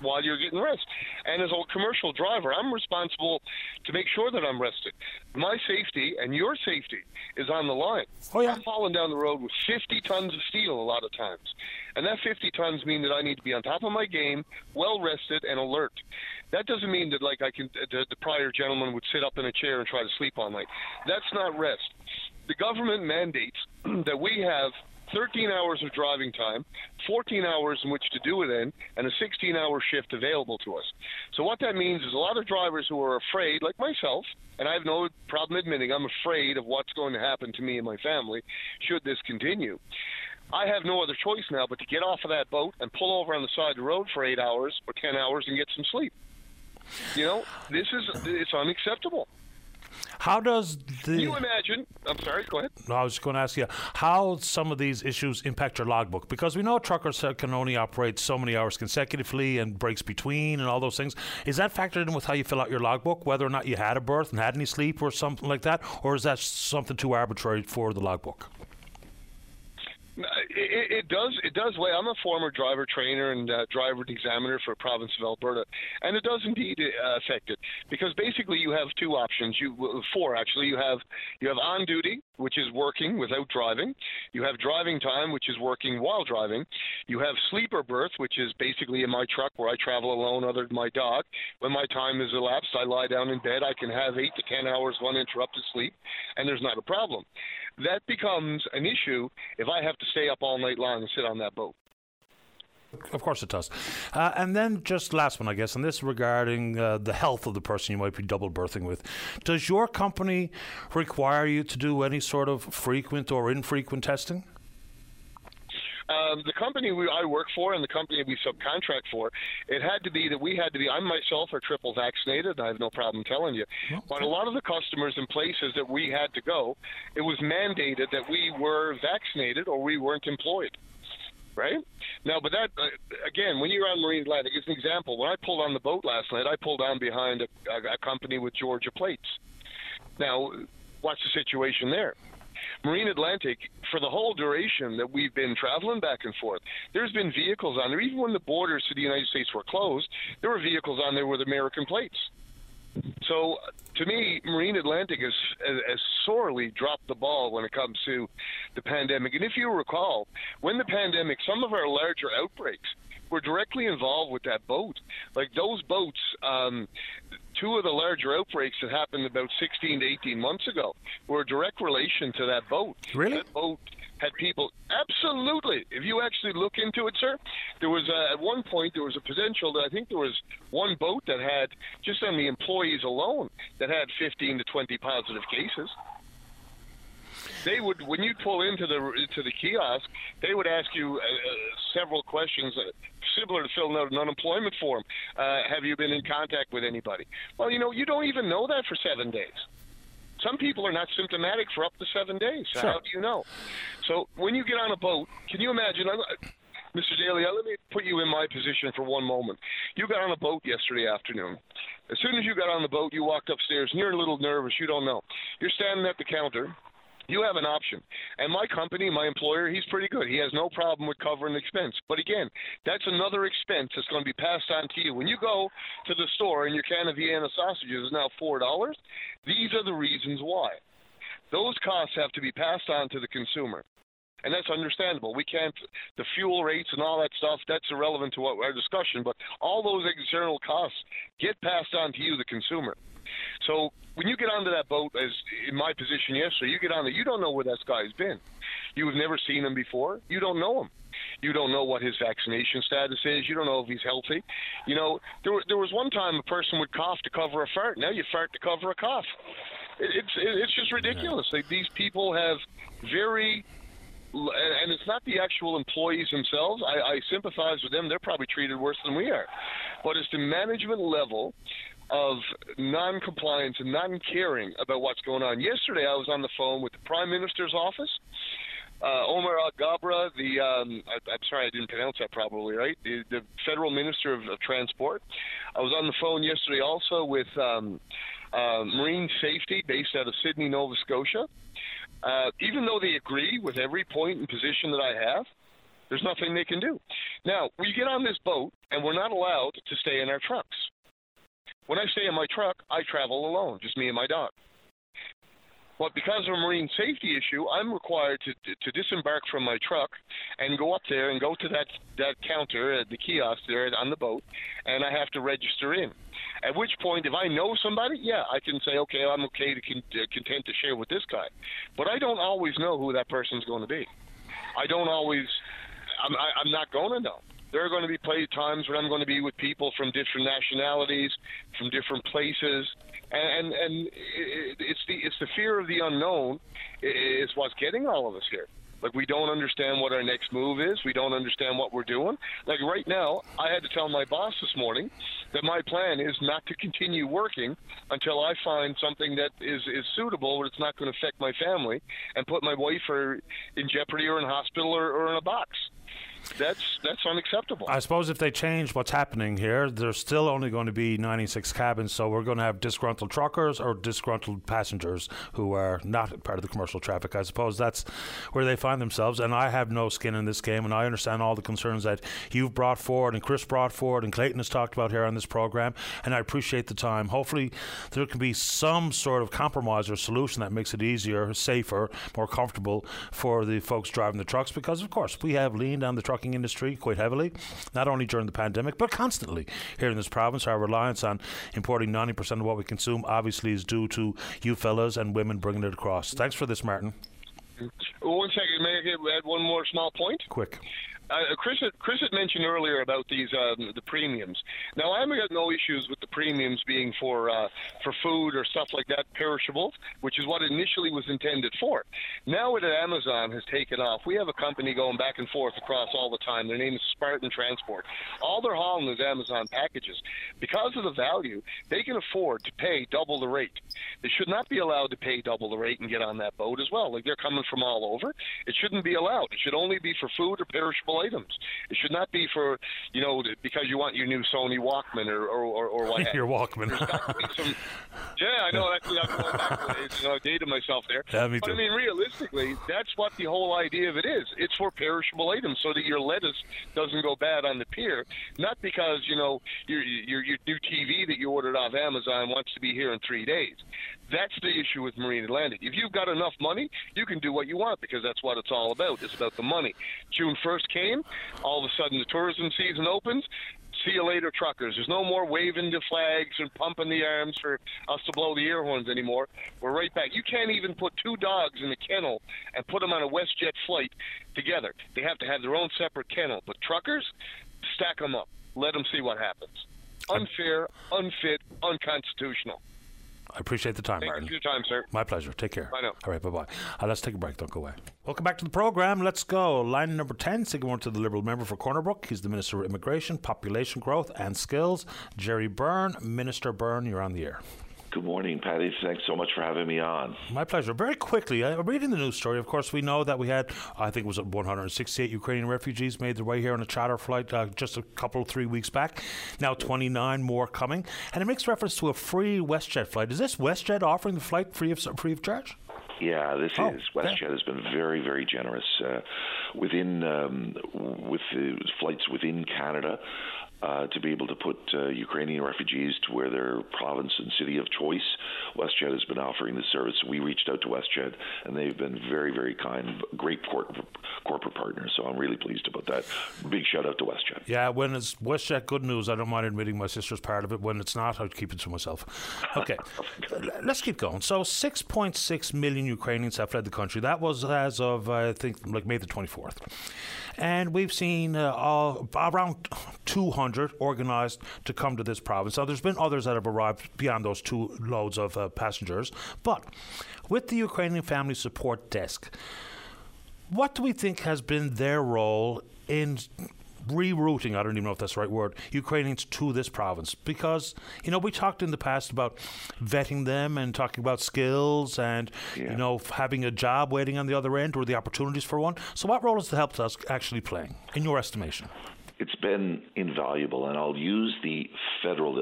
[0.00, 0.86] while you're getting rest.
[1.24, 3.42] And as a commercial driver, I'm responsible
[3.84, 4.92] to make sure that I'm rested.
[5.34, 7.02] My safety and your safety
[7.36, 8.06] is on the line.
[8.34, 8.54] Oh, yeah.
[8.54, 11.54] I'm falling down the road with 50 tons of steel a lot of times.
[11.94, 14.44] And that 50 tons mean that I need to be on top of my game,
[14.74, 15.92] well rested, and alert.
[16.52, 19.38] That doesn't mean that, like, I can, uh, the, the prior gentleman would sit up
[19.38, 20.66] in a chair and try to sleep all night.
[21.06, 21.94] That's not rest.
[22.48, 24.72] The government mandates that we have
[25.14, 26.64] 13 hours of driving time,
[27.06, 30.76] 14 hours in which to do it in, and a 16 hour shift available to
[30.76, 30.84] us.
[31.34, 34.24] So, what that means is a lot of drivers who are afraid, like myself,
[34.58, 37.78] and I have no problem admitting I'm afraid of what's going to happen to me
[37.78, 38.42] and my family
[38.80, 39.78] should this continue.
[40.52, 43.20] I have no other choice now but to get off of that boat and pull
[43.20, 45.66] over on the side of the road for eight hours or 10 hours and get
[45.74, 46.12] some sleep.
[47.16, 49.26] You know, this is it's unacceptable.
[50.18, 51.12] How does the.
[51.12, 51.86] Can you imagine?
[52.06, 52.70] I'm sorry, go ahead.
[52.88, 55.86] No, I was just going to ask you how some of these issues impact your
[55.86, 60.60] logbook because we know truckers can only operate so many hours consecutively and breaks between
[60.60, 61.14] and all those things.
[61.44, 63.76] Is that factored in with how you fill out your logbook, whether or not you
[63.76, 66.96] had a berth and had any sleep or something like that, or is that something
[66.96, 68.50] too arbitrary for the logbook?
[70.16, 71.36] It, it, does.
[71.44, 71.92] It does weigh.
[71.92, 75.64] I'm a former driver trainer and uh, driver examiner for the province of Alberta,
[76.02, 77.58] and it does indeed uh, affect it
[77.90, 79.56] because basically you have two options.
[79.60, 79.76] You
[80.14, 80.66] four actually.
[80.66, 80.98] You have
[81.40, 83.94] you have on duty, which is working without driving.
[84.32, 86.64] You have driving time, which is working while driving.
[87.08, 90.66] You have sleeper berth, which is basically in my truck where I travel alone, other
[90.66, 91.24] than my dog.
[91.58, 93.62] When my time is elapsed, I lie down in bed.
[93.62, 95.92] I can have eight to ten hours of uninterrupted sleep,
[96.36, 97.24] and there's not a problem
[97.78, 99.28] that becomes an issue
[99.58, 101.74] if I have to stay up all night long and sit on that boat.
[103.12, 103.68] Of course it does.
[104.14, 107.54] Uh, and then just last one, I guess, and this regarding uh, the health of
[107.54, 109.02] the person you might be double berthing with.
[109.44, 110.50] Does your company
[110.94, 114.44] require you to do any sort of frequent or infrequent testing?
[116.08, 119.30] Um, the company we, I work for and the company we subcontract for,
[119.68, 120.88] it had to be that we had to be.
[120.88, 122.60] I myself are triple vaccinated.
[122.60, 123.64] I have no problem telling you.
[123.92, 124.00] Okay.
[124.08, 126.76] But a lot of the customers and places that we had to go,
[127.16, 130.76] it was mandated that we were vaccinated or we weren't employed
[131.56, 131.78] right?
[132.24, 132.88] Now, but that uh,
[133.26, 135.18] again, when you're on Marine Atlantic, it's an example.
[135.18, 137.98] When I pulled on the boat last night, I pulled on behind a, a, a
[138.04, 139.24] company with Georgia plates.
[140.18, 140.52] Now,
[141.00, 142.14] what's the situation there?
[142.86, 143.58] Marine Atlantic,
[143.90, 146.60] for the whole duration that we've been traveling back and forth,
[146.94, 148.00] there's been vehicles on there.
[148.00, 150.08] Even when the borders to the United States were closed,
[150.40, 152.16] there were vehicles on there with American plates.
[153.24, 153.56] So,
[153.96, 155.34] to me, Marine Atlantic has,
[155.66, 158.28] has sorely dropped the ball when it comes to
[158.76, 159.34] the pandemic.
[159.34, 160.28] And if you recall,
[160.60, 162.88] when the pandemic, some of our larger outbreaks
[163.30, 164.98] were directly involved with that boat.
[165.34, 166.88] Like those boats, um,
[167.60, 170.94] two of the larger outbreaks that happened about 16 to 18 months ago
[171.26, 172.96] were a direct relation to that boat.
[173.14, 173.36] Really?
[173.36, 173.78] That boat
[174.18, 175.84] had people absolutely.
[175.90, 177.36] If you actually look into it, sir,
[177.80, 180.34] there was a, at one point there was a potential that I think there was
[180.70, 181.68] one boat that had
[182.02, 185.90] just on the employees alone that had 15 to 20 positive cases
[187.64, 188.98] they would when you pull into the
[189.34, 190.08] to the kiosk,
[190.42, 191.20] they would ask you uh, uh,
[191.94, 192.90] several questions uh,
[193.38, 195.02] similar to filling out an unemployment form.
[195.36, 197.26] Uh, have you been in contact with anybody?
[197.58, 199.56] Well, you know, you don't even know that for seven days.
[200.42, 202.66] Some people are not symptomatic for up to seven days.
[202.72, 202.82] Sure.
[202.82, 203.44] How do you know?
[204.06, 206.06] So when you get on a boat, can you imagine?
[206.94, 207.16] Mr.
[207.18, 209.58] Daly, let me put you in my position for one moment.
[209.96, 211.58] You got on a boat yesterday afternoon.
[212.10, 214.38] As soon as you got on the boat, you walked upstairs and you're a little
[214.38, 214.72] nervous.
[214.78, 215.22] You don't know.
[215.60, 216.74] You're standing at the counter
[217.28, 218.00] you have an option.
[218.38, 220.28] And my company, my employer, he's pretty good.
[220.28, 221.94] He has no problem with covering expense.
[222.08, 222.48] But again,
[222.84, 225.14] that's another expense that's going to be passed on to you.
[225.14, 225.68] When you go
[226.06, 228.60] to the store and your can of Vienna sausages is now $4,
[229.46, 230.70] these are the reasons why.
[231.52, 233.84] Those costs have to be passed on to the consumer.
[234.44, 235.34] And that's understandable.
[235.34, 235.74] We can't,
[236.16, 239.82] the fuel rates and all that stuff, that's irrelevant to what our discussion, but all
[239.82, 240.96] those external costs
[241.40, 242.96] get passed on to you, the consumer.
[243.66, 245.30] So when you get onto that boat, as
[245.68, 248.40] in my position yesterday, you get on there, you don't know where that guy's been.
[248.94, 250.20] You have never seen him before.
[250.28, 250.90] You don't know him.
[251.42, 253.48] You don't know what his vaccination status is.
[253.48, 254.42] You don't know if he's healthy.
[254.86, 257.98] You know, there, there was one time a person would cough to cover a fart.
[257.98, 259.24] Now you fart to cover a cough.
[260.00, 261.46] It, it's it's just ridiculous.
[261.52, 262.58] Like, these people have
[263.10, 263.64] very
[264.36, 266.82] and it's not the actual employees themselves.
[266.86, 269.46] I, I sympathize with them; they're probably treated worse than we are.
[270.04, 271.54] But it's the management level
[272.10, 272.38] of
[272.78, 275.60] non-compliance and non-caring about what's going on.
[275.60, 278.10] Yesterday, I was on the phone with the Prime Minister's office.
[279.02, 283.22] Uh, Omar Alghabra, the um, I, am sorry I didn't pronounce that probably right, the,
[283.30, 285.22] the Federal Minister of, of, Transport.
[285.74, 288.00] I was on the phone yesterday also with um,
[288.54, 291.46] uh, Marine Safety, based out of Sydney, Nova Scotia.
[292.22, 295.44] Uh, even though they agree with every point and position that I have,
[296.08, 296.98] there's nothing they can do.
[297.44, 300.76] Now, we get on this boat, and we're not allowed to stay in our trucks.
[301.86, 304.50] When I stay in my truck, I travel alone, just me and my dog.
[305.98, 309.78] But because of a marine safety issue, I'm required to, to, to disembark from my
[309.86, 310.10] truck
[310.58, 311.86] and go up there and go to that,
[312.18, 314.42] that counter at the kiosk there on the boat,
[314.84, 316.12] and I have to register in.
[316.64, 319.80] At which point, if I know somebody, yeah, I can say, okay, I'm okay to
[319.80, 321.46] con- uh, content to share with this guy.
[321.96, 324.06] But I don't always know who that person's going to be.
[324.76, 325.46] I don't always.
[326.22, 327.40] I'm, I, I'm not going to know
[327.76, 330.06] there are going to be play times when I'm going to be with people from
[330.06, 331.30] different nationalities,
[331.76, 332.88] from different places,
[333.30, 334.08] and and, and
[334.80, 336.58] it's the it's the fear of the unknown
[337.02, 338.66] is what's getting all of us here.
[339.02, 340.98] Like we don't understand what our next move is.
[341.04, 342.38] We don't understand what we're doing.
[342.66, 345.10] Like right now, I had to tell my boss this morning
[345.52, 347.76] that my plan is not to continue working
[348.08, 351.52] until I find something that is is suitable, but it's not going to affect my
[351.62, 352.00] family
[352.36, 353.38] and put my wife or
[353.76, 355.68] in jeopardy or in hospital or, or in a box
[356.58, 357.86] that's that's unacceptable.
[357.88, 361.72] I suppose if they change what's happening here, there's still only going to be 96
[361.72, 366.58] cabins, so we're going to have disgruntled truckers or disgruntled passengers who are not part
[366.58, 367.34] of the commercial traffic.
[367.34, 368.04] I suppose that's
[368.52, 371.42] where they find themselves, and I have no skin in this game, and I understand
[371.42, 372.20] all the concerns that
[372.52, 375.46] you've brought forward and Chris brought forward and Clayton has talked about here on this
[375.46, 377.28] program, and I appreciate the time.
[377.28, 377.70] Hopefully,
[378.12, 382.46] there can be some sort of compromise or solution that makes it easier, safer, more
[382.46, 385.74] comfortable for the folks driving the trucks, because of course we have
[386.04, 387.52] on the trucking industry quite heavily,
[387.94, 389.66] not only during the pandemic, but constantly
[389.98, 390.66] here in this province.
[390.66, 391.40] Our reliance on
[391.74, 395.84] importing 90% of what we consume obviously is due to you fellas and women bringing
[395.84, 396.34] it across.
[396.34, 397.14] Thanks for this, Martin.
[398.22, 400.42] One second, may I add one more small point?
[400.48, 400.78] Quick.
[401.30, 404.62] Uh, Chris, Chris had mentioned earlier about these um, the premiums.
[404.96, 407.68] Now, I've got no issues with the premiums being for uh,
[408.04, 412.04] for food or stuff like that, perishables, which is what initially was intended for.
[412.46, 416.08] Now that Amazon has taken off, we have a company going back and forth across
[416.14, 416.68] all the time.
[416.68, 418.06] Their name is Spartan Transport.
[418.40, 420.16] All they're hauling is Amazon packages.
[420.60, 423.72] Because of the value, they can afford to pay double the rate.
[424.22, 426.80] They should not be allowed to pay double the rate and get on that boat
[426.80, 427.12] as well.
[427.12, 428.34] Like they're coming from all over.
[428.66, 429.48] It shouldn't be allowed.
[429.52, 431.52] It should only be for food or perishable items.
[431.90, 432.78] It should not be for
[433.12, 436.26] you know because you want your new Sony Walkman or or, or, or what.
[436.34, 436.90] Your Walkman.
[437.56, 437.74] some,
[438.38, 438.92] yeah, I know.
[438.94, 440.22] Actually, I'm going back to.
[440.22, 441.22] You know, I dated myself there.
[441.32, 441.72] Yeah, me but too.
[441.72, 444.44] I mean, realistically, that's what the whole idea of it is.
[444.58, 446.56] It's for perishable items, so that your lettuce
[446.94, 448.26] doesn't go bad on the pier.
[448.58, 452.72] Not because you know your your, your new TV that you ordered off Amazon wants
[452.74, 453.76] to be here in three days.
[454.30, 455.80] That's the issue with Marine Atlantic.
[455.82, 458.72] If you've got enough money, you can do what you want because that's what it's
[458.72, 459.22] all about.
[459.22, 459.94] It's about the money.
[460.36, 461.05] June 1st came,
[461.62, 463.44] all of a sudden the tourism season opens.
[464.04, 464.94] See you later, truckers.
[464.94, 468.66] There's no more waving the flags and pumping the arms for us to blow the
[468.66, 469.48] air horns anymore.
[469.80, 470.30] We're right back.
[470.32, 472.42] You can't even put two dogs in a kennel
[472.74, 474.12] and put them on a WestJet flight
[474.54, 474.94] together.
[475.14, 476.62] They have to have their own separate kennel.
[476.66, 477.24] But truckers,
[477.94, 478.48] stack them up.
[478.74, 479.86] Let them see what happens.
[480.30, 482.82] Unfair, unfit, unconstitutional.
[483.56, 484.44] I appreciate the time, Thank Martin.
[484.44, 485.04] you for your time, sir.
[485.12, 485.50] My pleasure.
[485.54, 485.88] Take care.
[485.90, 486.12] Bye now.
[486.24, 486.66] All right, bye bye.
[487.00, 487.56] Uh, let's take a break.
[487.56, 487.92] Don't go away.
[488.26, 489.22] Welcome back to the program.
[489.22, 489.80] Let's go.
[489.80, 492.26] Line number 10, Sigmund one to the Liberal member for Corner Brook.
[492.28, 495.06] He's the Minister of Immigration, Population Growth and Skills.
[495.38, 496.14] Gerry Byrne.
[496.20, 497.60] Minister Byrne, you're on the air.
[498.10, 498.94] Good morning, Paddy.
[499.02, 500.36] Thanks so much for having me on.
[500.50, 500.94] My pleasure.
[500.94, 504.10] Very quickly, uh, reading the news story, of course, we know that we had, I
[504.10, 507.66] think it was 168 Ukrainian refugees made their way here on a charter flight uh,
[507.76, 509.22] just a couple, of three weeks back.
[509.60, 511.04] Now 29 more coming.
[511.34, 513.30] And it makes reference to a free WestJet flight.
[513.30, 515.76] Is this WestJet offering the flight free of, free of charge?
[516.20, 519.20] Yeah, this Oh, is WestJet has been very, very generous uh,
[519.74, 523.18] within um, with the flights within Canada.
[523.82, 527.76] Uh, to be able to put uh, Ukrainian refugees to where their province and city
[527.76, 528.24] of choice,
[528.74, 530.14] WestJet has been offering the service.
[530.26, 531.34] We reached out to WestJet,
[531.66, 533.92] and they've been very, very kind, great cor-
[534.46, 535.12] corporate partners.
[535.14, 536.24] So I'm really pleased about that.
[536.70, 537.66] Big shout out to WestJet.
[537.66, 540.80] Yeah, when it's WestJet good news, I don't mind admitting my sister's part of it.
[540.80, 542.24] When it's not, I'd keep it to myself.
[542.76, 542.96] Okay,
[543.82, 544.42] let's keep going.
[544.42, 547.20] So 6.6 million Ukrainians have fled the country.
[547.22, 549.78] That was as of, I think, like May the 24th.
[550.58, 552.76] And we've seen uh, all, around
[553.24, 553.65] 200
[554.00, 555.76] organised to come to this province.
[555.76, 559.32] Now, there's been others that have arrived beyond those two loads of uh, passengers.
[559.62, 559.84] But
[560.48, 562.54] with the Ukrainian Family Support Desk,
[563.70, 566.38] what do we think has been their role in
[567.08, 570.34] rerouting, I don't even know if that's the right word, Ukrainians to this province?
[570.34, 570.94] Because,
[571.24, 572.58] you know, we talked in the past about
[573.02, 577.54] vetting them and talking about skills and, you know, having a job waiting on the
[577.54, 578.96] other end or the opportunities for one.
[579.14, 581.88] So, what role is the help desk actually playing, in your estimation?
[582.38, 584.88] It's been invaluable, and I'll use the
[585.22, 585.60] federal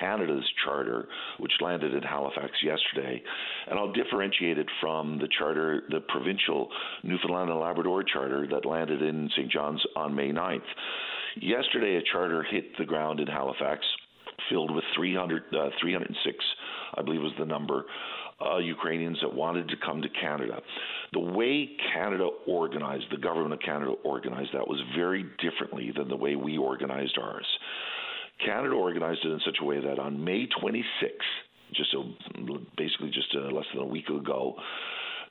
[0.00, 1.08] Canada's charter,
[1.38, 3.22] which landed in Halifax yesterday,
[3.68, 6.68] and I'll differentiate it from the charter, the provincial
[7.04, 9.50] Newfoundland and Labrador charter that landed in St.
[9.50, 10.60] John's on May 9th.
[11.40, 13.84] Yesterday, a charter hit the ground in Halifax,
[14.50, 16.44] filled with 300, uh, 306,
[16.94, 17.84] I believe was the number,
[18.44, 20.60] uh, Ukrainians that wanted to come to Canada.
[21.12, 26.16] The way Canada organized, the government of Canada organized that was very differently than the
[26.16, 27.46] way we organized ours.
[28.44, 30.82] Canada organized it in such a way that on May 26th,
[31.74, 32.02] just a,
[32.76, 34.56] basically just a, less than a week ago,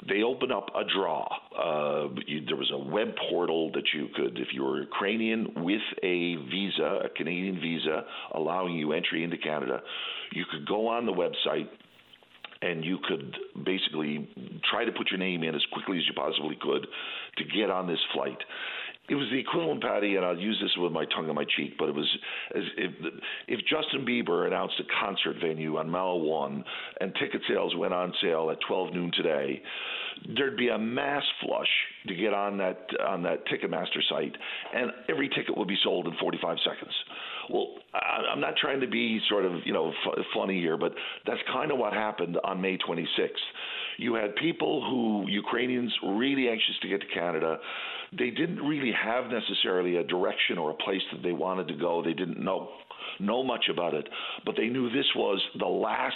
[0.08, 1.28] they opened up a draw.
[1.56, 5.82] Uh, you, there was a web portal that you could, if you were Ukrainian with
[6.02, 9.82] a visa, a Canadian visa, allowing you entry into Canada,
[10.32, 11.68] you could go on the website
[12.62, 13.36] and you could
[13.66, 14.30] basically
[14.70, 16.86] try to put your name in as quickly as you possibly could
[17.38, 18.38] to get on this flight.
[19.10, 21.74] It was the equivalent, Paddy, and I'll use this with my tongue in my cheek,
[21.78, 22.08] but it was
[22.56, 22.92] as if
[23.48, 26.64] if Justin Bieber announced a concert venue on Mile One
[27.02, 29.62] and ticket sales went on sale at 12 noon today,
[30.38, 31.68] there'd be a mass flush
[32.08, 34.36] to get on that on that Ticketmaster site,
[34.74, 36.94] and every ticket would be sold in 45 seconds.
[37.50, 40.94] Well, I, I'm not trying to be sort of you know f- funny here, but
[41.26, 43.30] that's kind of what happened on May 26th.
[43.98, 47.58] You had people who Ukrainians really anxious to get to Canada.
[48.18, 52.02] They didn't really have necessarily a direction or a place that they wanted to go.
[52.04, 52.70] They didn't know
[53.20, 54.08] know much about it,
[54.46, 56.16] but they knew this was the last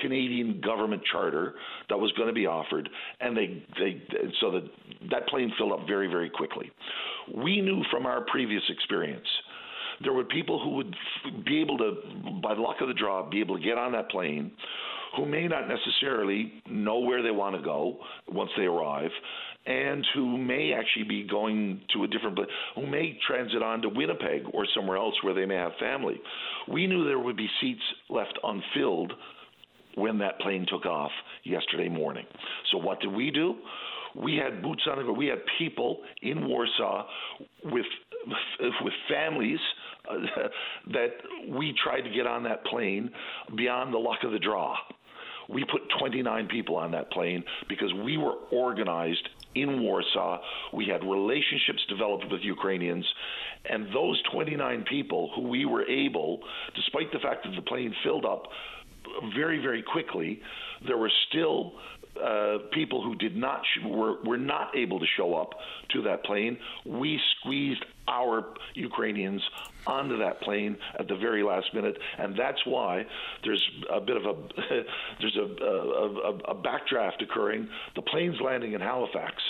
[0.00, 1.54] Canadian government charter
[1.88, 2.88] that was going to be offered,
[3.20, 4.02] and they they
[4.40, 4.64] so that
[5.10, 6.70] that plane filled up very very quickly.
[7.34, 9.26] We knew from our previous experience
[10.04, 10.94] there were people who would
[11.44, 11.94] be able to,
[12.42, 14.52] by the luck of the draw, be able to get on that plane,
[15.16, 17.98] who may not necessarily know where they want to go
[18.28, 19.10] once they arrive,
[19.66, 23.88] and who may actually be going to a different place, who may transit on to
[23.88, 26.20] Winnipeg or somewhere else where they may have family.
[26.68, 29.12] We knew there would be seats left unfilled
[29.94, 31.12] when that plane took off
[31.44, 32.26] yesterday morning.
[32.72, 33.54] So what did we do?
[34.14, 35.18] We had boots on the ground.
[35.18, 37.06] We had people in Warsaw
[37.64, 37.86] with
[38.82, 39.58] with families
[40.10, 40.14] uh,
[40.92, 41.10] that
[41.48, 43.10] we tried to get on that plane
[43.56, 44.76] beyond the luck of the draw.
[45.48, 50.40] We put 29 people on that plane because we were organized in Warsaw.
[50.72, 53.04] We had relationships developed with Ukrainians,
[53.68, 56.40] and those 29 people who we were able,
[56.74, 58.44] despite the fact that the plane filled up
[59.34, 60.40] very, very quickly,
[60.86, 61.74] there were still
[62.22, 65.54] uh, people who did not sh- were were not able to show up
[65.90, 66.58] to that plane.
[66.84, 69.42] We squeezed our Ukrainians
[69.86, 73.06] onto that plane at the very last minute, and that's why
[73.42, 73.62] there's
[73.92, 74.34] a bit of a
[75.20, 77.68] there's a, a, a, a backdraft occurring.
[77.94, 79.42] The plane's landing in Halifax.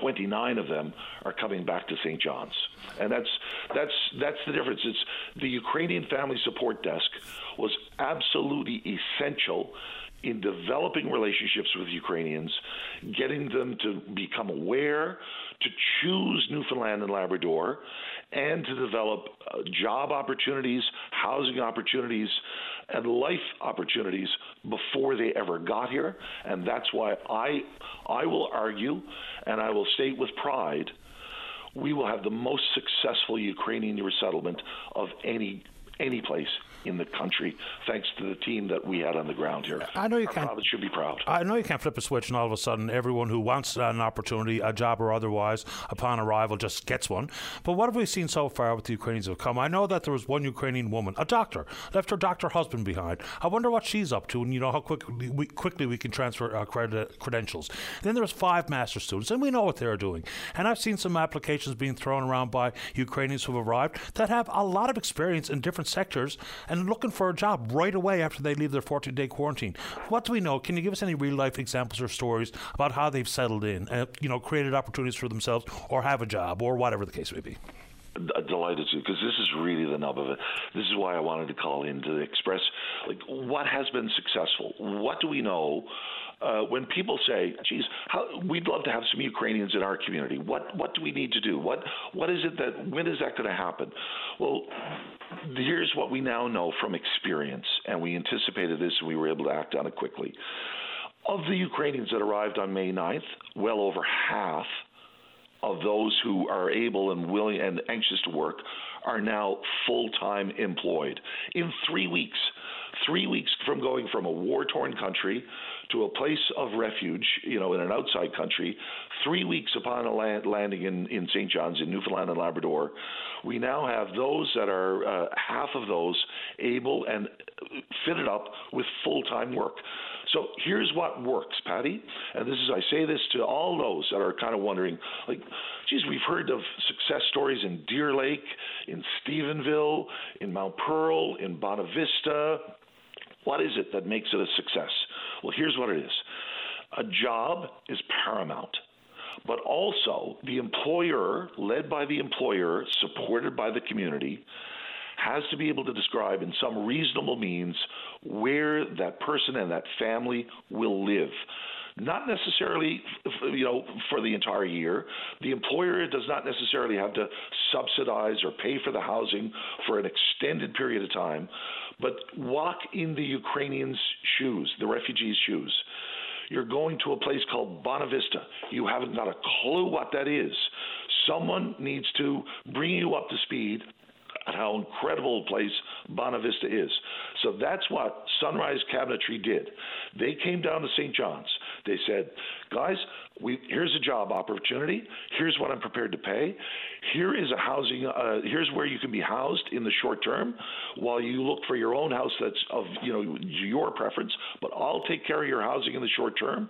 [0.00, 0.92] 29 of them
[1.24, 2.20] are coming back to St.
[2.20, 2.52] John's.
[3.00, 3.28] And that's
[3.74, 4.80] that's that's the difference.
[4.84, 4.98] It's
[5.40, 7.08] the Ukrainian Family Support Desk
[7.58, 9.70] was absolutely essential
[10.24, 12.50] in developing relationships with Ukrainians,
[13.16, 15.18] getting them to become aware,
[15.60, 15.68] to
[16.00, 17.80] choose Newfoundland and Labrador,
[18.32, 22.28] and to develop uh, job opportunities, housing opportunities,
[22.88, 24.28] and life opportunities
[24.62, 26.16] before they ever got here.
[26.44, 27.60] And that's why I,
[28.06, 29.00] I will argue,
[29.46, 30.90] and I will state with pride,
[31.74, 34.60] we will have the most successful Ukrainian resettlement
[34.94, 35.64] of any
[36.00, 36.48] any place
[36.84, 37.56] in the country,
[37.86, 39.82] thanks to the team that we had on the ground here.
[39.94, 40.46] I know you Our can't.
[40.46, 41.22] province should be proud.
[41.26, 43.76] I know you can't flip a switch and all of a sudden everyone who wants
[43.76, 47.30] an opportunity, a job or otherwise, upon arrival just gets one.
[47.62, 49.58] But what have we seen so far with the Ukrainians who have come?
[49.58, 53.20] I know that there was one Ukrainian woman, a doctor, left her doctor husband behind.
[53.40, 56.10] I wonder what she's up to and you know how quickly we, quickly we can
[56.10, 57.70] transfer uh, our cred- credentials.
[58.02, 60.24] Then there's five master students and we know what they're doing.
[60.54, 64.48] And I've seen some applications being thrown around by Ukrainians who have arrived that have
[64.52, 66.38] a lot of experience in different sectors
[66.68, 69.76] and looking for a job right away after they leave their 14 day quarantine.
[70.08, 70.58] What do we know?
[70.58, 73.88] Can you give us any real life examples or stories about how they've settled in,
[73.88, 77.32] uh, you know, created opportunities for themselves or have a job or whatever the case
[77.32, 77.56] may be?
[78.14, 80.38] Delighted to because this is really the nub of it.
[80.72, 82.60] This is why I wanted to call in to express
[83.08, 84.72] like what has been successful.
[84.78, 85.84] What do we know?
[86.44, 90.38] Uh, when people say, "Geez, how, we'd love to have some Ukrainians in our community,"
[90.38, 91.58] what what do we need to do?
[91.58, 93.90] What what is it that when is that going to happen?
[94.38, 94.62] Well,
[95.56, 99.46] here's what we now know from experience, and we anticipated this, and we were able
[99.46, 100.34] to act on it quickly.
[101.26, 103.22] Of the Ukrainians that arrived on May 9th,
[103.56, 104.66] well over half
[105.62, 108.56] of those who are able and willing and anxious to work
[109.06, 111.18] are now full time employed.
[111.54, 112.38] In three weeks,
[113.06, 115.42] three weeks from going from a war torn country
[115.94, 118.76] to a place of refuge, you know, in an outside country,
[119.22, 121.50] three weeks upon a land, landing in, in St.
[121.50, 122.90] John's in Newfoundland and Labrador,
[123.44, 126.20] we now have those that are uh, half of those
[126.58, 127.28] able and
[128.06, 129.74] fitted up with full time work.
[130.32, 132.02] So here's what works, Paddy,
[132.34, 134.98] and this is I say this to all those that are kind of wondering,
[135.28, 135.38] like,
[135.88, 138.42] geez, we've heard of success stories in Deer Lake,
[138.88, 140.06] in Stephenville,
[140.40, 142.58] in Mount Pearl, in Bonavista.
[143.44, 144.90] What is it that makes it a success?
[145.44, 146.12] Well, here's what it is.
[146.98, 148.74] A job is paramount
[149.46, 154.44] but also the employer, led by the employer, supported by the community,
[155.16, 157.76] has to be able to describe in some reasonable means
[158.22, 161.30] where that person and that family will live.
[161.96, 163.00] Not necessarily,
[163.52, 165.04] you know, for the entire year.
[165.42, 167.26] The employer does not necessarily have to
[167.72, 169.52] subsidize or pay for the housing
[169.86, 171.48] for an extended period of time,
[172.00, 173.98] but walk in the Ukrainians'
[174.38, 175.72] shoes, the refugees' shoes.
[176.50, 178.42] You're going to a place called Bonavista.
[178.70, 180.52] You haven't got a clue what that is.
[181.28, 182.42] Someone needs to
[182.72, 183.82] bring you up to speed
[184.46, 185.70] at how incredible a place
[186.10, 186.90] Bonavista is.
[187.42, 189.70] So that's what Sunrise Cabinetry did.
[190.18, 191.14] They came down to St.
[191.14, 191.48] John's.
[191.86, 192.30] They said,
[192.72, 192.96] guys,
[193.40, 195.02] we, here's a job opportunity.
[195.38, 196.56] Here's what I'm prepared to pay.
[197.12, 198.06] Here is a housing.
[198.06, 200.54] Uh, here's where you can be housed in the short term,
[200.96, 204.32] while you look for your own house that's of you know your preference.
[204.60, 206.68] But I'll take care of your housing in the short term.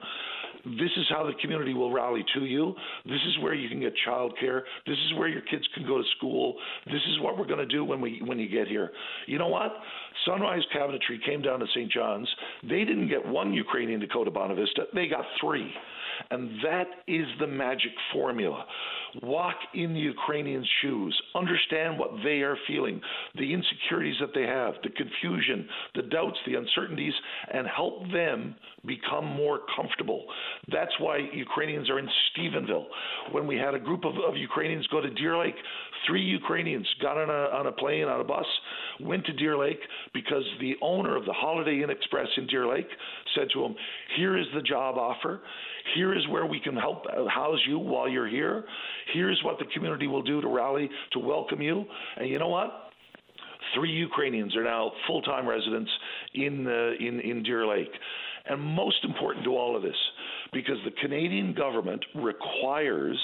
[0.65, 2.75] This is how the community will rally to you.
[3.05, 4.63] This is where you can get childcare.
[4.87, 6.55] This is where your kids can go to school.
[6.87, 8.91] This is what we're going to do when we when you get here.
[9.27, 9.73] You know what?
[10.25, 11.91] Sunrise Cabinetry came down to St.
[11.91, 12.29] John's.
[12.63, 14.85] They didn't get one Ukrainian to go to Bonavista.
[14.95, 15.71] They got three.
[16.31, 18.65] And that is the magic formula.
[19.23, 23.01] Walk in the Ukrainians' shoes, understand what they are feeling,
[23.37, 27.15] the insecurities that they have, the confusion, the doubts, the uncertainties,
[27.53, 28.55] and help them
[28.87, 30.25] become more comfortable.
[30.71, 32.87] That's why Ukrainians are in Stephenville.
[33.33, 35.57] When we had a group of, of Ukrainians go to Deer Lake,
[36.07, 38.47] three Ukrainians got on a, on a plane, on a bus,
[39.01, 39.81] went to Deer Lake
[40.13, 42.89] because the owner of the Holiday Inn Express in Deer Lake
[43.35, 43.75] said to him,
[44.17, 45.41] Here is the job offer.
[45.95, 48.65] Here is where we can help uh, house you while you're here.
[49.13, 51.85] Here's what the community will do to rally to welcome you.
[52.17, 52.71] And you know what?
[53.75, 55.91] Three Ukrainians are now full-time residents
[56.35, 56.67] in
[57.01, 57.93] in in Deer Lake.
[58.47, 59.97] And most important to all of this,
[60.53, 63.19] because the Canadian government requires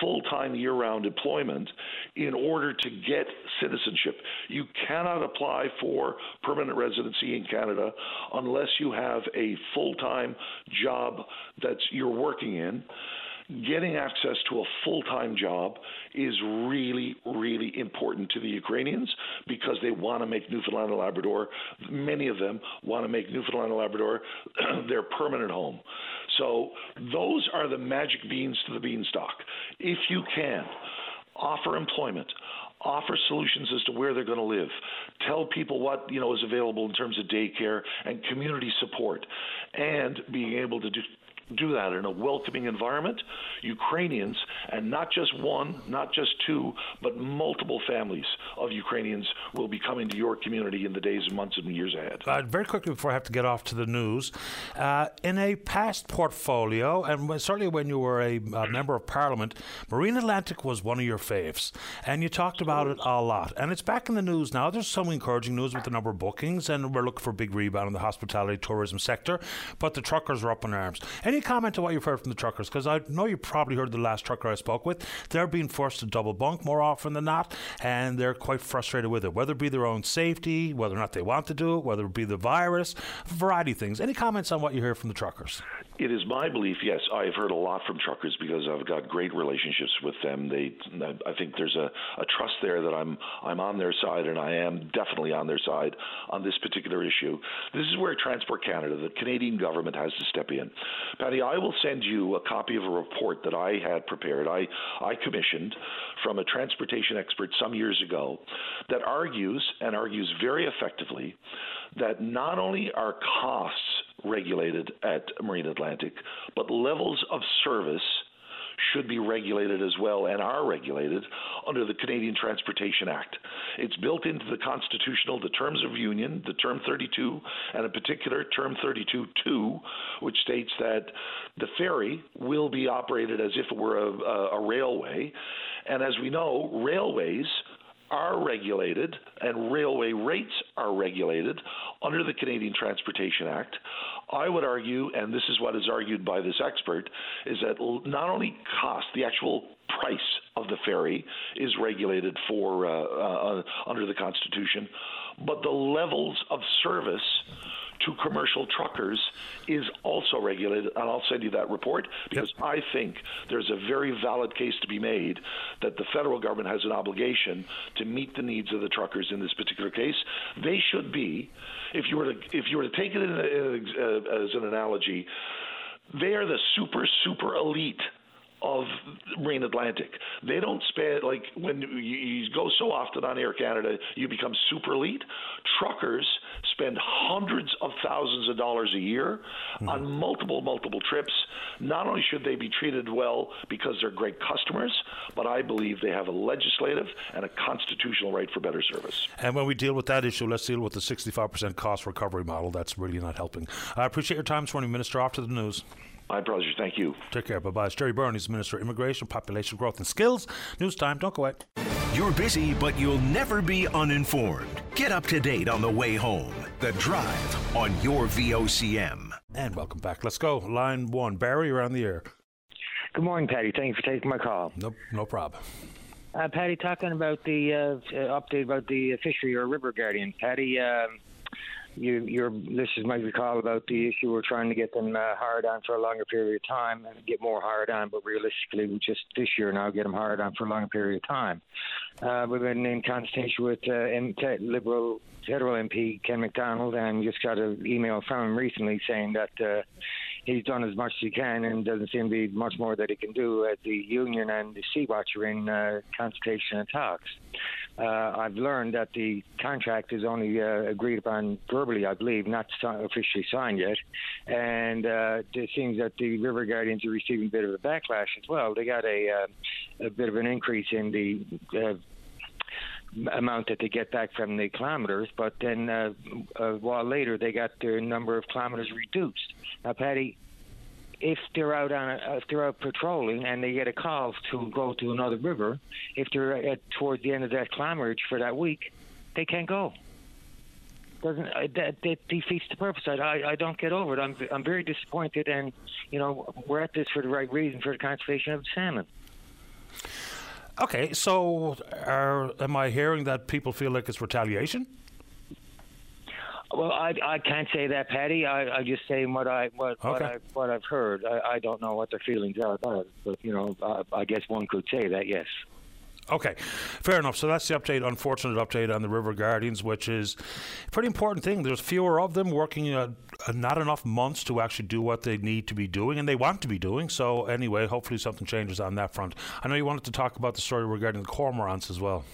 [0.00, 1.68] full time year round employment
[2.16, 3.26] in order to get
[3.60, 4.16] citizenship.
[4.48, 7.90] You cannot apply for permanent residency in Canada
[8.32, 10.36] unless you have a full time
[10.82, 11.20] job
[11.62, 12.84] that you're working in
[13.48, 15.74] getting access to a full time job
[16.14, 19.12] is really, really important to the Ukrainians
[19.46, 21.48] because they want to make Newfoundland and Labrador,
[21.90, 24.22] many of them want to make Newfoundland and Labrador
[24.88, 25.80] their permanent home.
[26.38, 26.70] So
[27.12, 29.34] those are the magic beans to the beanstalk.
[29.78, 30.64] If you can,
[31.36, 32.30] offer employment,
[32.80, 34.68] offer solutions as to where they're going to live,
[35.26, 39.24] tell people what you know is available in terms of daycare and community support,
[39.74, 41.00] and being able to do
[41.56, 43.20] do that in a welcoming environment,
[43.62, 44.36] Ukrainians,
[44.70, 46.72] and not just one, not just two,
[47.02, 48.24] but multiple families
[48.56, 52.22] of Ukrainians will be coming to your community in the days, months, and years ahead.
[52.26, 54.32] Uh, very quickly before I have to get off to the news,
[54.76, 59.54] uh, in a past portfolio, and certainly when you were a, a member of Parliament,
[59.90, 61.72] Marine Atlantic was one of your faves,
[62.06, 63.52] and you talked about it a lot.
[63.56, 64.70] And it's back in the news now.
[64.70, 67.54] There's some encouraging news with the number of bookings, and we're looking for a big
[67.54, 69.40] rebound in the hospitality tourism sector.
[69.78, 71.00] But the truckers are up in arms.
[71.24, 72.68] Any comment on what you've heard from the truckers?
[72.68, 75.06] Because I know you probably heard the last trucker I spoke with.
[75.30, 79.24] They're being forced to double bunk more often than not, and they're quite frustrated with
[79.24, 81.84] it, whether it be their own safety, whether or not they want to do it,
[81.84, 82.94] whether it be the virus,
[83.30, 84.00] a variety of things.
[84.00, 85.62] Any comments on what you hear from the truckers?
[85.96, 86.98] It is my belief, yes.
[87.12, 90.48] I've heard a lot from truckers because I've got great relationships with them.
[90.48, 90.74] They,
[91.24, 91.88] I think there's a,
[92.20, 95.60] a trust there that I'm, I'm on their side, and I am definitely on their
[95.64, 95.94] side
[96.30, 97.38] on this particular issue.
[97.72, 100.68] This is where Transport Canada, the Canadian government, has to step in.
[101.20, 104.48] Paddy, I will send you a copy of a report that I had prepared.
[104.48, 104.66] I,
[105.00, 105.76] I commissioned
[106.24, 108.40] from a transportation expert some years ago
[108.88, 111.36] that argues and argues very effectively
[112.00, 113.78] that not only are costs
[114.24, 116.14] regulated at Marine Atlantic,
[116.54, 118.02] but levels of service
[118.92, 121.22] should be regulated as well and are regulated
[121.66, 123.36] under the Canadian Transportation Act.
[123.78, 127.40] It's built into the constitutional, the terms of union, the term 32,
[127.74, 129.80] and in particular term 32.2,
[130.20, 131.06] which states that
[131.58, 135.32] the ferry will be operated as if it were a, a, a railway.
[135.88, 137.46] And as we know, railways
[138.10, 141.60] are regulated and railway rates are regulated
[142.02, 143.76] under the Canadian Transportation Act.
[144.30, 147.08] I would argue, and this is what is argued by this expert,
[147.46, 147.76] is that
[148.06, 149.64] not only cost, the actual
[150.00, 150.18] price
[150.56, 151.24] of the ferry
[151.56, 154.88] is regulated for uh, uh, under the Constitution,
[155.46, 157.20] but the levels of service
[158.06, 159.20] to commercial truckers
[159.68, 162.64] is also regulated, and I'll send you that report because yep.
[162.64, 163.16] I think
[163.48, 165.38] there's a very valid case to be made
[165.82, 167.64] that the federal government has an obligation
[167.96, 170.14] to meet the needs of the truckers in this particular case.
[170.62, 171.50] They should be,
[171.92, 174.50] if you were to if you were to take it in a, in a, as
[174.54, 175.26] an analogy,
[176.20, 178.00] they are the super super elite
[178.64, 178.84] of
[179.38, 180.10] Marine Atlantic.
[180.42, 184.54] They don't spend like when you, you go so often on Air Canada, you become
[184.70, 185.22] super elite.
[185.78, 186.26] Truckers
[186.72, 189.40] spend hundreds of thousands of dollars a year
[189.76, 189.88] mm-hmm.
[189.88, 191.32] on multiple multiple trips.
[191.78, 194.92] Not only should they be treated well because they're great customers,
[195.36, 199.28] but I believe they have a legislative and a constitutional right for better service.
[199.38, 202.70] And when we deal with that issue, let's deal with the 65% cost recovery model.
[202.70, 203.66] That's really not helping.
[203.94, 205.20] I appreciate your time this morning, Minister.
[205.20, 205.84] Off to the news.
[206.28, 206.70] My pleasure.
[206.76, 207.14] Thank you.
[207.30, 207.60] Take care.
[207.60, 207.86] Bye bye.
[207.86, 208.34] It's Gerry Byrne.
[208.34, 210.46] He's Minister of Immigration, Population Growth and Skills.
[210.80, 211.18] News time.
[211.18, 211.54] Don't go away.
[212.14, 214.82] You're busy, but you'll never be uninformed.
[214.94, 216.54] Get up to date on the way home.
[216.80, 219.30] The Drive on your VOCM.
[219.54, 220.24] And welcome back.
[220.24, 220.58] Let's go.
[220.58, 221.36] Line one.
[221.36, 222.22] Barry, you're on the air.
[223.14, 223.72] Good morning, Paddy.
[223.74, 224.72] Thank you for taking my call.
[224.76, 225.62] No, no problem.
[226.34, 230.34] Uh, Paddy, talking about the uh, update about the fishery or river guardian.
[230.40, 231.20] Paddy, um,
[231.96, 235.64] you, your listeners might recall about the issue we're trying to get them uh, hired
[235.64, 238.98] on for a longer period of time and get more hired on, but realistically, we
[238.98, 241.60] just this year now get them hired on for a longer period of time.
[242.22, 244.06] Uh, we've been in consultation with uh,
[244.60, 249.50] Liberal federal MP Ken McDonald, and just got an email from him recently saying that
[249.64, 249.82] uh,
[250.44, 253.10] he's done as much as he can, and doesn't seem to be much more that
[253.10, 257.30] he can do at the union and the Sea are in uh, consultation and talks.
[257.96, 262.66] Uh, I've learned that the contract is only uh, agreed upon verbally, I believe, not
[262.82, 263.96] officially signed yet.
[264.46, 268.26] And uh, it seems that the River Guardians are receiving a bit of a backlash
[268.36, 268.74] as well.
[268.74, 271.46] They got a, uh, a bit of an increase in the
[271.78, 271.94] uh,
[273.32, 276.12] amount that they get back from the kilometres, but then uh,
[276.56, 279.54] a while later they got their number of kilometres reduced.
[279.84, 280.36] Now, Paddy,
[281.24, 284.70] if they're out on a, if they're out patrolling and they get a call to
[284.74, 285.80] go to another river,
[286.16, 288.92] if they're at, towards the end of that kilometerage for that week,
[289.34, 289.94] they can't go.
[291.22, 293.04] Doesn't uh, that, that defeats the purpose?
[293.06, 294.20] I, I I don't get over it.
[294.20, 295.72] I'm I'm very disappointed, and
[296.10, 299.06] you know we're at this for the right reason for the conservation of the salmon.
[300.78, 304.86] Okay, so are, am I hearing that people feel like it's retaliation?
[306.76, 308.46] Well, I, I can't say that, Paddy.
[308.46, 310.08] I, I just say what I what, okay.
[310.08, 311.24] what I what I've heard.
[311.24, 314.24] I, I don't know what their feelings are about it, but you know, I, I
[314.24, 315.26] guess one could say that.
[315.26, 315.46] Yes.
[316.30, 317.36] Okay, fair enough.
[317.36, 320.36] So that's the update, unfortunate update on the River Guardians, which is
[320.88, 321.62] a pretty important thing.
[321.62, 323.10] There's fewer of them working uh,
[323.46, 326.34] uh, not enough months to actually do what they need to be doing and they
[326.34, 327.10] want to be doing.
[327.10, 329.34] So, anyway, hopefully something changes on that front.
[329.62, 332.24] I know you wanted to talk about the story regarding the cormorants as well.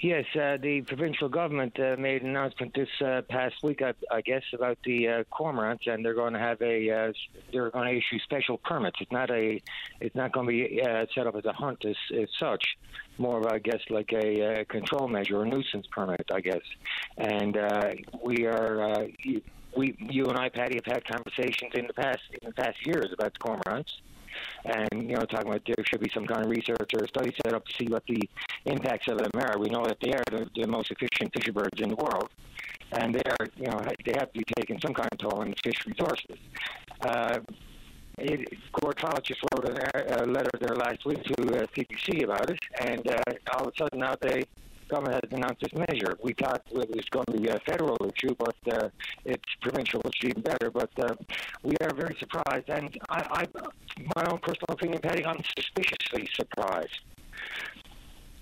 [0.00, 4.20] Yes, uh, the provincial government uh, made an announcement this uh, past week, I, I,
[4.20, 7.12] guess, about the uh, cormorants, and they're going to have a uh,
[7.52, 8.98] they're going to issue special permits.
[9.00, 9.60] It's not a
[10.00, 12.78] it's not going to be uh, set up as a hunt as, as such,
[13.18, 16.62] more of I guess like a, control measure, a nuisance permit, I guess.
[17.16, 17.58] And
[18.22, 19.06] we are
[19.76, 23.12] we you and I, Paddy, have had conversations in the past in the past years
[23.12, 24.00] about the cormorants
[24.64, 27.54] and you know talking about there should be some kind of research or study set
[27.54, 28.28] up to see what the
[28.66, 29.58] impacts of them are.
[29.58, 32.30] We know that they are the, the most efficient fisher birds in the world,
[32.92, 35.50] and they are you know they have to be taking some kind of toll on
[35.50, 36.36] the fish resources.
[37.00, 37.38] Uh,
[39.28, 43.20] just wrote a, a letter there last week to uh, CBC about it, and uh,
[43.52, 44.44] all of a sudden now they
[44.88, 46.16] government has announced this measure.
[46.22, 48.88] We thought it was going to be a federal issue, but uh,
[49.24, 50.70] it's provincial, is even better.
[50.70, 51.14] But uh,
[51.62, 53.46] we are very surprised, and I, I,
[54.16, 57.00] my own personal opinion, Paddy, I'm suspiciously surprised.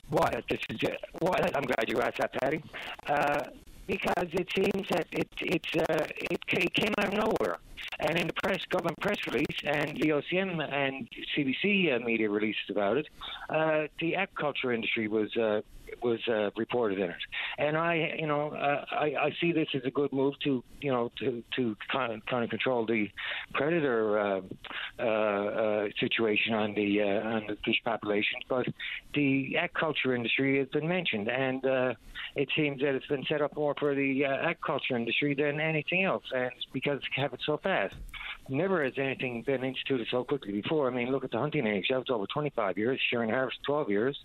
[0.08, 0.40] Why?
[0.48, 0.80] This is
[1.18, 1.50] why?
[1.54, 2.62] I'm glad you asked that, Paddy.
[3.08, 3.42] Uh,
[3.86, 7.58] because it seems that it it's uh, it, it came out of nowhere.
[8.00, 12.70] And in the press, government press release, and the OCM and CBC uh, media releases
[12.70, 13.06] about it,
[13.50, 15.60] uh, the aquaculture industry was uh,
[16.02, 17.16] was uh, reported in it.
[17.58, 20.90] And I, you know, uh, I, I see this as a good move to, you
[20.90, 23.08] know, to to kind of, kind of control the
[23.54, 24.18] predator
[24.98, 28.42] uh, situation on the on the fish populations.
[28.48, 28.66] But
[29.14, 31.64] the aquaculture industry has been mentioned, and
[32.34, 36.24] it seems that it's been set up more for the aquaculture industry than anything else,
[36.34, 37.94] and because it's so fast.
[38.48, 40.88] Never has anything been instituted so quickly before.
[40.88, 41.86] I mean, look at the hunting age.
[41.90, 43.00] That was over 25 years.
[43.10, 44.18] Shearing harvest 12 years,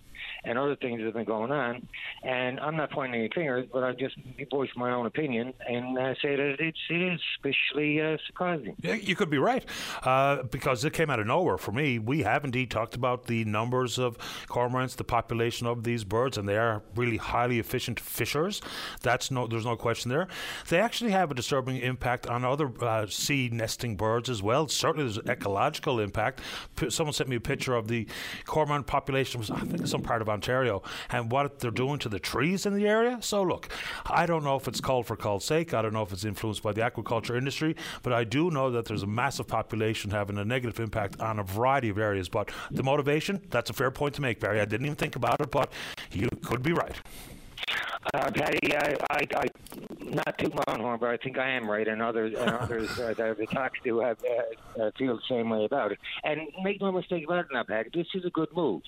[0.44, 1.86] and other things that have been going on.
[2.22, 4.16] And I'm not pointing any fingers, but I just
[4.50, 8.76] voice my own opinion and uh, say that it's it is especially uh, surprising.
[8.80, 9.64] Yeah, you could be right
[10.02, 11.98] uh, because it came out of nowhere for me.
[11.98, 16.48] We have indeed talked about the numbers of cormorants, the population of these birds, and
[16.48, 18.60] they are really highly efficient fishers.
[19.02, 20.28] That's no, there's no question there.
[20.68, 24.68] They actually have a disturbing impact on other uh, sea nesting birds as well.
[24.68, 26.40] Certainly, there's ecological impact.
[26.88, 28.06] Someone sent me a picture of the
[28.44, 29.40] cormorant population.
[29.40, 32.74] Was I think some part of Ontario, and what they're doing to the trees in
[32.74, 33.18] the area.
[33.20, 33.68] So, look,
[34.06, 35.74] I don't know if it's called for call's sake.
[35.74, 38.84] I don't know if it's influenced by the aquaculture industry, but I do know that
[38.84, 42.28] there's a massive population having a negative impact on a variety of areas.
[42.28, 44.60] But the motivation, that's a fair point to make, Barry.
[44.60, 45.72] I didn't even think about it, but
[46.12, 46.96] you could be right.
[48.14, 49.46] Uh, Paddy, I, I, I,
[50.02, 52.98] not to my own horn, but I think I am right, and others, and others
[52.98, 54.18] uh, that I've talked to have
[54.80, 55.98] uh, feel the same way about it.
[56.24, 58.82] And make no mistake about it, now, Paddy, this is a good move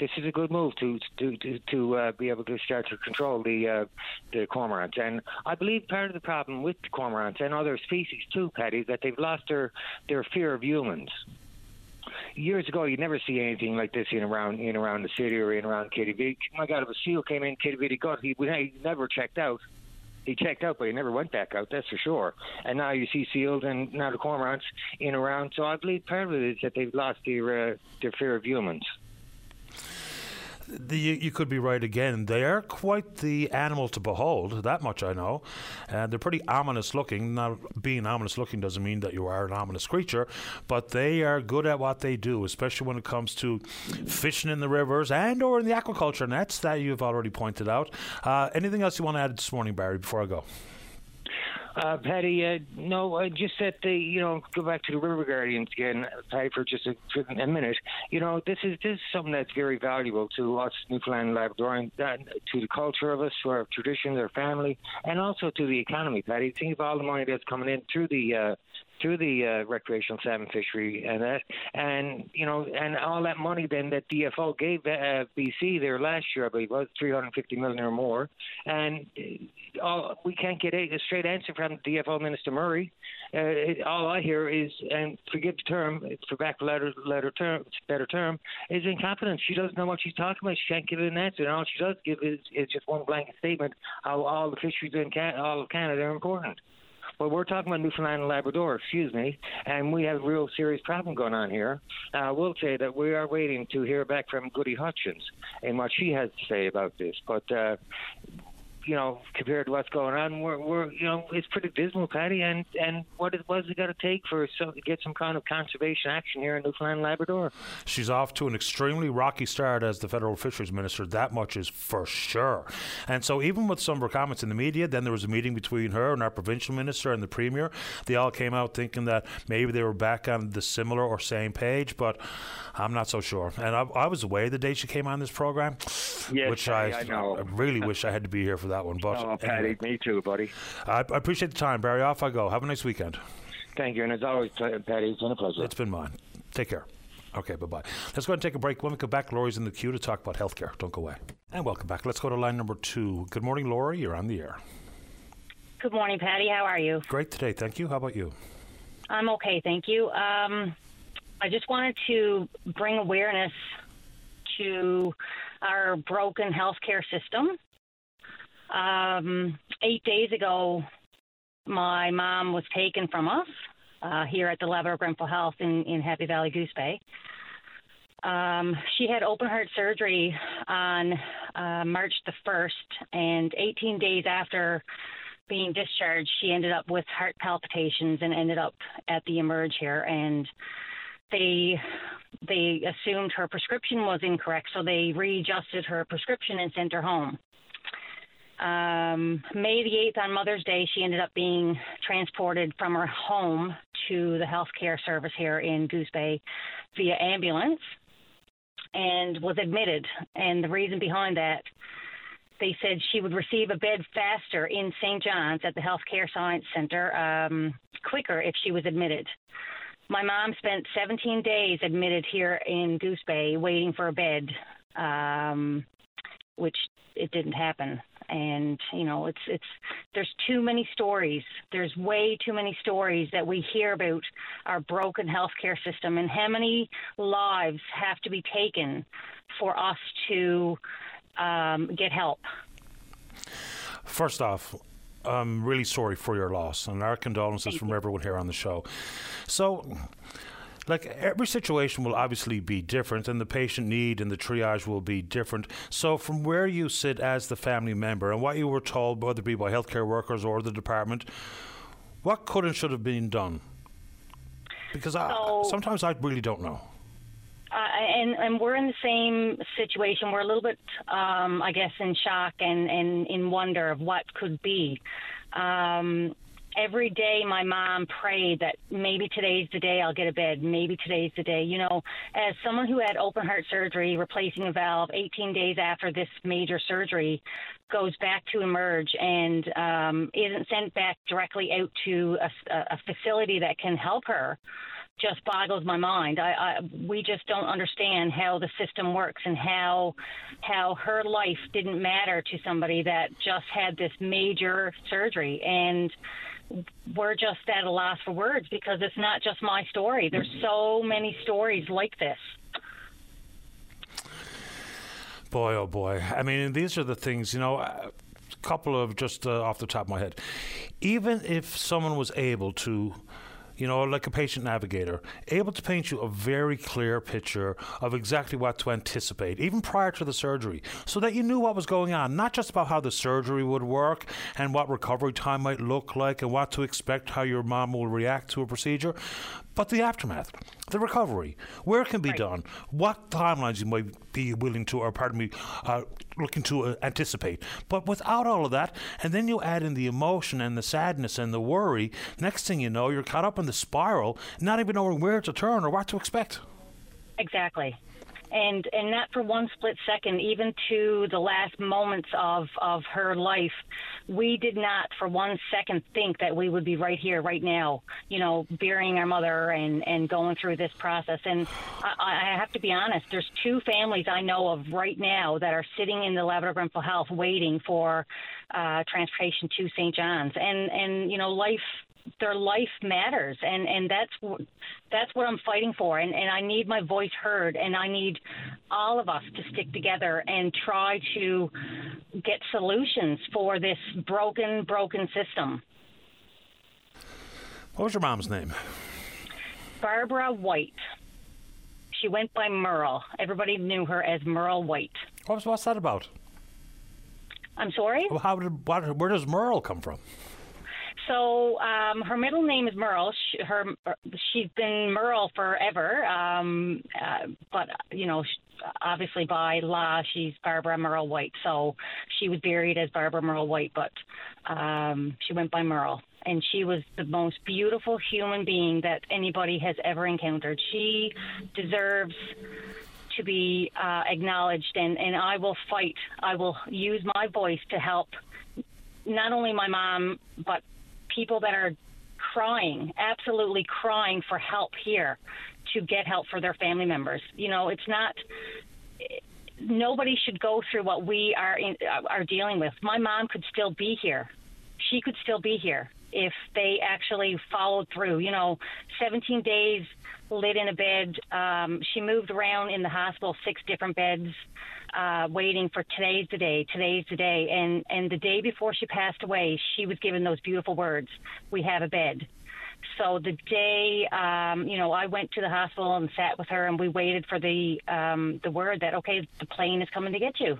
[0.00, 2.96] this is a good move to to to, to uh, be able to start to
[2.96, 3.84] control the uh,
[4.32, 4.98] the cormorants.
[4.98, 8.78] And I believe part of the problem with the cormorants and other species too, Paddy,
[8.78, 9.72] is that they've lost their
[10.08, 11.10] their fear of humans.
[12.34, 15.52] Years ago, you'd never see anything like this in around in around the city or
[15.52, 19.06] in around Quidi Vidi Gut, if a seal came in Kitty Gut, he, he never
[19.06, 19.60] checked out
[20.30, 21.68] he checked out, but he never went back out.
[21.70, 22.34] That's for sure.
[22.64, 24.62] And now you see seals and now the cormorants
[25.00, 25.52] in around.
[25.56, 28.44] So I believe part of it is that they've lost their uh, their fear of
[28.44, 28.84] humans
[30.70, 32.26] the, you could be right again.
[32.26, 34.62] They are quite the animal to behold.
[34.62, 35.42] That much I know.
[35.88, 37.34] And uh, they're pretty ominous looking.
[37.34, 40.28] Now, being ominous looking doesn't mean that you are an ominous creature,
[40.68, 43.58] but they are good at what they do, especially when it comes to
[44.06, 47.90] fishing in the rivers and or in the aquaculture nets that you've already pointed out.
[48.24, 49.98] Uh, anything else you want to add this morning, Barry?
[49.98, 50.44] Before I go.
[51.76, 55.24] Uh, Paddy, uh, no, uh, just that the you know go back to the River
[55.24, 57.76] Guardians again, Paddy, for just a, for a minute.
[58.10, 61.92] You know, this is this is something that's very valuable to us Newfoundland and Labradorians,
[62.00, 62.16] uh,
[62.52, 66.22] to the culture of us, to our traditions, our family, and also to the economy.
[66.22, 68.54] Paddy, think of all the money that's coming in through the uh,
[69.00, 71.42] through the uh, recreational salmon fishery and that,
[71.74, 76.26] and you know, and all that money then that DFO gave uh, BC there last
[76.34, 78.28] year, I believe, was 350 million or more,
[78.66, 82.92] and uh, all, we can't get a, a straight answer from DFO Minister Murray.
[83.32, 87.64] Uh, it, all I hear is, and forgive the term, for back letter letter term,
[87.88, 88.40] better term,
[88.70, 89.40] is incompetence.
[89.46, 90.56] She doesn't know what she's talking about.
[90.56, 93.36] She can't give an answer, and all she does give is, is just one blanket
[93.38, 93.72] statement
[94.02, 96.58] how all the fisheries in Can- all of Canada are important.
[97.18, 100.80] Well, we're talking about Newfoundland and Labrador, excuse me, and we have a real serious
[100.84, 101.80] problem going on here.
[102.14, 105.22] Uh, I will say that we are waiting to hear back from Gudie Hutchings
[105.62, 107.14] and what she has to say about this.
[107.26, 107.76] But uh,
[108.86, 112.42] you know, compared to what's going on, we're, we're you know, it's pretty dismal, Paddy.
[112.42, 115.44] And and what it was got to take for some to get some kind of
[115.44, 117.52] conservation action here in Newfoundland and Labrador?
[117.84, 121.06] She's off to an extremely rocky start as the federal fisheries minister.
[121.06, 122.64] That much is for sure.
[123.08, 125.28] And so, even with some of her comments in the media, then there was a
[125.28, 127.70] meeting between her and our provincial minister and the premier.
[128.06, 131.52] They all came out thinking that maybe they were back on the similar or same
[131.52, 132.18] page, but
[132.74, 133.52] I'm not so sure.
[133.56, 135.76] And I, I was away the day she came on this program,
[136.32, 137.00] Yes, which I, I.
[137.10, 138.98] I really wish I had to be here for that one.
[139.00, 139.92] But oh, Paddy, anyway.
[139.92, 140.50] me too, buddy.
[140.86, 142.02] I, I appreciate the time, Barry.
[142.02, 142.48] Off I go.
[142.48, 143.18] Have a nice weekend.
[143.76, 145.64] Thank you, and as always, Paddy, it's been a pleasure.
[145.64, 146.12] It's been mine.
[146.52, 146.86] Take care.
[147.36, 147.82] Okay, bye bye.
[148.16, 148.82] Let's go ahead and take a break.
[148.82, 150.76] When we come back, Laurie's in the queue to talk about healthcare.
[150.78, 151.14] Don't go away.
[151.52, 152.04] And welcome back.
[152.04, 153.26] Let's go to line number two.
[153.30, 154.00] Good morning, Laurie.
[154.00, 154.56] You're on the air.
[155.80, 156.48] Good morning, Paddy.
[156.48, 157.00] How are you?
[157.08, 157.52] Great today.
[157.52, 157.86] Thank you.
[157.88, 158.32] How about you?
[159.08, 160.10] I'm okay, thank you.
[160.10, 160.74] Um,
[161.40, 163.52] I just wanted to bring awareness
[164.58, 165.12] to
[165.62, 167.56] our broken healthcare system.
[168.72, 170.82] Um, eight days ago,
[171.66, 173.46] my mom was taken from us
[174.02, 177.00] uh, here at the Labrador Grenfell Health in, in Happy Valley Goose Bay.
[178.22, 180.34] Um, she had open heart surgery
[180.68, 181.12] on
[181.54, 184.82] uh, March the 1st, and 18 days after
[185.48, 188.74] being discharged, she ended up with heart palpitations and ended up
[189.08, 190.02] at the Emerge here.
[190.02, 190.46] And
[191.32, 191.80] they
[192.46, 197.38] they assumed her prescription was incorrect, so they readjusted her prescription and sent her home.
[198.60, 203.74] Um, May the 8th on Mother's Day, she ended up being transported from her home
[204.08, 206.40] to the healthcare service here in Goose Bay
[206.96, 207.80] via ambulance
[208.94, 210.06] and was admitted.
[210.34, 211.62] And the reason behind that,
[212.60, 215.22] they said she would receive a bed faster in St.
[215.22, 217.72] John's at the Healthcare Science Center um,
[218.04, 219.26] quicker if she was admitted.
[220.10, 224.48] My mom spent 17 days admitted here in Goose Bay waiting for a bed,
[224.96, 225.86] um,
[226.60, 226.76] which
[227.16, 228.00] it didn't happen.
[228.28, 229.64] And you know, it's it's
[230.14, 231.42] there's too many stories.
[231.72, 234.22] There's way too many stories that we hear about
[234.66, 236.88] our broken healthcare system and how many
[237.18, 239.04] lives have to be taken
[239.58, 240.78] for us to
[241.38, 242.38] um, get help.
[244.04, 244.76] First off,
[245.24, 248.84] I'm really sorry for your loss, and our condolences from everyone here on the show.
[249.46, 249.84] So,
[250.88, 255.00] like every situation will obviously be different, and the patient need and the triage will
[255.00, 255.66] be different.
[255.88, 259.40] So, from where you sit as the family member and what you were told, whether
[259.40, 261.24] it be by healthcare workers or the department,
[262.22, 263.60] what could and should have been done?
[264.92, 266.80] Because I, sometimes I really don't know.
[267.72, 270.32] Uh, and and we're in the same situation.
[270.32, 274.32] We're a little bit, um, I guess, in shock and, and in wonder of what
[274.34, 275.00] could be.
[275.52, 276.34] Um,
[276.76, 280.62] every day, my mom prayed that maybe today's the day I'll get a bed.
[280.62, 281.62] Maybe today's the day.
[281.62, 282.02] You know,
[282.34, 286.80] as someone who had open heart surgery, replacing a valve, 18 days after this major
[286.88, 287.42] surgery,
[287.90, 293.58] goes back to emerge and um, isn't sent back directly out to a, a facility
[293.58, 294.58] that can help her
[295.20, 296.38] just boggles my mind.
[296.38, 300.14] I, I we just don't understand how the system works and how
[300.62, 306.10] how her life didn't matter to somebody that just had this major surgery and
[307.16, 310.28] we're just at a loss for words because it's not just my story.
[310.30, 312.38] There's so many stories like this.
[315.50, 316.22] Boy, oh boy.
[316.34, 318.12] I mean, these are the things, you know, a
[318.62, 320.36] couple of just uh, off the top of my head.
[321.00, 323.14] Even if someone was able to,
[323.80, 328.12] you know, like a patient navigator, able to paint you a very clear picture of
[328.12, 331.86] exactly what to anticipate, even prior to the surgery, so that you knew what was
[331.86, 334.26] going on, not just about how the surgery would work
[334.58, 338.06] and what recovery time might look like and what to expect, how your mom will
[338.06, 339.14] react to a procedure,
[339.74, 340.50] but the aftermath,
[340.90, 345.12] the recovery, where it can be done, what timelines you might be willing to, or
[345.12, 345.50] pardon me,
[345.84, 346.02] uh,
[346.38, 347.62] looking to uh, anticipate.
[347.88, 351.38] But without all of that, and then you add in the emotion and the sadness
[351.38, 352.10] and the worry,
[352.40, 355.52] next thing you know, you're caught up in the spiral, not even knowing where to
[355.52, 356.60] turn or what to expect.
[357.38, 357.96] Exactly.
[358.52, 363.36] And and not for one split second, even to the last moments of, of her
[363.36, 363.72] life,
[364.28, 368.02] we did not for one second think that we would be right here, right now,
[368.28, 371.40] you know, burying our mother and, and going through this process.
[371.44, 371.66] And
[372.02, 375.72] I, I have to be honest, there's two families I know of right now that
[375.72, 378.26] are sitting in the Labrador Grenfell Health waiting for
[378.74, 380.14] uh, transportation to St.
[380.14, 380.52] John's.
[380.56, 381.80] And, and, you know, life
[382.40, 384.58] their life matters and and that's
[385.10, 388.38] that's what I'm fighting for and and I need my voice heard and I need
[388.90, 391.70] all of us to stick together and try to
[392.34, 395.82] get solutions for this broken broken system.
[397.96, 398.72] What was your mom's name?
[400.00, 400.94] Barbara White.
[402.20, 403.22] She went by Merle.
[403.38, 405.10] Everybody knew her as Merle White.
[405.46, 406.28] What's what's that about?
[407.76, 408.28] I'm sorry.
[408.42, 410.18] How did what, where does Merle come from?
[411.30, 413.32] So um, her middle name is Merle.
[413.52, 413.84] She, her
[414.52, 418.42] she's been Merle forever, um, uh, but you know,
[419.00, 421.52] obviously by law she's Barbara Merle White.
[421.62, 421.94] So
[422.40, 424.10] she was buried as Barbara Merle White, but
[424.66, 426.20] um, she went by Merle.
[426.46, 430.80] And she was the most beautiful human being that anybody has ever encountered.
[430.90, 431.32] She
[431.76, 432.34] deserves
[433.36, 436.16] to be uh, acknowledged, and, and I will fight.
[436.42, 438.28] I will use my voice to help
[439.26, 440.82] not only my mom, but
[441.34, 441.92] people that are
[442.52, 445.38] crying, absolutely crying for help here
[445.94, 447.42] to get help for their family members.
[447.56, 448.34] You know, it's not
[449.80, 451.96] nobody should go through what we are in,
[452.28, 452.92] are dealing with.
[453.02, 454.48] My mom could still be here.
[455.10, 458.38] She could still be here if they actually followed through.
[458.38, 458.78] You know,
[459.20, 460.04] 17 days
[460.50, 461.34] lit in a bed.
[461.50, 464.48] Um, she moved around in the hospital, six different beds
[465.14, 467.68] uh, waiting for today's the day, today's the day.
[467.70, 471.28] And, and the day before she passed away, she was given those beautiful words,
[471.70, 472.46] we have a bed.
[473.18, 476.86] So the day, um, you know, I went to the hospital and sat with her,
[476.86, 480.38] and we waited for the um, the word that okay, the plane is coming to
[480.38, 480.78] get you.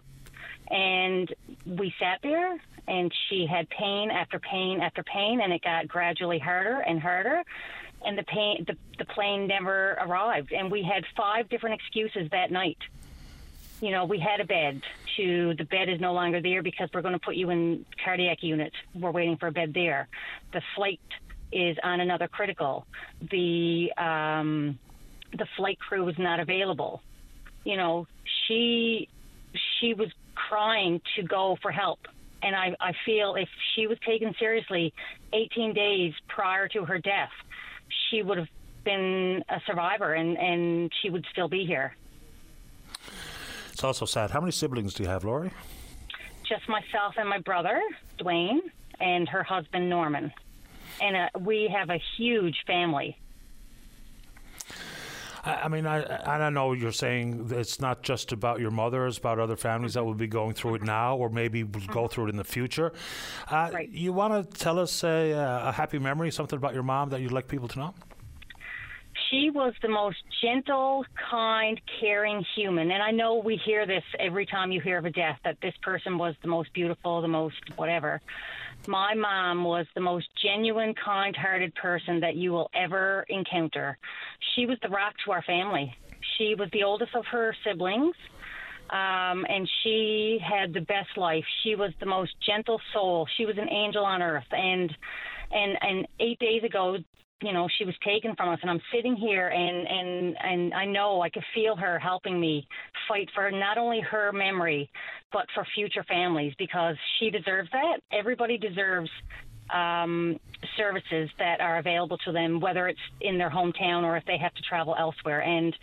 [0.69, 1.35] And
[1.67, 6.39] we sat there, and she had pain after pain after pain, and it got gradually
[6.39, 7.43] harder and harder.
[8.05, 12.51] And the pain, the, the plane never arrived, and we had five different excuses that
[12.51, 12.79] night
[13.81, 14.83] you know, we had a bed
[15.17, 18.43] to the bed is no longer there because we're going to put you in cardiac
[18.43, 18.73] unit.
[18.95, 20.09] We're waiting for a bed there.
[20.53, 21.01] The flight
[21.53, 22.87] is on another critical.
[23.31, 24.79] The um,
[25.33, 27.03] the flight crew was not available.
[27.65, 28.07] You know,
[28.47, 29.09] she
[29.81, 32.01] she was crying to go for help.
[32.43, 34.95] And I, I feel if she was taken seriously
[35.33, 37.31] 18 days prior to her death,
[38.09, 38.49] she would have
[38.83, 41.95] been a survivor and, and she would still be here.
[43.81, 44.31] It's also sad.
[44.31, 45.51] How many siblings do you have, Laurie?
[46.47, 47.81] Just myself and my brother,
[48.19, 48.59] Dwayne,
[49.01, 50.31] and her husband, Norman.
[51.01, 53.19] And uh, we have a huge family.
[55.47, 59.39] I, mean, I, I know you're saying it's not just about your mother; it's about
[59.39, 62.29] other families that will be going through it now, or maybe will go through it
[62.29, 62.93] in the future.
[63.51, 63.89] Uh, right.
[63.89, 67.33] You want to tell us a, a happy memory, something about your mom that you'd
[67.33, 67.95] like people to know?
[69.31, 72.91] She was the most gentle, kind, caring human.
[72.91, 75.75] And I know we hear this every time you hear of a death that this
[75.83, 78.21] person was the most beautiful, the most whatever.
[78.87, 83.99] My mom was the most genuine, kind hearted person that you will ever encounter.
[84.55, 85.95] She was the rock to our family.
[86.37, 88.17] She was the oldest of her siblings.
[88.91, 91.45] Um, and she had the best life.
[91.63, 93.29] She was the most gentle soul.
[93.37, 94.51] She was an angel on earth.
[94.51, 94.93] And
[95.53, 96.97] and and eight days ago,
[97.43, 100.85] you know she was taken from us and i'm sitting here and and and i
[100.85, 102.67] know i could feel her helping me
[103.09, 104.91] fight for not only her memory
[105.33, 109.11] but for future families because she deserves that everybody deserves
[109.73, 110.39] um,
[110.77, 114.53] services that are available to them, whether it's in their hometown or if they have
[114.55, 115.43] to travel elsewhere.
[115.43, 115.75] And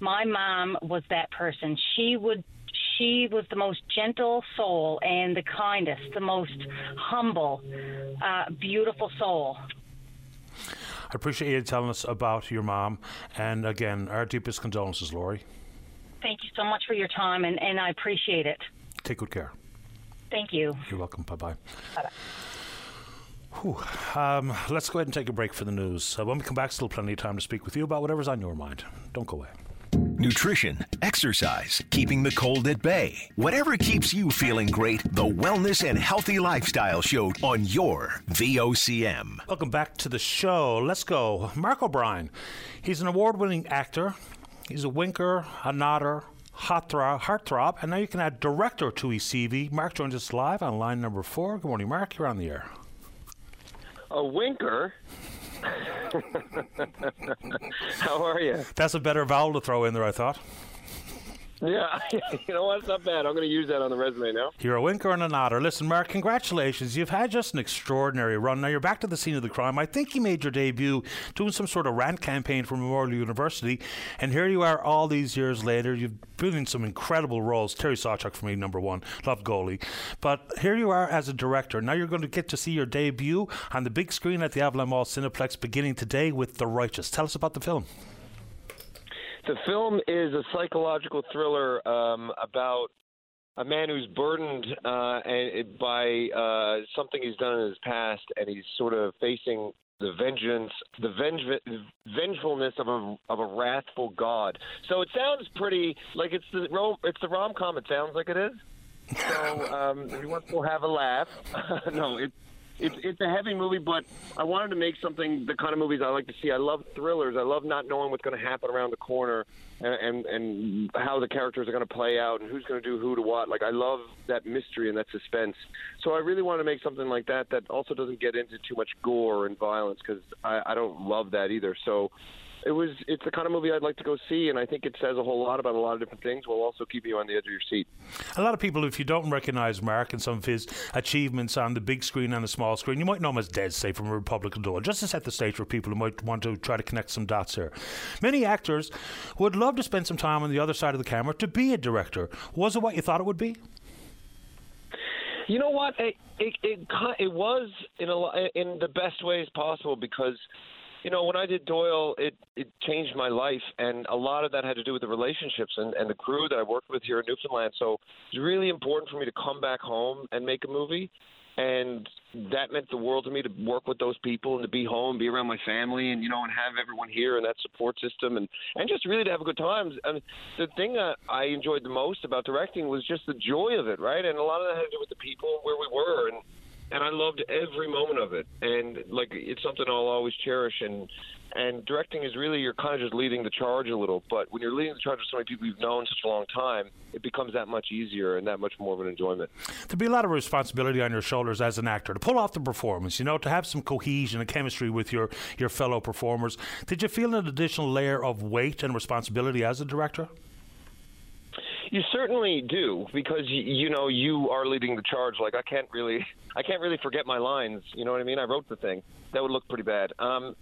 [0.00, 1.76] my mom was that person.
[1.96, 2.44] She would
[2.98, 6.56] she was the most gentle soul and the kindest, the most
[6.96, 7.62] humble,
[8.22, 9.56] uh, beautiful soul.
[11.12, 12.98] I appreciate you telling us about your mom.
[13.36, 15.42] And again, our deepest condolences, Laurie.
[16.22, 18.58] Thank you so much for your time, and, and I appreciate it.
[19.02, 19.52] Take good care.
[20.30, 20.74] Thank you.
[20.88, 21.24] You're welcome.
[21.24, 21.54] Bye bye.
[24.14, 26.18] Um, let's go ahead and take a break for the news.
[26.18, 28.28] Uh, when we come back, still plenty of time to speak with you about whatever's
[28.28, 28.84] on your mind.
[29.12, 29.48] Don't go away.
[30.22, 33.28] Nutrition, exercise, keeping the cold at bay.
[33.36, 39.46] Whatever keeps you feeling great, the Wellness and Healthy Lifestyle Show on your VOCM.
[39.46, 40.78] Welcome back to the show.
[40.78, 41.50] Let's go.
[41.54, 42.30] Mark O'Brien.
[42.80, 44.14] He's an award winning actor.
[44.68, 49.08] He's a winker, a nodder, hot throb, heartthrob, and now you can add director to
[49.08, 49.70] his CV.
[49.72, 51.58] Mark joins us live on line number four.
[51.58, 52.16] Good morning, Mark.
[52.16, 52.70] You're on the air.
[54.10, 54.94] A winker?
[58.00, 58.64] How are you?
[58.74, 60.38] That's a better vowel to throw in there, I thought.
[61.62, 62.80] Yeah, you know what?
[62.80, 63.24] It's not bad.
[63.24, 64.50] I'm going to use that on the resume now.
[64.58, 65.60] You're a winker and a nodder.
[65.60, 66.96] Listen, Mark, congratulations.
[66.96, 68.60] You've had just an extraordinary run.
[68.60, 69.78] Now you're back to the scene of the crime.
[69.78, 71.04] I think you made your debut
[71.36, 73.80] doing some sort of rant campaign for Memorial University,
[74.18, 75.94] and here you are all these years later.
[75.94, 77.74] You've been in some incredible roles.
[77.74, 79.04] Terry Sawchuk for me, number one.
[79.24, 79.80] Love goalie.
[80.20, 81.80] But here you are as a director.
[81.80, 84.62] Now you're going to get to see your debut on the big screen at the
[84.62, 87.08] Avalon Mall Cineplex beginning today with The Righteous.
[87.08, 87.86] Tell us about the film.
[89.46, 92.88] The film is a psychological thriller um, about
[93.56, 95.20] a man who's burdened uh,
[95.80, 100.72] by uh, something he's done in his past, and he's sort of facing the vengeance,
[101.00, 101.80] the venge-
[102.16, 104.58] vengefulness of a of a wrathful God.
[104.88, 107.76] So it sounds pretty like it's the rom- it's the rom com.
[107.78, 108.52] It sounds like it is.
[109.16, 111.28] So um, if want to have a laugh,
[111.92, 112.32] no, it
[112.82, 114.04] it's it's a heavy movie, but
[114.36, 116.50] I wanted to make something the kind of movies I like to see.
[116.50, 117.36] I love thrillers.
[117.38, 119.46] I love not knowing what's going to happen around the corner
[119.80, 122.88] and and, and how the characters are going to play out and who's going to
[122.88, 123.48] do who to what.
[123.48, 125.56] Like I love that mystery and that suspense.
[126.02, 128.74] So I really want to make something like that that also doesn't get into too
[128.76, 131.76] much gore and violence because I, I don't love that either.
[131.84, 132.10] So
[132.64, 134.84] it was it's the kind of movie I'd like to go see, and I think
[134.84, 137.18] it says a whole lot about a lot of different things, while also keeping you
[137.18, 137.86] on the edge of your seat.
[138.36, 141.74] A lot of people, if you don't recognise Mark and some of his achievements on
[141.74, 144.06] the big screen and the small screen, you might know him as Des, say from
[144.06, 146.56] a Republic of Doyle, just to set the stage for people who might want to
[146.56, 147.72] try to connect some dots here.
[148.22, 148.90] Many actors
[149.38, 151.72] would love to spend some time on the other side of the camera to be
[151.72, 152.30] a director.
[152.54, 153.56] Was it what you thought it would be?
[155.48, 155.94] You know what?
[155.98, 156.86] It it it,
[157.18, 157.68] it was
[157.98, 160.38] in a in the best ways possible because
[161.02, 164.52] you know, when I did Doyle, it it changed my life, and a lot of
[164.52, 167.02] that had to do with the relationships and, and the crew that I worked with
[167.02, 167.72] here in Newfoundland.
[167.78, 167.98] So
[168.30, 171.10] it's really important for me to come back home and make a movie,
[171.56, 172.08] and
[172.50, 175.18] that meant the world to me to work with those people and to be home,
[175.18, 178.36] be around my family, and you know, and have everyone here and that support system,
[178.36, 179.90] and and just really to have a good time.
[180.04, 180.22] And
[180.58, 183.98] the thing that I enjoyed the most about directing was just the joy of it,
[183.98, 184.24] right?
[184.24, 186.42] And a lot of that had to do with the people where we were and
[186.92, 188.46] and I loved every moment of it.
[188.60, 190.74] And like it's something I'll always cherish.
[190.80, 191.08] And
[191.54, 194.22] and directing is really you're kind of just leading the charge a little.
[194.30, 196.44] But when you're leading the charge with so many people you've known such a long
[196.54, 199.50] time, it becomes that much easier and that much more of an enjoyment.
[199.88, 202.52] There'd be a lot of responsibility on your shoulders as an actor to pull off
[202.52, 203.18] the performance.
[203.18, 206.58] You know, to have some cohesion and chemistry with your your fellow performers.
[206.86, 210.28] Did you feel an additional layer of weight and responsibility as a director?
[211.90, 215.34] You certainly do because you, know you are leading the charge.
[215.40, 216.24] Like I can't really,
[216.56, 217.82] I can't really forget my lines.
[217.94, 218.38] You know what I mean?
[218.38, 219.02] I wrote the thing.
[219.32, 220.12] That would look pretty bad.
[220.18, 220.54] Um,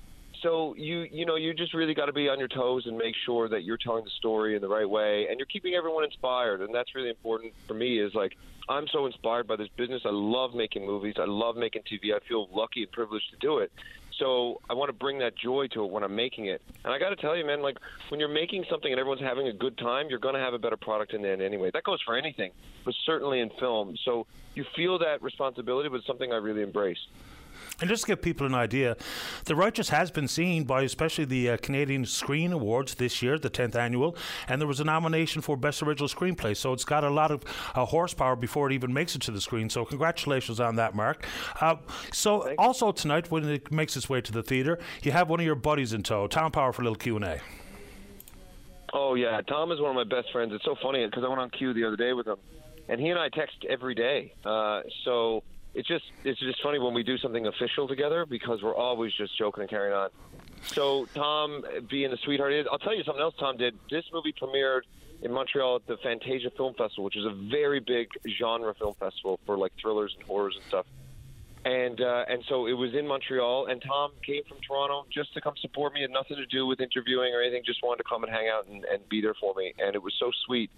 [0.43, 3.15] so you you know you just really got to be on your toes and make
[3.27, 6.61] sure that you're telling the story in the right way and you're keeping everyone inspired
[6.63, 8.33] and that's really important for me is like
[8.69, 12.21] I'm so inspired by this business I love making movies I love making TV I
[12.27, 13.71] feel lucky and privileged to do it
[14.21, 16.63] so I want to bring that joy to it when I'm making it.
[16.85, 17.79] And I got to tell you, man, like
[18.11, 20.59] when you're making something and everyone's having a good time, you're going to have a
[20.59, 21.71] better product in the end anyway.
[21.73, 22.53] That goes for anything,
[22.85, 23.97] but certainly in film.
[24.05, 27.05] So you feel that responsibility, but it's something I really embrace.
[27.81, 28.97] And just to give people an idea,
[29.47, 33.51] The Righteous has been seen by especially the uh, Canadian Screen Awards this year, the
[33.51, 34.17] 10th annual,
[34.49, 36.57] and there was a nomination for Best Original Screenplay.
[36.57, 39.41] So it's got a lot of uh, horsepower before it even makes it to the
[39.41, 39.71] screen.
[39.71, 41.27] So congratulations on that, Mark.
[41.61, 41.77] Uh,
[42.13, 42.57] so Thanks.
[42.59, 45.55] also tonight, when it makes its way to the theatre, you have one of your
[45.55, 47.41] buddies in tow, Tom Power, for a little Q&A.
[48.93, 49.41] Oh, yeah.
[49.43, 50.53] Tom is one of my best friends.
[50.53, 52.37] It's so funny because I went on Q the other day with him,
[52.89, 54.35] and he and I text every day.
[54.45, 55.43] Uh, so
[55.75, 59.37] it's just it's just funny when we do something official together because we're always just
[59.39, 60.11] joking and carrying on.
[60.63, 63.35] So Tom, being the sweetheart is, I'll tell you something else.
[63.39, 64.83] Tom did this movie premiered
[65.23, 69.39] in Montreal at the Fantasia Film Festival, which is a very big genre film festival
[69.47, 70.87] for like thrillers and horrors and stuff.
[71.65, 75.41] And uh, and so it was in Montreal, and Tom came from Toronto just to
[75.43, 76.01] come support me.
[76.01, 77.63] Had nothing to do with interviewing or anything.
[77.67, 80.03] Just wanted to come and hang out and, and be there for me, and it
[80.03, 80.71] was so sweet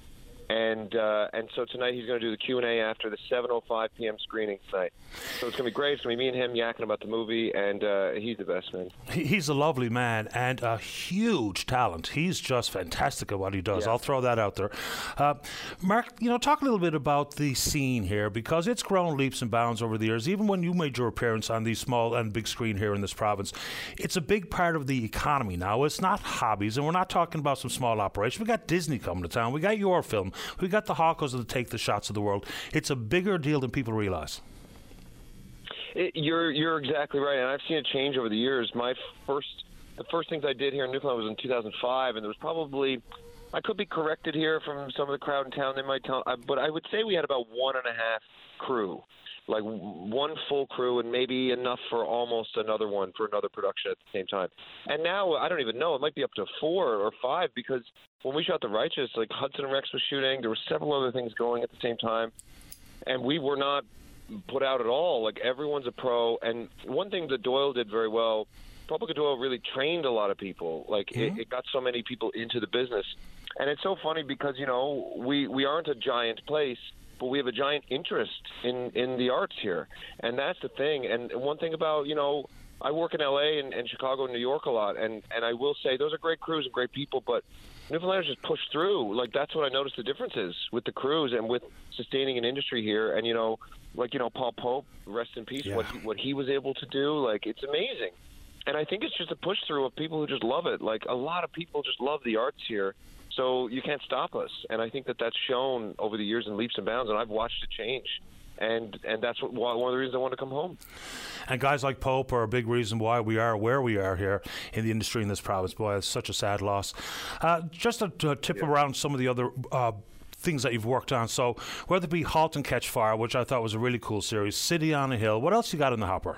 [0.50, 3.16] and uh, and so tonight he's going to do the Q and A after the
[3.30, 4.16] 7:05 p.m.
[4.22, 4.92] screening tonight.
[5.40, 5.94] So it's going to be great.
[5.94, 8.44] It's going to be me and him yakking about the movie, and uh, he's the
[8.44, 8.90] best man.
[9.10, 12.08] He- He's a lovely man and a huge talent.
[12.08, 13.86] He's just fantastic at what he does.
[13.86, 14.70] I'll throw that out there.
[15.16, 15.34] Uh,
[15.80, 19.40] Mark, you know, talk a little bit about the scene here because it's grown leaps
[19.42, 20.28] and bounds over the years.
[20.28, 23.12] Even when you made your appearance on the small and big screen here in this
[23.14, 23.52] province,
[23.98, 25.84] it's a big part of the economy now.
[25.84, 28.42] It's not hobbies, and we're not talking about some small operation.
[28.42, 29.52] We got Disney coming to town.
[29.52, 30.31] We got your film.
[30.60, 32.46] We got the Hawkers that take the shots of the world.
[32.72, 34.40] It's a bigger deal than people realize.
[35.94, 38.70] It, you're you're exactly right, and I've seen it change over the years.
[38.74, 38.94] My
[39.26, 39.64] first,
[39.96, 43.02] the first things I did here in Newfoundland was in 2005, and there was probably,
[43.52, 45.74] I could be corrected here from some of the crowd in town.
[45.76, 48.22] They might tell, but I would say we had about one and a half
[48.58, 49.02] crew,
[49.48, 53.98] like one full crew, and maybe enough for almost another one for another production at
[53.98, 54.48] the same time.
[54.86, 57.82] And now I don't even know; it might be up to four or five because
[58.22, 61.12] when we shot The Righteous, like Hudson and Rex was shooting, there were several other
[61.12, 62.30] things going at the same time
[63.06, 63.84] and we were not
[64.48, 65.22] put out at all.
[65.22, 68.46] Like everyone's a pro, and one thing that Doyle did very well,
[68.88, 70.86] Public Doyle really trained a lot of people.
[70.88, 73.06] Like it, it got so many people into the business,
[73.58, 76.78] and it's so funny because you know we we aren't a giant place.
[77.22, 79.86] But we have a giant interest in in the arts here,
[80.18, 81.06] and that's the thing.
[81.06, 82.46] And one thing about you know,
[82.80, 83.60] I work in L.A.
[83.60, 86.18] and, and Chicago and New York a lot, and and I will say those are
[86.18, 87.44] great crews and great people, but
[87.90, 89.16] Newfoundlanders just push through.
[89.16, 91.62] Like that's what I noticed the difference is with the crews and with
[91.94, 93.16] sustaining an industry here.
[93.16, 93.60] And you know,
[93.94, 95.68] like you know, Paul Pope, rest in peace.
[95.68, 98.10] What he, what he was able to do, like it's amazing.
[98.66, 100.82] And I think it's just a push through of people who just love it.
[100.82, 102.96] Like a lot of people just love the arts here,
[103.36, 104.50] so you can't stop us.
[104.70, 107.10] And I think that that's shown over the years in leaps and bounds.
[107.10, 108.06] And I've watched it change.
[108.58, 110.78] And and that's what one of the reasons I want to come home.
[111.48, 114.42] And guys like Pope are a big reason why we are where we are here
[114.72, 115.74] in the industry in this province.
[115.74, 116.92] Boy, it's such a sad loss.
[117.40, 119.50] Uh, just a, tip around some of the other.
[119.70, 119.92] Uh,
[120.34, 121.28] Things that you've worked on.
[121.28, 121.54] So,
[121.86, 124.56] whether it be Halt and Catch Fire, which I thought was a really cool series,
[124.56, 126.36] City on a Hill, what else you got in the hopper?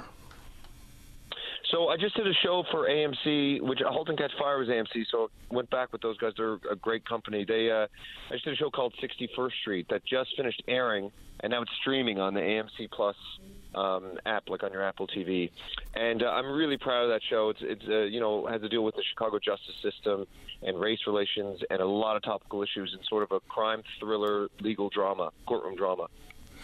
[1.74, 5.06] So I just did a show for AMC, which Halt and Catch Fire was AMC.
[5.10, 6.30] So I went back with those guys.
[6.36, 7.44] They're a great company.
[7.44, 7.88] They uh,
[8.30, 11.10] I just did a show called 61st Street that just finished airing,
[11.40, 13.16] and now it's streaming on the AMC Plus
[13.74, 15.50] um, app, like on your Apple TV.
[15.94, 17.48] And uh, I'm really proud of that show.
[17.48, 20.26] It's it's uh, you know has to deal with the Chicago justice system
[20.62, 24.46] and race relations and a lot of topical issues and sort of a crime thriller,
[24.60, 26.06] legal drama, courtroom drama.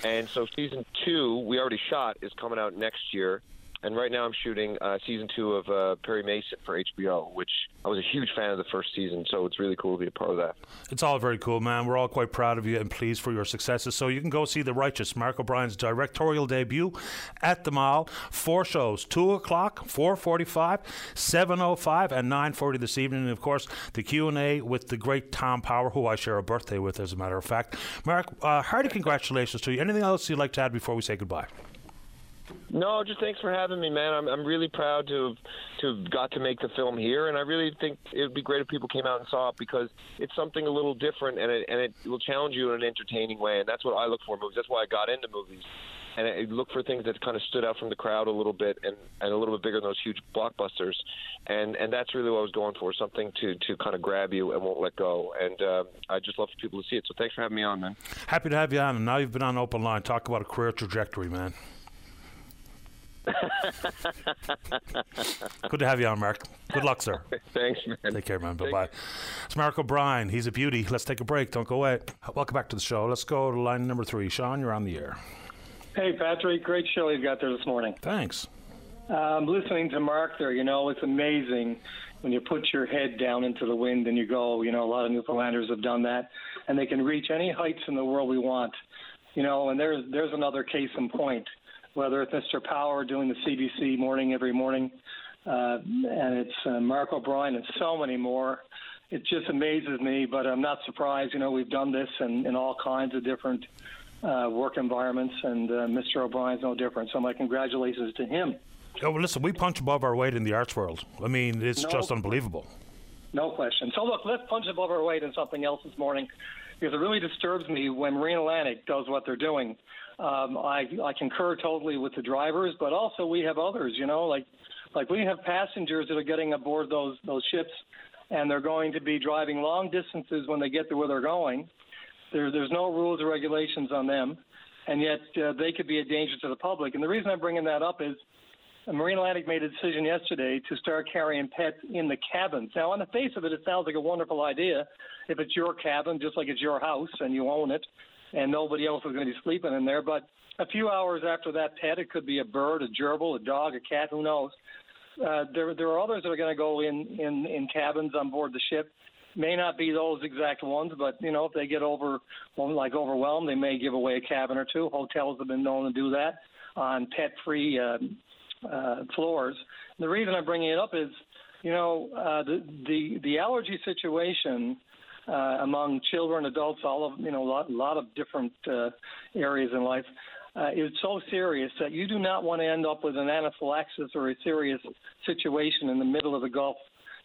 [0.04, 3.42] And so season two, we already shot, is coming out next year.
[3.82, 7.50] And right now I'm shooting uh, season two of uh, Perry Mason for HBO, which
[7.82, 10.06] I was a huge fan of the first season, so it's really cool to be
[10.06, 10.54] a part of that.
[10.90, 11.86] It's all very cool, man.
[11.86, 13.94] We're all quite proud of you and pleased for your successes.
[13.94, 16.92] So you can go see The Righteous, Mark O'Brien's directorial debut
[17.40, 18.06] at the mall.
[18.30, 20.80] Four shows: two o'clock, four forty-five,
[21.14, 23.22] seven o five, and nine forty this evening.
[23.22, 26.36] And of course, the Q and A with the great Tom Power, who I share
[26.36, 27.76] a birthday with, as a matter of fact.
[28.04, 29.80] Mark, uh, hearty congratulations to you.
[29.80, 31.46] Anything else you'd like to add before we say goodbye?
[32.70, 34.12] No, just thanks for having me, man.
[34.12, 35.36] I'm I'm really proud to have
[35.80, 38.42] to have got to make the film here, and I really think it would be
[38.42, 41.50] great if people came out and saw it because it's something a little different, and
[41.50, 44.20] it and it will challenge you in an entertaining way, and that's what I look
[44.24, 44.54] for in movies.
[44.56, 45.62] That's why I got into movies,
[46.16, 48.52] and I look for things that kind of stood out from the crowd a little
[48.52, 50.94] bit, and, and a little bit bigger than those huge blockbusters,
[51.48, 54.32] and and that's really what I was going for, something to to kind of grab
[54.32, 57.04] you and won't let go, and um, I just love for people to see it.
[57.08, 57.96] So thanks for having me on, man.
[58.28, 58.94] Happy to have you on.
[58.94, 60.02] And now you've been on Open Line.
[60.02, 61.52] Talk about a career trajectory, man.
[65.68, 66.42] Good to have you on, Mark.
[66.72, 67.22] Good luck, sir.
[67.52, 68.12] Thanks, man.
[68.12, 68.56] Take care, man.
[68.56, 68.88] Bye bye.
[69.46, 70.28] It's Mark O'Brien.
[70.28, 70.84] He's a beauty.
[70.88, 71.50] Let's take a break.
[71.50, 72.00] Don't go away.
[72.34, 73.06] Welcome back to the show.
[73.06, 74.28] Let's go to line number three.
[74.28, 75.16] Sean, you're on the air.
[75.96, 77.94] Hey, Patrick, great show you got there this morning.
[78.00, 78.46] Thanks.
[79.08, 81.80] Um, listening to Mark there, you know, it's amazing
[82.20, 84.62] when you put your head down into the wind and you go.
[84.62, 86.30] You know, a lot of Newfoundlanders have done that,
[86.68, 88.72] and they can reach any heights in the world we want.
[89.34, 91.46] You know, and there's there's another case in point.
[91.94, 92.62] Whether it's Mr.
[92.62, 94.90] Power doing the CBC morning every morning,
[95.46, 98.60] uh, and it's uh, Mark O'Brien and so many more.
[99.10, 101.32] It just amazes me, but I'm not surprised.
[101.34, 103.64] You know, we've done this in, in all kinds of different
[104.22, 106.18] uh, work environments, and uh, Mr.
[106.18, 107.10] O'Brien's no different.
[107.12, 108.54] So my congratulations to him.
[109.02, 111.04] Oh, well, listen, we punch above our weight in the arts world.
[111.24, 111.90] I mean, it's No.
[111.90, 112.66] just unbelievable.
[113.32, 113.90] No question.
[113.96, 116.28] So look, let's punch above our weight in something else this morning,
[116.78, 119.76] because it really disturbs me when Marine Atlantic does what they're doing.
[120.20, 123.94] Um, I I concur totally with the drivers, but also we have others.
[123.96, 124.46] You know, like
[124.94, 127.70] like we have passengers that are getting aboard those those ships,
[128.30, 131.68] and they're going to be driving long distances when they get to where they're going.
[132.32, 134.36] There, there's no rules or regulations on them,
[134.86, 136.94] and yet uh, they could be a danger to the public.
[136.94, 138.14] And the reason I'm bringing that up is
[138.92, 142.70] Marine Atlantic made a decision yesterday to start carrying pets in the cabins.
[142.76, 144.86] Now, on the face of it, it sounds like a wonderful idea.
[145.28, 147.84] If it's your cabin, just like it's your house and you own it,
[148.32, 150.02] and nobody else is going to be sleeping in there.
[150.02, 150.28] But
[150.58, 153.74] a few hours after that pet, it could be a bird, a gerbil, a dog,
[153.74, 154.50] a cat, who knows.
[155.24, 158.30] Uh, there, there are others that are going to go in, in, in cabins on
[158.30, 158.90] board the ship.
[159.36, 162.18] May not be those exact ones, but you know if they get over
[162.56, 164.88] like overwhelmed, they may give away a cabin or two.
[164.92, 166.40] Hotels have been known to do that
[166.74, 167.98] on pet-free uh,
[168.68, 169.54] uh, floors.
[170.00, 171.10] The reason I'm bringing it up is,
[171.62, 174.76] you know, uh, the the the allergy situation
[175.30, 178.90] uh, among children, adults, all of you know, a lot, lot of different uh,
[179.34, 180.04] areas in life.
[180.56, 184.10] Uh, is so serious that you do not want to end up with an anaphylaxis
[184.16, 184.80] or a serious
[185.24, 186.76] situation in the middle of the Gulf.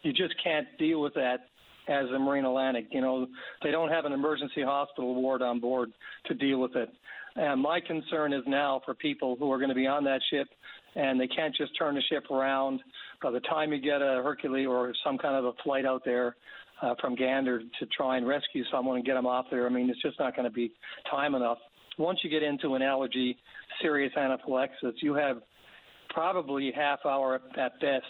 [0.02, 1.48] You just can't deal with that
[1.88, 2.86] as a Marine Atlantic.
[2.92, 3.26] You know,
[3.64, 5.90] they don't have an emergency hospital ward on board
[6.26, 6.88] to deal with it.
[7.34, 10.46] And my concern is now for people who are going to be on that ship
[10.94, 12.80] and they can't just turn the ship around.
[13.22, 16.36] By the time you get a Hercules or some kind of a flight out there
[16.82, 19.90] uh, from Gander to try and rescue someone and get them off there, I mean,
[19.90, 20.72] it's just not going to be
[21.10, 21.58] time enough.
[21.98, 23.36] Once you get into an allergy,
[23.80, 25.38] serious anaphylaxis, you have
[26.10, 28.04] probably half hour at best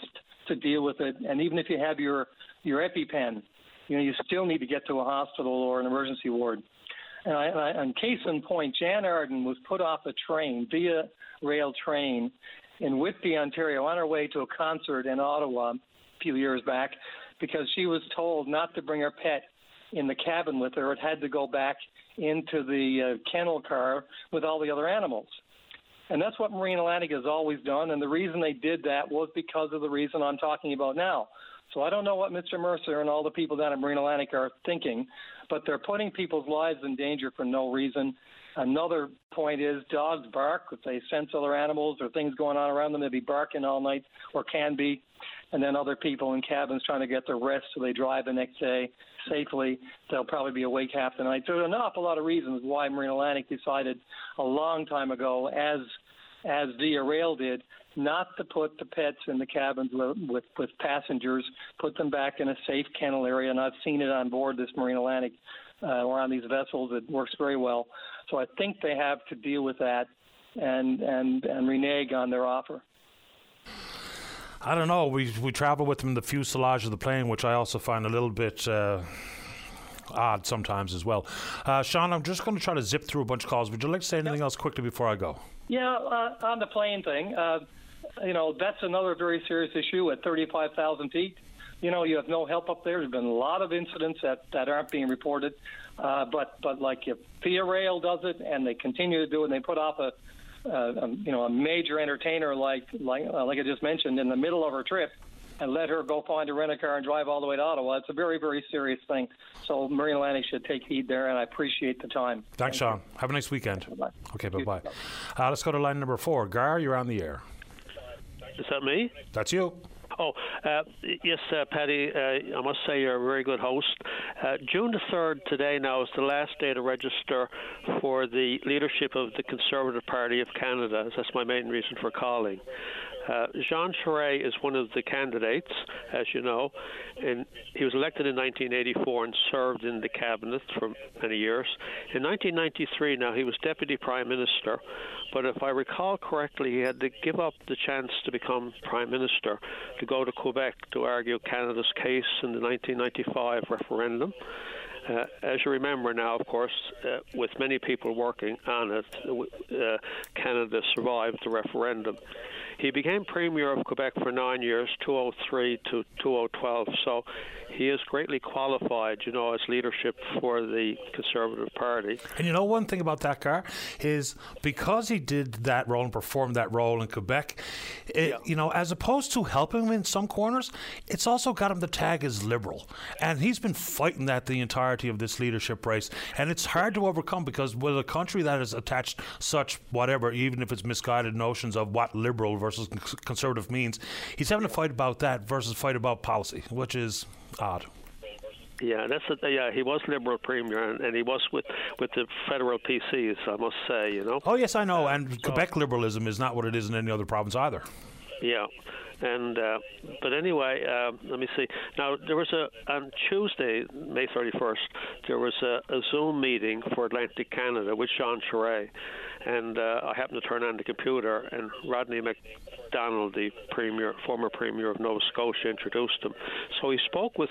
[0.47, 1.15] to deal with it.
[1.27, 2.27] And even if you have your
[2.63, 3.41] your EpiPen,
[3.87, 6.61] you know, you still need to get to a hospital or an emergency ward.
[7.25, 10.67] And, I, and, I, and case in point, Jann Arden was put off a train
[10.69, 11.03] via
[11.41, 12.31] rail train
[12.79, 15.75] in Whitby, Ontario, on her way to a concert in Ottawa a
[16.21, 16.91] few years back
[17.39, 19.43] because she was told not to bring her pet
[19.93, 20.91] in the cabin with her.
[20.91, 21.77] It had to go back
[22.17, 25.27] into the uh, kennel car with all the other animals.
[26.09, 27.91] And that's what Marine Atlantic has always done.
[27.91, 31.27] And the reason they did that was because of the reason I'm talking about now.
[31.77, 32.59] So I don't know what Mr.
[32.59, 35.05] Mercer and all the people down at Marine Atlantic are thinking,
[35.47, 38.15] but they're putting people's lives in danger for no reason.
[38.55, 42.93] Another point is dogs bark if they sense other animals or things going on around
[42.93, 43.01] them.
[43.01, 45.03] They'll be barking all night or can be.
[45.51, 48.33] And then other people in cabins trying to get their rest so they drive the
[48.33, 48.89] next day
[49.29, 49.77] safely.
[50.09, 51.43] They'll probably be awake half the night.
[51.45, 53.99] So there's an awful lot of reasons why Marine Atlantic decided
[54.39, 55.81] a long time ago, as
[56.45, 57.61] as Via Rail did,
[57.97, 61.43] not to put the pets in the cabins with, with, passengers,
[61.79, 63.49] put them back in a safe kennel area.
[63.49, 65.33] And I've seen it on board this Marine Atlantic
[65.81, 66.91] uh, or on these vessels.
[66.93, 67.87] It works very well.
[68.29, 70.07] So I think they have to deal with that
[70.55, 72.81] and, and, and renege on their offer.
[74.61, 75.07] I don't know.
[75.07, 78.05] We we travel with them in the fuselage of the plane, which I also find
[78.05, 78.67] a little bit.
[78.67, 79.01] Uh,
[80.11, 81.25] odd sometimes as well.
[81.65, 83.69] Uh, Sean, I'm just going to try to zip through a bunch of calls.
[83.71, 85.37] Would you like to say anything else quickly before I go?
[85.67, 87.59] Yeah, uh, on the plane thing, uh,
[88.25, 91.37] you know, that's another very serious issue at 35,000 feet.
[91.81, 92.99] You know, you have no help up there.
[92.99, 95.53] There's been a lot of incidents that, that aren't being reported.
[95.99, 99.45] Uh, but, but like if Via Rail does it and they continue to do it
[99.45, 100.11] and they put off a,
[100.67, 104.35] uh, you know, a major entertainer like, like, uh, like I just mentioned in the
[104.35, 105.11] middle of her trip,
[105.59, 107.61] and let her go find a rent a car and drive all the way to
[107.61, 107.97] Ottawa.
[107.97, 109.27] It's a very, very serious thing.
[109.65, 112.43] So Marine Atlantic should take heed there, and I appreciate the time.
[112.53, 112.97] Thanks, Thank Sean.
[112.97, 113.19] You.
[113.19, 113.85] Have a nice weekend.
[113.89, 114.09] Bye-bye.
[114.35, 114.81] Okay, bye bye.
[115.37, 116.47] Uh, let's go to line number four.
[116.47, 117.41] Gar, you're on the air.
[118.57, 119.11] Is that me?
[119.33, 119.73] That's you.
[120.19, 120.31] Oh,
[120.63, 120.81] uh,
[121.23, 123.87] yes, uh, Paddy, uh, I must say you're a very good host.
[124.43, 127.47] Uh, June the 3rd today now is the last day to register
[128.01, 131.09] for the leadership of the Conservative Party of Canada.
[131.15, 132.59] That's my main reason for calling.
[133.27, 135.71] Uh, Jean Charest is one of the candidates,
[136.13, 136.71] as you know.
[137.21, 137.45] And
[137.75, 140.89] he was elected in 1984 and served in the cabinet for
[141.21, 141.67] many years.
[142.13, 144.79] In 1993, now he was deputy prime minister,
[145.33, 149.09] but if I recall correctly, he had to give up the chance to become prime
[149.09, 149.59] minister
[149.99, 154.33] to go to Quebec to argue Canada's case in the 1995 referendum.
[155.07, 156.71] Uh, as you remember now, of course,
[157.05, 159.05] uh, with many people working on it,
[159.71, 159.97] uh,
[160.35, 162.17] Canada survived the referendum.
[162.77, 166.87] He became Premier of Quebec for nine years, 2003 to 2012.
[167.05, 167.23] So
[167.77, 172.19] he is greatly qualified, you know, as leadership for the Conservative Party.
[172.37, 173.63] And you know, one thing about that car
[173.99, 177.61] is because he did that role and performed that role in Quebec,
[178.07, 178.37] it, yeah.
[178.43, 180.71] you know, as opposed to helping him in some corners,
[181.07, 182.87] it's also got him the tag as liberal.
[183.21, 186.09] And he's been fighting that the entirety of this leadership race.
[186.37, 190.63] And it's hard to overcome because with a country that has attached such whatever, even
[190.63, 192.87] if it's misguided notions of what liberal versus
[193.25, 193.99] conservative means,
[194.35, 197.27] he's having to fight about that versus fight about policy, which is
[197.59, 197.85] odd.
[198.81, 199.71] Yeah, that's a, yeah.
[199.71, 201.65] He was Liberal Premier, and, and, he was with,
[201.99, 203.35] with the federal PCs.
[203.47, 204.39] I must say, you know.
[204.45, 205.07] Oh yes, I know.
[205.07, 207.81] And uh, Quebec liberalism is not what it is in any other province either.
[208.41, 208.67] Yeah,
[209.21, 209.79] And uh,
[210.21, 211.65] but anyway, uh, let me see.
[211.97, 214.75] Now there was a on Tuesday, May 31st,
[215.27, 218.89] there was a, a Zoom meeting for Atlantic Canada with Jean Charest,
[219.47, 224.49] and uh, I happened to turn on the computer, and Rodney MacDonald, the premier, former
[224.49, 226.33] premier of Nova Scotia, introduced him.
[226.81, 227.49] So he spoke with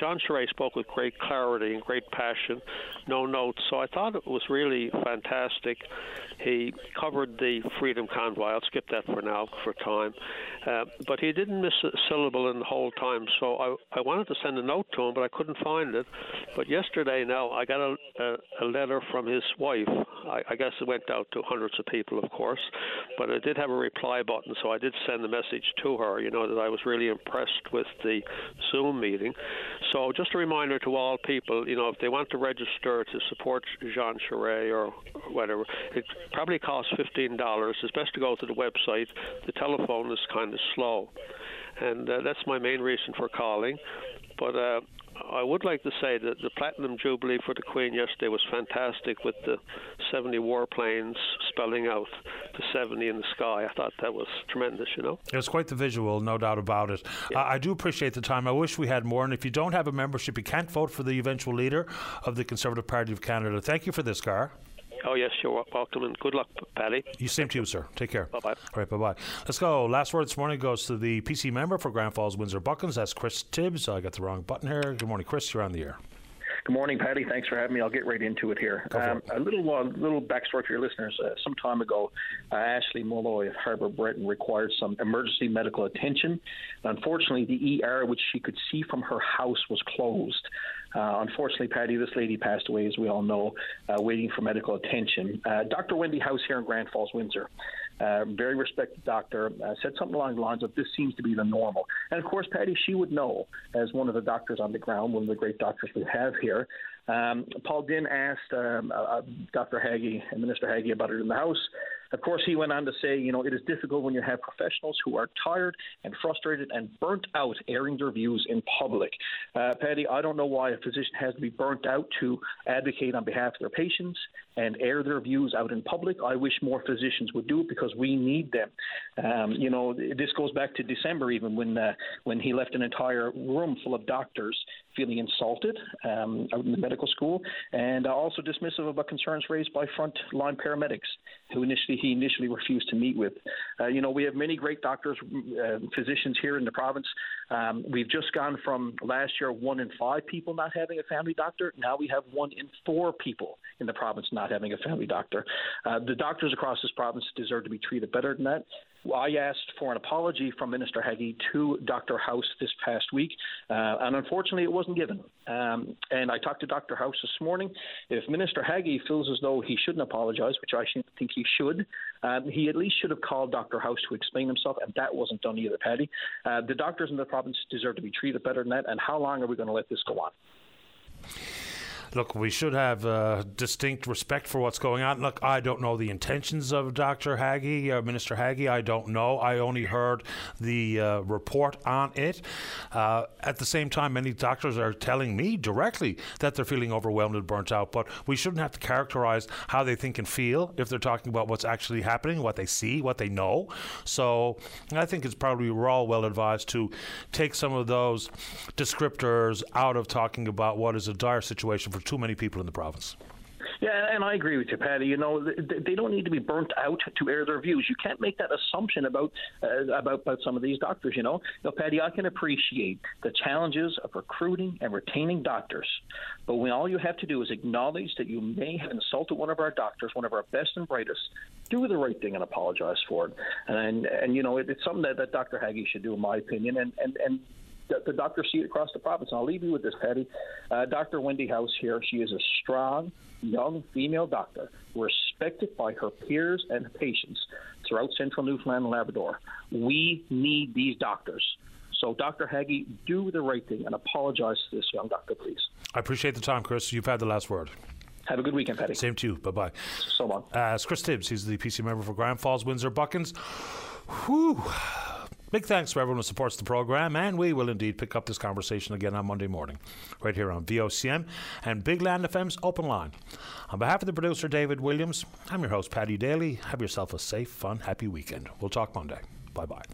[0.00, 2.60] Jean Charest spoke with great clarity and great passion,
[3.06, 3.60] no notes.
[3.70, 5.78] So I thought it was really fantastic.
[6.42, 8.46] He covered the Freedom Convoy.
[8.46, 10.14] I'll skip that for now for time.
[10.66, 13.26] Uh, but he didn't miss a syllable in the whole time.
[13.40, 16.06] So I, I wanted to send a note to him, but I couldn't find it.
[16.54, 19.88] But yesterday, now I got a, a, a letter from his wife.
[20.28, 22.60] I, I guess it went out to hundreds of people, of course,
[23.16, 26.20] but I did have a reply button, so I did send the message to her.
[26.20, 28.20] You know that I was really impressed with the
[28.70, 29.32] Zoom meeting.
[29.92, 33.18] So just a reminder to all people, you know, if they want to register to
[33.28, 33.64] support
[33.94, 34.92] Jean Charest or
[35.30, 35.64] whatever,
[35.94, 37.76] it probably costs fifteen dollars.
[37.82, 39.06] It's best to go to the website.
[39.46, 41.08] The telephone is kind of slow,
[41.80, 43.76] and uh, that's my main reason for calling.
[44.38, 44.80] But uh,
[45.32, 49.24] I would like to say that the Platinum Jubilee for the Queen yesterday was fantastic
[49.24, 49.56] with the
[50.12, 51.14] 70 warplanes
[51.48, 52.06] spelling out
[52.56, 53.66] the 70 in the sky.
[53.68, 55.18] I thought that was tremendous, you know.
[55.32, 57.02] It was quite the visual, no doubt about it.
[57.30, 57.42] Yeah.
[57.42, 58.46] I do appreciate the time.
[58.46, 59.24] I wish we had more.
[59.24, 61.86] And if you don't have a membership, you can't vote for the eventual leader
[62.24, 63.60] of the Conservative Party of Canada.
[63.60, 64.52] Thank you for this, Gar.
[65.06, 67.04] Oh, yes, you're welcome, and good luck, Paddy.
[67.18, 67.86] You same to you, sir.
[67.96, 68.24] Take care.
[68.26, 68.50] Bye bye.
[68.50, 69.14] All right, bye bye.
[69.40, 69.86] Let's go.
[69.86, 72.94] Last word this morning goes to the PC member for Grand Falls Windsor Buchans.
[72.94, 73.88] That's Chris Tibbs.
[73.88, 74.94] I got the wrong button here.
[74.94, 75.52] Good morning, Chris.
[75.54, 75.98] You're on the air.
[76.64, 77.24] Good morning, Paddy.
[77.24, 77.80] Thanks for having me.
[77.80, 78.86] I'll get right into it here.
[78.90, 79.30] Um, it.
[79.34, 81.18] A little uh, little backstory for your listeners.
[81.24, 82.12] Uh, some time ago,
[82.52, 86.38] uh, Ashley Molloy of Harbour Breton required some emergency medical attention.
[86.84, 90.46] Unfortunately, the ER which she could see from her house was closed.
[90.94, 93.54] Uh, unfortunately, Paddy, this lady passed away, as we all know,
[93.88, 95.40] uh, waiting for medical attention.
[95.44, 95.96] Uh, Dr.
[95.96, 97.50] Wendy House here in Grand Falls, Windsor,
[98.00, 101.34] uh, very respected doctor, uh, said something along the lines of this seems to be
[101.34, 101.86] the normal.
[102.10, 105.12] And of course, Paddy, she would know, as one of the doctors on the ground,
[105.12, 106.68] one of the great doctors we have here.
[107.08, 109.80] Um, Paul Dinn asked um, uh, Dr.
[109.80, 111.58] Haggie and Minister Haggie about it in the House.
[112.12, 114.40] Of course, he went on to say, you know, it is difficult when you have
[114.40, 119.10] professionals who are tired and frustrated and burnt out airing their views in public.
[119.54, 123.14] Uh, Paddy, I don't know why a physician has to be burnt out to advocate
[123.14, 124.18] on behalf of their patients
[124.56, 126.16] and air their views out in public.
[126.24, 128.70] I wish more physicians would do it because we need them.
[129.24, 131.92] Um, you know, this goes back to December even when uh,
[132.24, 134.58] when he left an entire room full of doctors
[134.96, 137.40] feeling insulted um, out in the medical school
[137.72, 141.00] and uh, also dismissive about concerns raised by frontline paramedics
[141.52, 143.32] who initially he initially refused to meet with.
[143.80, 147.06] Uh, you know, we have many great doctors, uh, physicians here in the province.
[147.50, 151.34] Um, we've just gone from last year one in five people not having a family
[151.34, 151.72] doctor.
[151.78, 155.44] Now we have one in four people in the province not having a family doctor.
[155.84, 158.64] Uh, the doctors across this province deserve to be treated better than that.
[159.12, 162.18] I asked for an apology from Minister Haggie to Dr.
[162.18, 163.30] House this past week,
[163.70, 165.22] uh, and unfortunately, it wasn't given.
[165.46, 166.94] Um, and I talked to Dr.
[166.94, 167.70] House this morning.
[168.10, 170.84] If Minister Haggie feels as though he shouldn't apologize, which I
[171.18, 171.86] think he should,
[172.22, 173.78] um, he at least should have called Dr.
[173.78, 176.10] House to explain himself, and that wasn't done either, Paddy.
[176.44, 179.18] Uh, the doctors in the province deserve to be treated better than that, and how
[179.18, 180.30] long are we going to let this go on?
[182.14, 185.20] Look, we should have uh, distinct respect for what's going on.
[185.20, 187.36] Look, I don't know the intentions of Dr.
[187.36, 188.68] Haggie, uh, Minister Haggie.
[188.68, 189.38] I don't know.
[189.38, 190.22] I only heard
[190.60, 192.42] the uh, report on it.
[192.92, 197.36] Uh, at the same time, many doctors are telling me directly that they're feeling overwhelmed
[197.36, 197.92] and burnt out.
[197.92, 201.48] But we shouldn't have to characterize how they think and feel if they're talking about
[201.48, 203.68] what's actually happening, what they see, what they know.
[204.04, 204.58] So
[204.92, 206.90] I think it's probably we're all well advised to
[207.32, 208.30] take some of those
[208.76, 212.66] descriptors out of talking about what is a dire situation for too many people in
[212.66, 213.16] the province.
[213.80, 215.06] Yeah, and I agree with you, Paddy.
[215.06, 217.86] You know, they don't need to be burnt out to air their views.
[217.88, 221.14] You can't make that assumption about uh, about about some of these doctors.
[221.16, 225.88] You know, now, Paddy, I can appreciate the challenges of recruiting and retaining doctors,
[226.46, 229.50] but when all you have to do is acknowledge that you may have insulted one
[229.50, 231.20] of our doctors, one of our best and brightest,
[231.70, 233.34] do the right thing and apologize for it.
[233.68, 235.58] And and you know, it, it's something that, that Dr.
[235.58, 236.78] Haggie should do, in my opinion.
[236.78, 237.40] And and and
[237.88, 239.30] the, doctors see it across the province.
[239.30, 240.26] And I'll leave you with this, Paddy.
[240.70, 241.20] Uh, Dr.
[241.20, 246.92] Wendy House here, she is a strong, young female doctor, respected by her peers and
[246.94, 247.40] patients
[247.88, 249.40] throughout central Newfoundland and Labrador.
[249.70, 251.44] We need these doctors.
[252.00, 252.46] So, Dr.
[252.46, 255.58] Haggie, do the right thing and apologize to this young doctor, please.
[255.94, 256.92] I appreciate the time, Chris.
[256.92, 257.70] You've had the last word.
[258.26, 258.94] Have a good weekend, Paddy.
[258.94, 259.36] Same to you.
[259.36, 259.70] Bye bye.
[260.16, 260.44] So long.
[260.54, 261.28] Uh, it's Chris Tibbs.
[261.28, 263.34] He's the PC member for Grand Falls, Windsor Buchans.
[264.26, 264.62] Whew.
[265.50, 268.36] Big thanks to everyone who supports the program, and we will indeed pick up this
[268.36, 269.78] conversation again on Monday morning,
[270.20, 271.24] right here on VOCM
[271.64, 273.12] and Big Land FM's Open Line.
[273.70, 276.54] On behalf of the producer David Williams, I'm your host Paddy Daly.
[276.66, 278.48] Have yourself a safe, fun, happy weekend.
[278.60, 279.20] We'll talk Monday.
[279.54, 279.84] Bye bye.